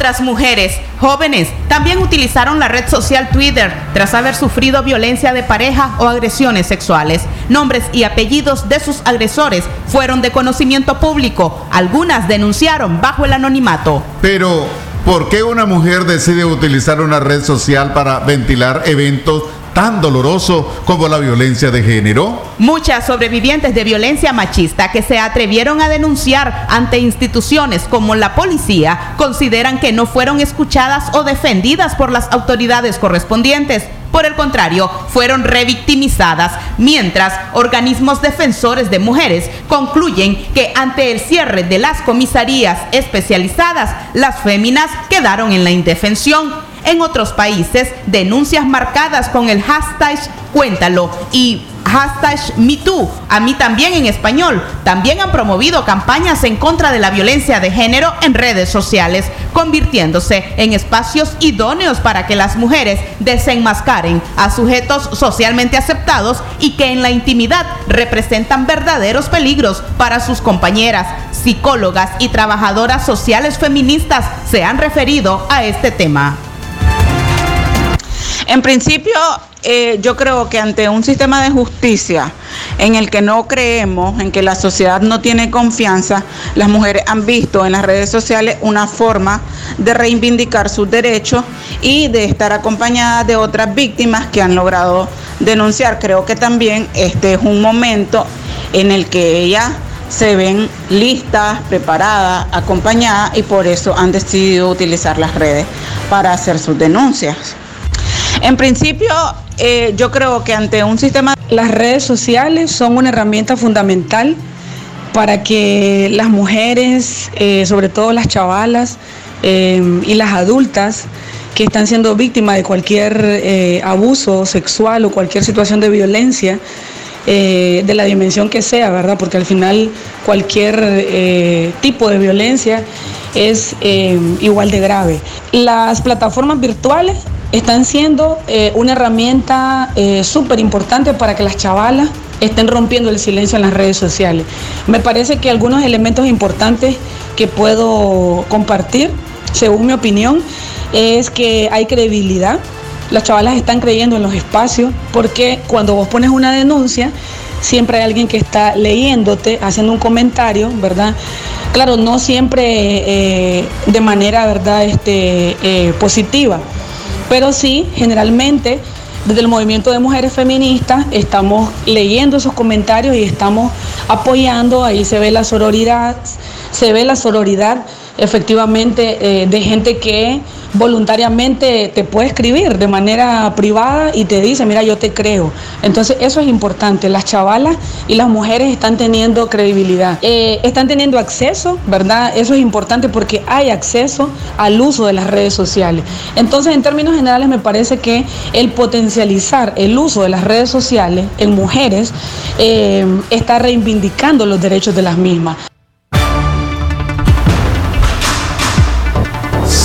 Otras 0.01 0.23
mujeres 0.23 0.73
jóvenes 0.99 1.49
también 1.69 1.99
utilizaron 1.99 2.59
la 2.59 2.69
red 2.69 2.89
social 2.89 3.29
Twitter 3.29 3.71
tras 3.93 4.15
haber 4.15 4.35
sufrido 4.35 4.83
violencia 4.83 5.35
de 5.35 5.43
pareja 5.43 5.95
o 5.99 6.09
agresiones 6.09 6.67
sexuales. 6.67 7.21
Nombres 7.51 7.85
y 7.93 8.05
apellidos 8.05 8.71
de 8.71 8.81
sus 8.81 9.03
agresores 9.05 9.63
fueron 9.89 10.23
de 10.23 10.31
conocimiento 10.31 10.99
público. 11.01 11.67
Algunas 11.71 12.29
denunciaron 12.29 13.03
bajo 13.03 13.27
el 13.27 13.35
anonimato. 13.35 14.03
Pero, 14.23 14.69
¿por 15.05 15.29
qué 15.29 15.43
una 15.43 15.67
mujer 15.67 16.07
decide 16.07 16.47
utilizar 16.47 17.03
una 17.03 17.21
red 17.21 17.45
social 17.45 17.93
para 17.93 18.21
ventilar 18.21 18.85
eventos 18.87 19.43
tan 19.75 20.01
doloroso 20.01 20.83
como 20.85 21.09
la 21.09 21.19
violencia 21.19 21.71
de 21.71 21.83
género? 21.83 22.43
Muchas 22.59 23.07
sobrevivientes 23.07 23.75
de 23.75 23.85
violencia 23.85 24.33
machista 24.33 24.93
que 24.93 25.03
se 25.03 25.19
atrevieron 25.19 25.81
a 25.81 25.89
denunciar 25.89 26.67
ante 26.69 26.99
instituciones 26.99 27.83
como 27.89 28.15
la 28.15 28.35
policía 28.35 29.15
consideran 29.17 29.81
que 29.81 29.93
no 29.93 30.07
fueron 30.07 30.41
escuchadas 30.41 31.15
o 31.15 31.25
defendidas 31.25 31.95
por 31.95 32.11
las 32.11 32.31
autoridades 32.33 32.99
correspondientes. 32.99 33.85
Por 34.13 34.27
el 34.27 34.35
contrario, 34.35 34.91
fueron 35.09 35.45
revictimizadas, 35.45 36.53
mientras 36.79 37.33
organismos 37.53 38.21
defensores 38.21 38.91
de 38.91 38.99
mujeres 38.99 39.49
concluyen 39.69 40.37
que 40.53 40.73
ante 40.75 41.13
el 41.13 41.21
cierre 41.21 41.63
de 41.63 41.79
las 41.79 42.01
comisarías 42.03 42.79
especializadas, 42.91 43.95
las 44.15 44.41
féminas 44.41 44.91
quedaron 45.09 45.53
en 45.53 45.63
la 45.63 45.71
indefensión. 45.71 46.70
En 46.85 47.01
otros 47.01 47.33
países, 47.33 47.89
denuncias 48.07 48.65
marcadas 48.65 49.29
con 49.29 49.49
el 49.49 49.63
hashtag 49.63 50.19
Cuéntalo 50.53 51.11
y 51.31 51.63
hashtag 51.85 52.59
MeToo, 52.59 53.11
a 53.29 53.41
mí 53.41 53.55
también 53.55 53.95
en 53.95 54.07
español, 54.07 54.63
también 54.85 55.21
han 55.21 55.33
promovido 55.33 55.85
campañas 55.85 56.43
en 56.45 56.57
contra 56.57 56.91
de 56.93 56.99
la 56.99 57.11
violencia 57.11 57.61
de 57.61 57.71
género 57.71 58.13
en 58.23 58.35
redes 58.35 58.69
sociales, 58.69 59.27
convirtiéndose 59.53 60.45
en 60.57 60.73
espacios 60.73 61.37
idóneos 61.41 61.99
para 61.99 62.27
que 62.27 62.37
las 62.37 62.57
mujeres 62.57 63.01
desenmascaren 63.21 64.23
a 64.37 64.51
sujetos 64.51 65.11
socialmente 65.13 65.77
aceptados 65.77 66.43
y 66.59 66.73
que 66.73 66.93
en 66.93 67.03
la 67.03 67.11
intimidad 67.11 67.67
representan 67.87 68.67
verdaderos 68.67 69.29
peligros 69.29 69.83
para 69.97 70.21
sus 70.21 70.41
compañeras. 70.41 71.07
Psicólogas 71.33 72.11
y 72.19 72.29
trabajadoras 72.29 73.07
sociales 73.07 73.59
feministas 73.59 74.27
se 74.51 74.65
han 74.65 74.79
referido 74.79 75.47
a 75.49 75.65
este 75.65 75.91
tema. 75.91 76.37
En 78.51 78.63
principio, 78.63 79.15
eh, 79.63 80.01
yo 80.03 80.17
creo 80.17 80.49
que 80.49 80.59
ante 80.59 80.89
un 80.89 81.05
sistema 81.05 81.41
de 81.41 81.51
justicia 81.51 82.33
en 82.79 82.97
el 82.97 83.09
que 83.09 83.23
no 83.23 83.47
creemos, 83.47 84.21
en 84.21 84.33
que 84.33 84.43
la 84.43 84.57
sociedad 84.57 85.01
no 85.03 85.21
tiene 85.21 85.53
confianza, 85.53 86.25
las 86.57 86.69
mujeres 86.69 87.05
han 87.07 87.25
visto 87.25 87.65
en 87.65 87.71
las 87.71 87.83
redes 87.83 88.11
sociales 88.11 88.57
una 88.61 88.89
forma 88.89 89.41
de 89.79 89.95
reivindicar 89.95 90.69
sus 90.69 90.91
derechos 90.91 91.45
y 91.81 92.09
de 92.09 92.25
estar 92.25 92.53
acompañadas 92.53 93.25
de 93.29 93.37
otras 93.37 93.73
víctimas 93.73 94.27
que 94.33 94.43
han 94.43 94.57
logrado 94.57 95.09
denunciar. 95.39 96.01
Creo 96.01 96.25
que 96.25 96.35
también 96.35 96.89
este 96.95 97.35
es 97.35 97.41
un 97.41 97.63
momento 97.63 98.27
en 98.73 98.91
el 98.91 99.07
que 99.07 99.45
ellas 99.45 99.71
se 100.09 100.35
ven 100.35 100.69
listas, 100.89 101.61
preparadas, 101.69 102.49
acompañadas 102.51 103.31
y 103.39 103.45
por 103.45 103.69
eso 103.69 103.97
han 103.97 104.11
decidido 104.11 104.69
utilizar 104.69 105.19
las 105.19 105.37
redes 105.37 105.67
para 106.11 106.33
hacer 106.33 106.59
sus 106.59 106.77
denuncias. 106.77 107.55
En 108.43 108.57
principio, 108.57 109.11
eh, 109.59 109.93
yo 109.97 110.11
creo 110.11 110.43
que 110.45 110.55
ante 110.55 110.83
un 110.83 110.99
sistema... 110.99 111.35
Las 111.51 111.71
redes 111.71 112.05
sociales 112.05 112.71
son 112.71 112.97
una 112.97 113.09
herramienta 113.09 113.57
fundamental 113.57 114.37
para 115.13 115.43
que 115.43 116.09
las 116.13 116.29
mujeres, 116.29 117.29
eh, 117.35 117.67
sobre 117.67 117.89
todo 117.89 118.13
las 118.13 118.29
chavalas 118.29 118.99
eh, 119.43 119.83
y 120.07 120.15
las 120.15 120.33
adultas 120.33 121.07
que 121.55 121.65
están 121.65 121.89
siendo 121.89 122.15
víctimas 122.15 122.57
de 122.57 122.63
cualquier 122.63 123.83
abuso 123.85 124.47
sexual 124.47 125.05
o 125.05 125.11
cualquier 125.11 125.45
situación 125.45 125.81
de 125.81 125.91
violencia, 125.91 126.59
de 127.27 127.93
la 127.95 128.05
dimensión 128.05 128.49
que 128.49 128.63
sea, 128.63 128.89
¿verdad? 128.91 129.19
Porque 129.19 129.37
al 129.37 129.45
final 129.45 129.91
cualquier 130.25 131.75
tipo 131.83 132.09
de 132.09 132.19
violencia 132.19 132.85
es 133.35 133.75
igual 134.41 134.71
de 134.71 134.81
grave. 134.81 135.21
Las 135.53 136.01
plataformas 136.01 136.61
virtuales 136.61 137.17
están 137.53 137.85
siendo 137.85 138.39
eh, 138.47 138.73
una 138.75 138.93
herramienta 138.93 139.91
eh, 139.97 140.23
súper 140.25 140.61
importante 140.61 141.15
para 141.15 141.35
que 141.35 141.43
las 141.43 141.57
chavalas 141.57 142.09
estén 142.41 142.69
rompiendo 142.69 143.11
el 143.11 143.19
silencio 143.19 143.57
en 143.57 143.63
las 143.63 143.75
redes 143.75 143.97
sociales. 143.97 144.47
Me 144.87 145.01
parece 145.01 145.39
que 145.39 145.51
algunos 145.51 145.83
elementos 145.83 146.27
importantes 146.27 146.97
que 147.37 147.49
puedo 147.49 148.45
compartir, 148.49 149.11
según 149.53 149.87
mi 149.87 149.93
opinión, 149.93 150.43
es 150.93 151.31
que 151.31 151.69
hay 151.73 151.87
credibilidad. 151.87 152.61
Las 153.11 153.25
chavalas 153.25 153.57
están 153.57 153.81
creyendo 153.81 154.17
en 154.17 154.23
los 154.23 154.35
espacios 154.35 154.93
porque 155.13 155.59
cuando 155.67 155.95
vos 155.97 156.09
pones 156.09 156.31
una 156.31 156.53
denuncia, 156.53 157.11
siempre 157.61 157.99
hay 157.99 158.05
alguien 158.05 158.29
que 158.29 158.37
está 158.37 158.77
leyéndote, 158.77 159.59
haciendo 159.61 159.93
un 159.93 159.99
comentario, 159.99 160.71
¿verdad? 160.81 161.15
Claro, 161.73 161.97
no 161.97 162.19
siempre 162.19 162.63
eh, 163.59 163.65
de 163.87 164.01
manera, 164.01 164.47
¿verdad?, 164.47 164.85
este, 164.85 165.93
positiva 165.99 166.61
pero 167.31 167.53
sí, 167.53 167.87
generalmente, 167.95 168.81
desde 169.25 169.41
el 169.41 169.47
movimiento 169.47 169.93
de 169.93 170.01
mujeres 170.01 170.33
feministas, 170.33 171.07
estamos 171.13 171.71
leyendo 171.87 172.39
esos 172.39 172.55
comentarios 172.55 173.15
y 173.15 173.23
estamos 173.23 173.71
apoyando, 174.09 174.85
ahí 174.85 175.05
se 175.05 175.21
ve 175.21 175.31
la 175.31 175.45
sororidad, 175.45 176.17
se 176.73 176.93
ve 176.93 177.05
la 177.05 177.15
sororidad 177.15 177.87
efectivamente 178.19 179.43
eh, 179.43 179.47
de 179.47 179.61
gente 179.61 179.99
que 179.99 180.41
voluntariamente 180.75 181.91
te 181.95 182.05
puede 182.05 182.29
escribir 182.29 182.79
de 182.79 182.87
manera 182.87 183.53
privada 183.57 184.11
y 184.15 184.25
te 184.25 184.41
dice, 184.41 184.67
mira, 184.67 184.83
yo 184.83 184.99
te 184.99 185.13
creo. 185.13 185.53
Entonces 185.83 186.17
eso 186.21 186.41
es 186.41 186.49
importante. 186.49 187.09
Las 187.09 187.25
chavalas 187.25 187.77
y 188.09 188.15
las 188.15 188.29
mujeres 188.29 188.71
están 188.71 188.97
teniendo 188.97 189.49
credibilidad, 189.49 190.19
eh, 190.23 190.61
están 190.63 190.89
teniendo 190.89 191.19
acceso, 191.19 191.79
¿verdad? 191.87 192.37
Eso 192.37 192.55
es 192.55 192.61
importante 192.61 193.09
porque 193.09 193.43
hay 193.47 193.71
acceso 193.71 194.31
al 194.59 194.81
uso 194.81 195.07
de 195.07 195.13
las 195.13 195.27
redes 195.27 195.55
sociales. 195.55 196.05
Entonces, 196.37 196.75
en 196.75 196.83
términos 196.83 197.17
generales, 197.17 197.49
me 197.49 197.59
parece 197.59 197.99
que 197.99 198.25
el 198.53 198.71
potencializar 198.71 199.73
el 199.77 199.99
uso 199.99 200.23
de 200.23 200.29
las 200.29 200.45
redes 200.45 200.71
sociales 200.71 201.27
en 201.39 201.55
mujeres 201.55 202.13
eh, 202.59 203.07
está 203.31 203.59
reivindicando 203.59 204.47
los 204.47 204.61
derechos 204.61 204.95
de 204.95 205.03
las 205.03 205.17
mismas. 205.17 205.70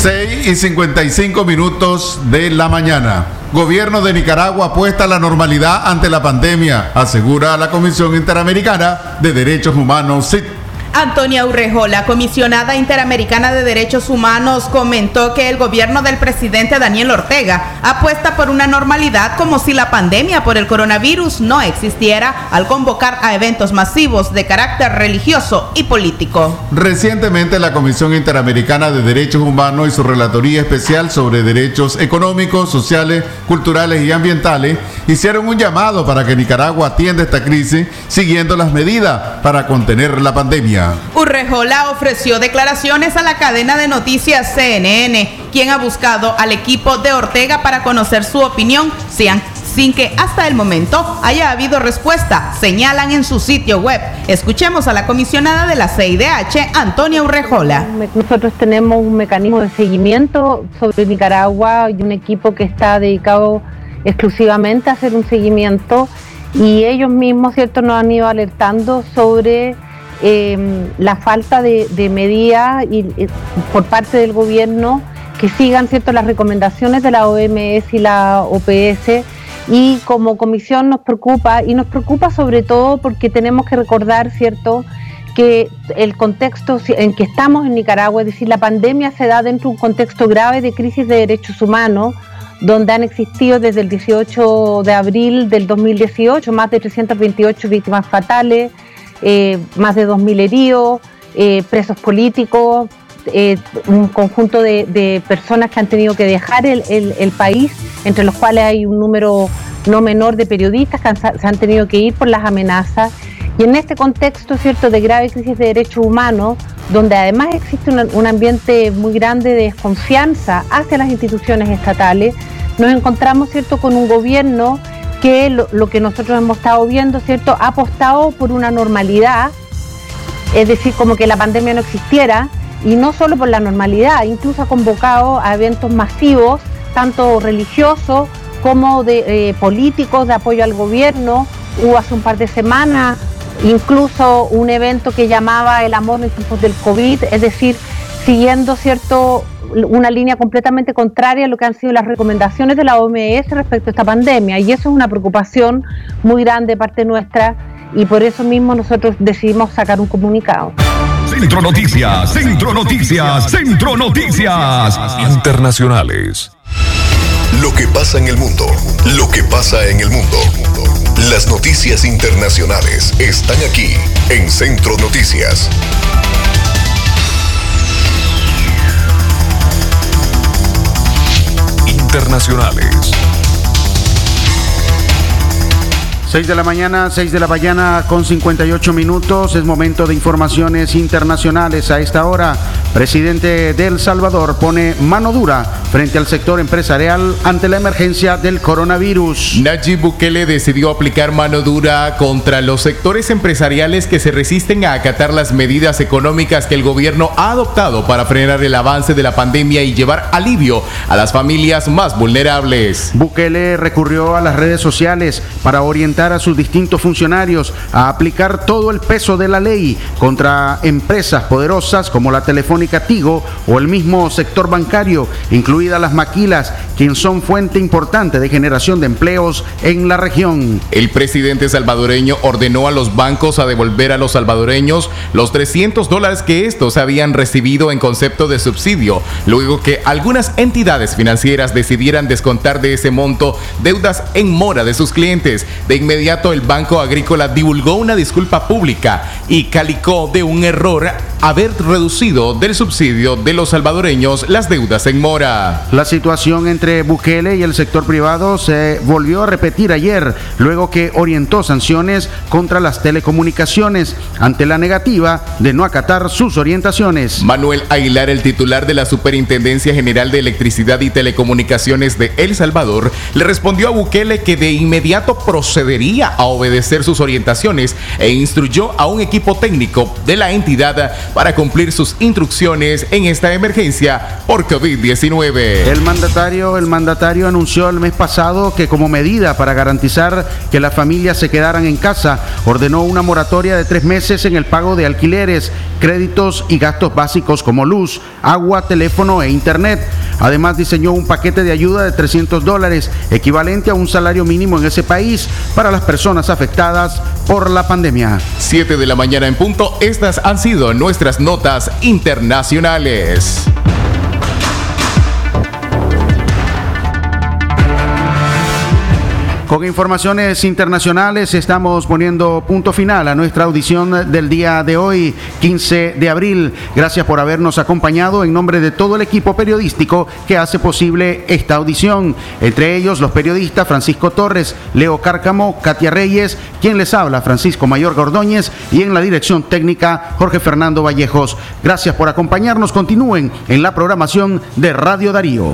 6 0.05 0.45
y 0.45 0.55
55 0.55 1.45
minutos 1.45 2.19
de 2.29 2.51
la 2.51 2.69
mañana. 2.69 3.25
Gobierno 3.51 4.01
de 4.01 4.13
Nicaragua 4.13 4.67
apuesta 4.67 5.05
a 5.05 5.07
la 5.07 5.17
normalidad 5.17 5.81
ante 5.87 6.11
la 6.11 6.21
pandemia, 6.21 6.91
asegura 6.93 7.57
la 7.57 7.71
Comisión 7.71 8.15
Interamericana 8.15 9.17
de 9.19 9.33
Derechos 9.33 9.75
Humanos, 9.75 10.29
CIT. 10.29 10.43
Antonia 10.95 11.45
Urrejola, 11.45 12.05
comisionada 12.05 12.77
interamericana 12.77 13.51
de 13.51 13.65
derechos 13.65 14.09
humanos, 14.09 14.69
comentó 14.71 15.33
que 15.33 15.49
el 15.49 15.57
gobierno 15.57 16.01
del 16.01 16.15
presidente 16.15 16.79
Daniel 16.79 17.11
Ortega 17.11 17.79
apuesta 17.81 18.37
por 18.37 18.49
una 18.49 18.65
normalidad 18.65 19.35
como 19.35 19.59
si 19.59 19.73
la 19.73 19.91
pandemia 19.91 20.45
por 20.45 20.57
el 20.57 20.67
coronavirus 20.67 21.41
no 21.41 21.61
existiera 21.61 22.47
al 22.49 22.67
convocar 22.67 23.19
a 23.23 23.35
eventos 23.35 23.73
masivos 23.73 24.31
de 24.31 24.45
carácter 24.45 24.93
religioso 24.93 25.69
y 25.75 25.83
político. 25.83 26.57
Recientemente 26.71 27.59
la 27.59 27.73
Comisión 27.73 28.13
Interamericana 28.13 28.89
de 28.89 29.01
Derechos 29.01 29.41
Humanos 29.41 29.89
y 29.89 29.91
su 29.91 30.01
Relatoría 30.01 30.61
Especial 30.61 31.11
sobre 31.11 31.43
Derechos 31.43 31.99
Económicos, 31.99 32.71
Sociales, 32.71 33.25
Culturales 33.49 34.01
y 34.01 34.13
Ambientales 34.13 34.77
hicieron 35.07 35.45
un 35.45 35.57
llamado 35.57 36.05
para 36.05 36.23
que 36.23 36.37
Nicaragua 36.37 36.87
atienda 36.87 37.23
esta 37.23 37.43
crisis 37.43 37.85
siguiendo 38.07 38.55
las 38.55 38.71
medidas 38.71 39.41
para 39.43 39.67
contener 39.67 40.21
la 40.21 40.33
pandemia. 40.33 40.84
Urrejola 41.15 41.89
ofreció 41.91 42.39
declaraciones 42.39 43.15
a 43.17 43.23
la 43.23 43.37
cadena 43.37 43.77
de 43.77 43.87
noticias 43.87 44.53
CNN, 44.53 45.29
quien 45.51 45.69
ha 45.69 45.77
buscado 45.77 46.35
al 46.37 46.51
equipo 46.51 46.97
de 46.97 47.13
Ortega 47.13 47.61
para 47.61 47.83
conocer 47.83 48.23
su 48.23 48.39
opinión, 48.39 48.91
sin 49.75 49.93
que 49.93 50.13
hasta 50.17 50.47
el 50.47 50.55
momento 50.55 51.19
haya 51.23 51.51
habido 51.51 51.79
respuesta, 51.79 52.53
señalan 52.59 53.11
en 53.11 53.23
su 53.23 53.39
sitio 53.39 53.79
web. 53.79 54.01
Escuchemos 54.27 54.87
a 54.87 54.93
la 54.93 55.05
comisionada 55.05 55.67
de 55.67 55.75
la 55.75 55.87
CIDH, 55.87 56.71
Antonia 56.73 57.23
Urrejola. 57.23 57.85
Nosotros 58.13 58.53
tenemos 58.57 58.99
un 58.99 59.15
mecanismo 59.15 59.59
de 59.59 59.69
seguimiento 59.69 60.65
sobre 60.79 61.05
Nicaragua 61.05 61.89
y 61.89 62.01
un 62.01 62.11
equipo 62.11 62.55
que 62.55 62.63
está 62.63 62.99
dedicado 62.99 63.61
exclusivamente 64.05 64.89
a 64.89 64.93
hacer 64.93 65.13
un 65.15 65.27
seguimiento 65.27 66.07
y 66.53 66.85
ellos 66.85 67.09
mismos, 67.09 67.55
¿cierto?, 67.55 67.81
nos 67.81 67.99
han 67.99 68.11
ido 68.11 68.27
alertando 68.27 69.03
sobre 69.13 69.75
Em, 70.21 70.87
la 70.97 71.17
falta 71.17 71.61
de, 71.61 72.09
medidas 72.09 72.85
y, 72.89 73.03
por 73.73 73.83
parte 73.83 74.17
del 74.17 74.31
gobierno 74.31 75.01
que 75.39 75.49
sigan 75.49 75.89
cierto 75.89 76.13
las 76.13 76.25
recomendaciones 76.25 77.03
de 77.03 77.11
la 77.11 77.27
OMS 77.27 77.93
y 77.93 77.99
la 77.99 78.43
OPS 78.43 79.25
y 79.67 79.97
como 80.05 80.37
comisión 80.37 80.89
nos 80.89 81.01
preocupa 81.01 81.63
y 81.63 81.73
nos 81.73 81.87
preocupa 81.87 82.29
sobre 82.29 82.63
todo 82.63 82.97
porque 82.97 83.29
tenemos 83.29 83.65
que 83.65 83.75
recordar 83.75 84.31
cierto 84.31 84.85
que 85.35 85.67
el 85.97 86.15
contexto 86.15 86.79
en 86.87 87.13
que 87.13 87.23
estamos 87.23 87.65
en 87.65 87.75
Nicaragua, 87.75 88.21
es 88.21 88.27
decir, 88.27 88.47
la 88.47 88.57
pandemia 88.57 89.11
se 89.11 89.27
da 89.27 89.43
dentro 89.43 89.69
de 89.69 89.75
un 89.75 89.79
contexto 89.79 90.29
grave 90.29 90.61
de 90.61 90.71
crisis 90.71 91.09
de 91.09 91.17
derechos 91.17 91.61
humanos, 91.61 92.15
donde 92.61 92.93
han 92.93 93.03
existido 93.03 93.59
desde 93.59 93.81
el 93.81 93.89
18 93.89 94.83
de 94.85 94.93
abril 94.93 95.49
del 95.49 95.67
2018 95.67 96.53
más 96.53 96.71
de 96.71 96.79
328 96.79 97.67
víctimas 97.67 98.07
fatales, 98.07 98.71
eh, 99.21 99.59
más 99.75 99.95
de 99.95 100.07
2.000 100.07 100.39
heridos, 100.39 101.01
eh, 101.35 101.63
presos 101.69 101.99
políticos, 101.99 102.89
eh, 103.33 103.57
un 103.87 104.07
conjunto 104.07 104.61
de, 104.61 105.21
personas 105.27 105.71
que 105.71 105.79
han 105.79 105.87
tenido 105.87 106.15
que 106.15 106.25
dejar 106.25 106.65
el, 106.65 107.31
país, 107.37 107.71
entre 108.05 108.23
los 108.23 108.35
cuales 108.35 108.63
hay 108.65 108.85
un 108.85 108.99
número 108.99 109.49
no 109.87 110.01
menor 110.01 110.35
de 110.35 110.45
periodistas 110.45 111.01
que 111.01 111.39
se 111.39 111.47
han 111.47 111.57
tenido 111.57 111.87
que 111.87 111.97
ir 111.97 112.13
por 112.13 112.27
las 112.27 112.45
amenazas. 112.45 113.11
Y 113.57 113.63
en 113.63 113.75
este 113.75 113.95
contexto, 113.95 114.57
cierto, 114.57 114.89
de 114.89 115.01
grave 115.01 115.29
crisis 115.29 115.57
de 115.57 115.65
derechos 115.65 116.05
humanos, 116.05 116.57
donde 116.89 117.15
además 117.15 117.47
existe 117.53 117.89
un 117.89 118.27
ambiente 118.27 118.91
muy 118.91 119.13
grande 119.13 119.51
de 119.51 119.63
desconfianza 119.63 120.63
hacia 120.69 120.97
las 120.97 121.09
instituciones 121.09 121.69
estatales, 121.69 122.35
nos 122.77 122.91
encontramos, 122.91 123.49
cierto, 123.49 123.77
con 123.77 123.95
un 123.95 124.07
gobierno 124.07 124.79
que 125.21 125.49
lo, 125.49 125.87
que 125.89 125.99
nosotros 125.99 126.37
hemos 126.37 126.57
estado 126.57 126.85
viendo, 126.85 127.19
cierto, 127.19 127.57
ha 127.59 127.67
apostado 127.67 128.31
por 128.31 128.51
una 128.51 128.71
normalidad, 128.71 129.51
es 130.53 130.67
decir, 130.67 130.93
como 130.93 131.15
que 131.15 131.27
la 131.27 131.37
pandemia 131.37 131.73
no 131.73 131.81
existiera, 131.81 132.49
y 132.83 132.95
no 132.95 133.13
solo 133.13 133.35
por 133.37 133.49
la 133.49 133.59
normalidad, 133.59 134.23
incluso 134.23 134.61
ha 134.61 134.65
convocado 134.67 135.39
a 135.39 135.53
eventos 135.55 135.91
masivos, 135.91 136.61
tanto 136.93 137.39
religiosos 137.39 138.29
como 138.61 139.03
de 139.03 139.49
eh, 139.49 139.53
políticos, 139.55 140.27
de 140.27 140.33
apoyo 140.33 140.63
al 140.63 140.73
gobierno. 140.73 141.47
Hubo 141.83 141.97
hace 141.97 142.13
un 142.13 142.21
par 142.21 142.37
de 142.37 142.47
semanas 142.47 143.17
incluso 143.63 144.45
un 144.45 144.69
evento 144.69 145.11
que 145.11 145.27
llamaba 145.27 145.83
El 145.83 145.93
amor 145.93 146.23
en 146.23 146.29
tiempos 146.29 146.61
del 146.61 146.73
COVID, 146.73 147.23
es 147.31 147.41
decir, 147.41 147.75
siguiendo 148.25 148.75
cierto 148.75 149.43
una 149.73 150.11
línea 150.11 150.35
completamente 150.35 150.93
contraria 150.93 151.45
a 151.45 151.47
lo 151.47 151.57
que 151.57 151.65
han 151.65 151.73
sido 151.73 151.93
las 151.93 152.05
recomendaciones 152.05 152.77
de 152.77 152.83
la 152.83 152.97
OMS 152.97 153.49
respecto 153.49 153.89
a 153.89 153.91
esta 153.91 154.03
pandemia. 154.03 154.59
Y 154.59 154.71
eso 154.71 154.89
es 154.89 154.95
una 154.95 155.07
preocupación 155.07 155.83
muy 156.23 156.43
grande 156.43 156.73
de 156.73 156.77
parte 156.77 157.05
nuestra 157.05 157.55
y 157.93 158.05
por 158.05 158.23
eso 158.23 158.43
mismo 158.43 158.75
nosotros 158.75 159.15
decidimos 159.19 159.71
sacar 159.71 159.99
un 159.99 160.07
comunicado. 160.07 160.73
Centro 161.27 161.61
Noticias, 161.61 162.33
Centro 162.33 162.73
Noticias, 162.73 163.51
Centro 163.51 163.97
Noticias 163.97 164.99
Internacionales. 165.29 166.51
Lo 167.61 167.73
que 167.73 167.87
pasa 167.87 168.17
en 168.17 168.27
el 168.27 168.37
mundo, 168.37 168.65
lo 169.15 169.29
que 169.29 169.43
pasa 169.43 169.87
en 169.87 169.99
el 169.99 170.09
mundo. 170.09 170.37
Las 171.29 171.47
noticias 171.47 172.03
internacionales 172.03 173.13
están 173.19 173.57
aquí 173.69 173.95
en 174.29 174.49
Centro 174.49 174.97
Noticias. 174.97 175.69
Internacionales. 182.15 183.24
6 186.35 186.47
de 186.47 186.55
la 186.55 186.65
mañana, 186.65 187.09
6 187.09 187.31
de 187.31 187.39
la 187.39 187.47
mañana 187.47 188.03
con 188.09 188.25
58 188.25 188.91
minutos. 188.91 189.55
Es 189.55 189.63
momento 189.63 190.05
de 190.05 190.13
informaciones 190.13 190.93
internacionales 190.93 191.89
a 191.91 192.01
esta 192.01 192.25
hora. 192.25 192.57
Presidente 192.93 193.73
de 193.73 193.87
El 193.87 194.01
Salvador 194.01 194.57
pone 194.57 194.95
mano 194.99 195.31
dura 195.31 195.63
frente 195.93 196.17
al 196.17 196.27
sector 196.27 196.59
empresarial 196.59 197.37
ante 197.45 197.69
la 197.69 197.77
emergencia 197.77 198.35
del 198.35 198.59
coronavirus. 198.59 199.61
Nayib 199.61 200.01
Bukele 200.01 200.45
decidió 200.45 200.89
aplicar 200.89 201.31
mano 201.31 201.61
dura 201.61 202.17
contra 202.17 202.59
los 202.59 202.81
sectores 202.81 203.29
empresariales 203.29 204.05
que 204.05 204.19
se 204.19 204.31
resisten 204.31 204.83
a 204.83 204.91
acatar 204.91 205.33
las 205.33 205.53
medidas 205.53 206.01
económicas 206.01 206.67
que 206.67 206.75
el 206.75 206.83
gobierno 206.83 207.31
ha 207.37 207.51
adoptado 207.51 208.07
para 208.07 208.25
frenar 208.25 208.61
el 208.61 208.75
avance 208.75 209.13
de 209.13 209.23
la 209.23 209.35
pandemia 209.35 209.83
y 209.83 209.93
llevar 209.93 210.29
alivio 210.33 210.83
a 211.07 211.15
las 211.15 211.31
familias 211.31 211.87
más 211.87 212.19
vulnerables. 212.19 213.11
Bukele 213.13 213.77
recurrió 213.77 214.35
a 214.35 214.41
las 214.41 214.57
redes 214.57 214.81
sociales 214.81 215.41
para 215.63 215.81
orientar 215.81 216.24
a 216.33 216.39
sus 216.39 216.57
distintos 216.57 217.01
funcionarios 217.01 217.73
a 217.91 218.09
aplicar 218.09 218.65
todo 218.65 218.91
el 218.91 218.99
peso 218.99 219.37
de 219.37 219.47
la 219.47 219.59
ley 219.59 219.97
contra 220.19 220.79
empresas 220.83 221.43
poderosas 221.43 222.09
como 222.09 222.31
la 222.31 222.41
Telefónica 222.41 223.05
Tigo 223.05 223.43
o 223.67 223.79
el 223.79 223.87
mismo 223.87 224.29
sector 224.29 224.69
bancario, 224.69 225.27
incluidas 225.51 226.01
las 226.01 226.13
maquilas, 226.13 226.73
quien 226.97 227.15
son 227.15 227.41
fuente 227.41 227.79
importante 227.79 228.39
de 228.39 228.49
generación 228.49 228.99
de 228.99 229.05
empleos 229.05 229.63
en 229.83 230.07
la 230.07 230.17
región. 230.17 230.81
El 230.91 231.09
presidente 231.09 231.69
salvadoreño 231.69 232.37
ordenó 232.41 232.87
a 232.87 232.91
los 232.91 233.15
bancos 233.15 233.59
a 233.59 233.65
devolver 233.65 234.11
a 234.11 234.17
los 234.17 234.31
salvadoreños 234.33 235.09
los 235.33 235.51
300 235.51 236.09
dólares 236.09 236.41
que 236.41 236.65
estos 236.65 236.97
habían 236.97 237.33
recibido 237.33 237.91
en 237.91 237.99
concepto 237.99 238.47
de 238.47 238.59
subsidio, 238.59 239.21
luego 239.45 239.81
que 239.81 240.01
algunas 240.05 240.51
entidades 240.57 241.15
financieras 241.15 241.73
decidieran 241.73 242.27
descontar 242.27 242.81
de 242.81 242.93
ese 242.93 243.11
monto 243.11 243.57
deudas 243.83 244.23
en 244.33 244.49
mora 244.49 244.83
de 244.83 244.93
sus 244.93 245.13
clientes. 245.13 245.65
De 245.87 245.95
inmediato 245.95 246.14
el 246.53 246.61
Banco 246.61 246.99
Agrícola 246.99 247.47
divulgó 247.47 247.95
una 247.95 248.15
disculpa 248.15 248.67
pública 248.67 249.23
y 249.47 249.65
calicó 249.65 250.29
de 250.31 250.43
un 250.43 250.63
error 250.63 251.09
haber 251.45 251.71
reducido 251.77 252.55
del 252.55 252.73
subsidio 252.73 253.35
de 253.35 253.53
los 253.53 253.69
salvadoreños 253.69 254.49
las 254.49 254.67
deudas 254.67 255.05
en 255.05 255.21
mora. 255.21 255.85
La 255.91 256.03
situación 256.03 256.67
entre 256.67 257.03
Bukele 257.03 257.55
y 257.55 257.61
el 257.61 257.75
sector 257.75 258.03
privado 258.03 258.57
se 258.57 258.99
volvió 259.03 259.43
a 259.43 259.45
repetir 259.45 259.91
ayer, 259.91 260.33
luego 260.57 260.89
que 260.89 261.11
orientó 261.13 261.61
sanciones 261.61 262.31
contra 262.49 262.79
las 262.79 263.03
telecomunicaciones 263.03 264.15
ante 264.39 264.65
la 264.65 264.79
negativa 264.79 265.45
de 265.59 265.71
no 265.71 265.85
acatar 265.85 266.31
sus 266.31 266.57
orientaciones. 266.57 267.43
Manuel 267.43 267.83
Aguilar, 267.89 268.31
el 268.31 268.41
titular 268.41 268.87
de 268.87 268.95
la 268.95 269.05
Superintendencia 269.05 269.93
General 269.93 270.31
de 270.31 270.39
Electricidad 270.39 270.99
y 271.01 271.11
Telecomunicaciones 271.11 272.17
de 272.17 272.31
El 272.37 272.55
Salvador, 272.55 273.11
le 273.35 273.43
respondió 273.43 273.89
a 273.89 273.91
Bukele 273.91 274.41
que 274.41 274.57
de 274.57 274.71
inmediato 274.71 275.37
procedería 275.37 276.29
a 276.29 276.45
obedecer 276.45 277.03
sus 277.03 277.19
orientaciones 277.19 277.95
e 278.17 278.31
instruyó 278.31 278.99
a 278.99 279.05
un 279.05 279.21
equipo 279.21 279.55
técnico 279.55 280.11
de 280.25 280.37
la 280.37 280.51
entidad 280.51 281.13
para 281.35 281.53
cumplir 281.53 281.91
sus 281.91 282.15
instrucciones 282.21 283.07
en 283.11 283.25
esta 283.25 283.53
emergencia 283.53 284.39
por 284.47 284.65
COVID-19. 284.65 285.57
El 285.57 285.99
mandatario, 285.99 286.77
el 286.77 286.87
mandatario 286.87 287.49
anunció 287.49 287.89
el 287.89 287.99
mes 287.99 288.13
pasado 288.13 288.73
que 288.73 288.87
como 288.87 289.09
medida 289.09 289.57
para 289.57 289.73
garantizar 289.73 290.49
que 290.71 290.79
las 290.79 290.93
familias 290.93 291.37
se 291.37 291.49
quedaran 291.49 291.85
en 291.85 291.97
casa, 291.97 292.39
ordenó 292.65 293.03
una 293.03 293.21
moratoria 293.21 293.75
de 293.75 293.83
tres 293.83 294.05
meses 294.05 294.45
en 294.45 294.55
el 294.55 294.63
pago 294.63 294.95
de 294.95 295.05
alquileres, 295.05 295.73
créditos 295.99 296.63
y 296.69 296.77
gastos 296.77 297.13
básicos 297.13 297.63
como 297.63 297.83
luz, 297.83 298.21
agua, 298.41 298.87
teléfono 298.87 299.43
e 299.43 299.49
internet. 299.49 300.07
Además 300.39 300.77
diseñó 300.77 301.11
un 301.11 301.27
paquete 301.27 301.63
de 301.63 301.71
ayuda 301.71 302.03
de 302.03 302.13
300 302.13 302.63
dólares, 302.63 303.11
equivalente 303.29 303.89
a 303.89 303.93
un 303.93 304.07
salario 304.07 304.45
mínimo 304.45 304.77
en 304.77 304.85
ese 304.85 305.03
país, 305.03 305.49
para 305.75 305.91
las 305.91 306.01
personas 306.01 306.49
afectadas 306.49 307.21
por 307.45 307.69
la 307.69 307.87
pandemia. 307.87 308.39
7 308.57 308.95
de 308.95 309.05
la 309.05 309.15
mañana 309.15 309.47
en 309.47 309.55
punto, 309.55 309.97
estas 309.99 310.39
han 310.43 310.57
sido 310.57 310.93
nuestras 310.93 311.14
notas 311.39 311.89
internacionales. 312.01 313.65
Con 319.75 319.83
informaciones 319.83 320.63
internacionales 320.63 321.53
estamos 321.53 322.07
poniendo 322.07 322.63
punto 322.65 322.93
final 322.93 323.27
a 323.27 323.35
nuestra 323.35 323.65
audición 323.65 324.31
del 324.31 324.47
día 324.47 324.85
de 324.85 324.95
hoy, 324.95 325.35
15 325.59 326.15
de 326.17 326.29
abril. 326.29 326.73
Gracias 326.95 327.25
por 327.25 327.41
habernos 327.41 327.77
acompañado 327.77 328.45
en 328.45 328.53
nombre 328.53 328.79
de 328.79 328.91
todo 328.91 329.17
el 329.17 329.21
equipo 329.21 329.53
periodístico 329.53 330.29
que 330.47 330.57
hace 330.57 330.79
posible 330.79 331.43
esta 331.49 331.75
audición. 331.75 332.37
Entre 332.61 332.95
ellos 332.95 333.19
los 333.19 333.31
periodistas 333.31 333.85
Francisco 333.85 334.31
Torres, 334.31 334.77
Leo 334.93 335.17
Cárcamo, 335.17 335.77
Katia 335.81 336.09
Reyes, 336.09 336.57
quien 336.79 336.97
les 336.97 337.13
habla 337.13 337.41
Francisco 337.41 337.85
Mayor 337.85 338.13
Gordóñez 338.13 338.71
y 338.93 339.01
en 339.01 339.13
la 339.13 339.19
dirección 339.19 339.63
técnica 339.63 340.35
Jorge 340.37 340.61
Fernando 340.61 341.03
Vallejos. 341.03 341.57
Gracias 341.83 342.15
por 342.15 342.29
acompañarnos. 342.29 342.93
Continúen 342.93 343.51
en 343.67 343.83
la 343.83 343.93
programación 343.93 344.61
de 344.77 344.93
Radio 344.93 345.33
Darío. 345.33 345.73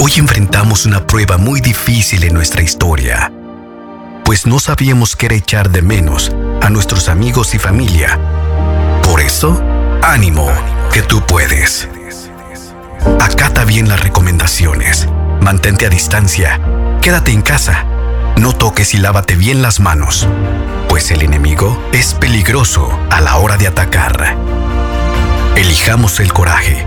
Hoy 0.00 0.12
enfrentamos 0.16 0.86
una 0.86 1.06
prueba 1.06 1.38
muy 1.38 1.60
difícil 1.60 2.24
en 2.24 2.34
nuestra 2.34 2.62
historia, 2.62 3.32
pues 4.24 4.46
no 4.46 4.58
sabíamos 4.58 5.16
qué 5.16 5.26
era 5.26 5.34
echar 5.34 5.70
de 5.70 5.82
menos 5.82 6.32
a 6.60 6.70
nuestros 6.70 7.08
amigos 7.08 7.54
y 7.54 7.58
familia. 7.58 8.18
Por 9.02 9.20
eso, 9.20 9.62
ánimo, 10.02 10.50
que 10.92 11.02
tú 11.02 11.24
puedes. 11.26 11.88
Acata 13.20 13.64
bien 13.64 13.88
las 13.88 14.00
recomendaciones, 14.00 15.08
mantente 15.40 15.86
a 15.86 15.88
distancia, 15.88 16.60
quédate 17.00 17.32
en 17.32 17.42
casa, 17.42 17.84
no 18.36 18.52
toques 18.52 18.94
y 18.94 18.98
lávate 18.98 19.36
bien 19.36 19.62
las 19.62 19.80
manos, 19.80 20.28
pues 20.88 21.10
el 21.10 21.22
enemigo 21.22 21.80
es 21.92 22.14
peligroso 22.14 22.98
a 23.10 23.20
la 23.20 23.36
hora 23.36 23.56
de 23.56 23.68
atacar. 23.68 24.36
Elijamos 25.56 26.18
el 26.20 26.32
coraje 26.32 26.86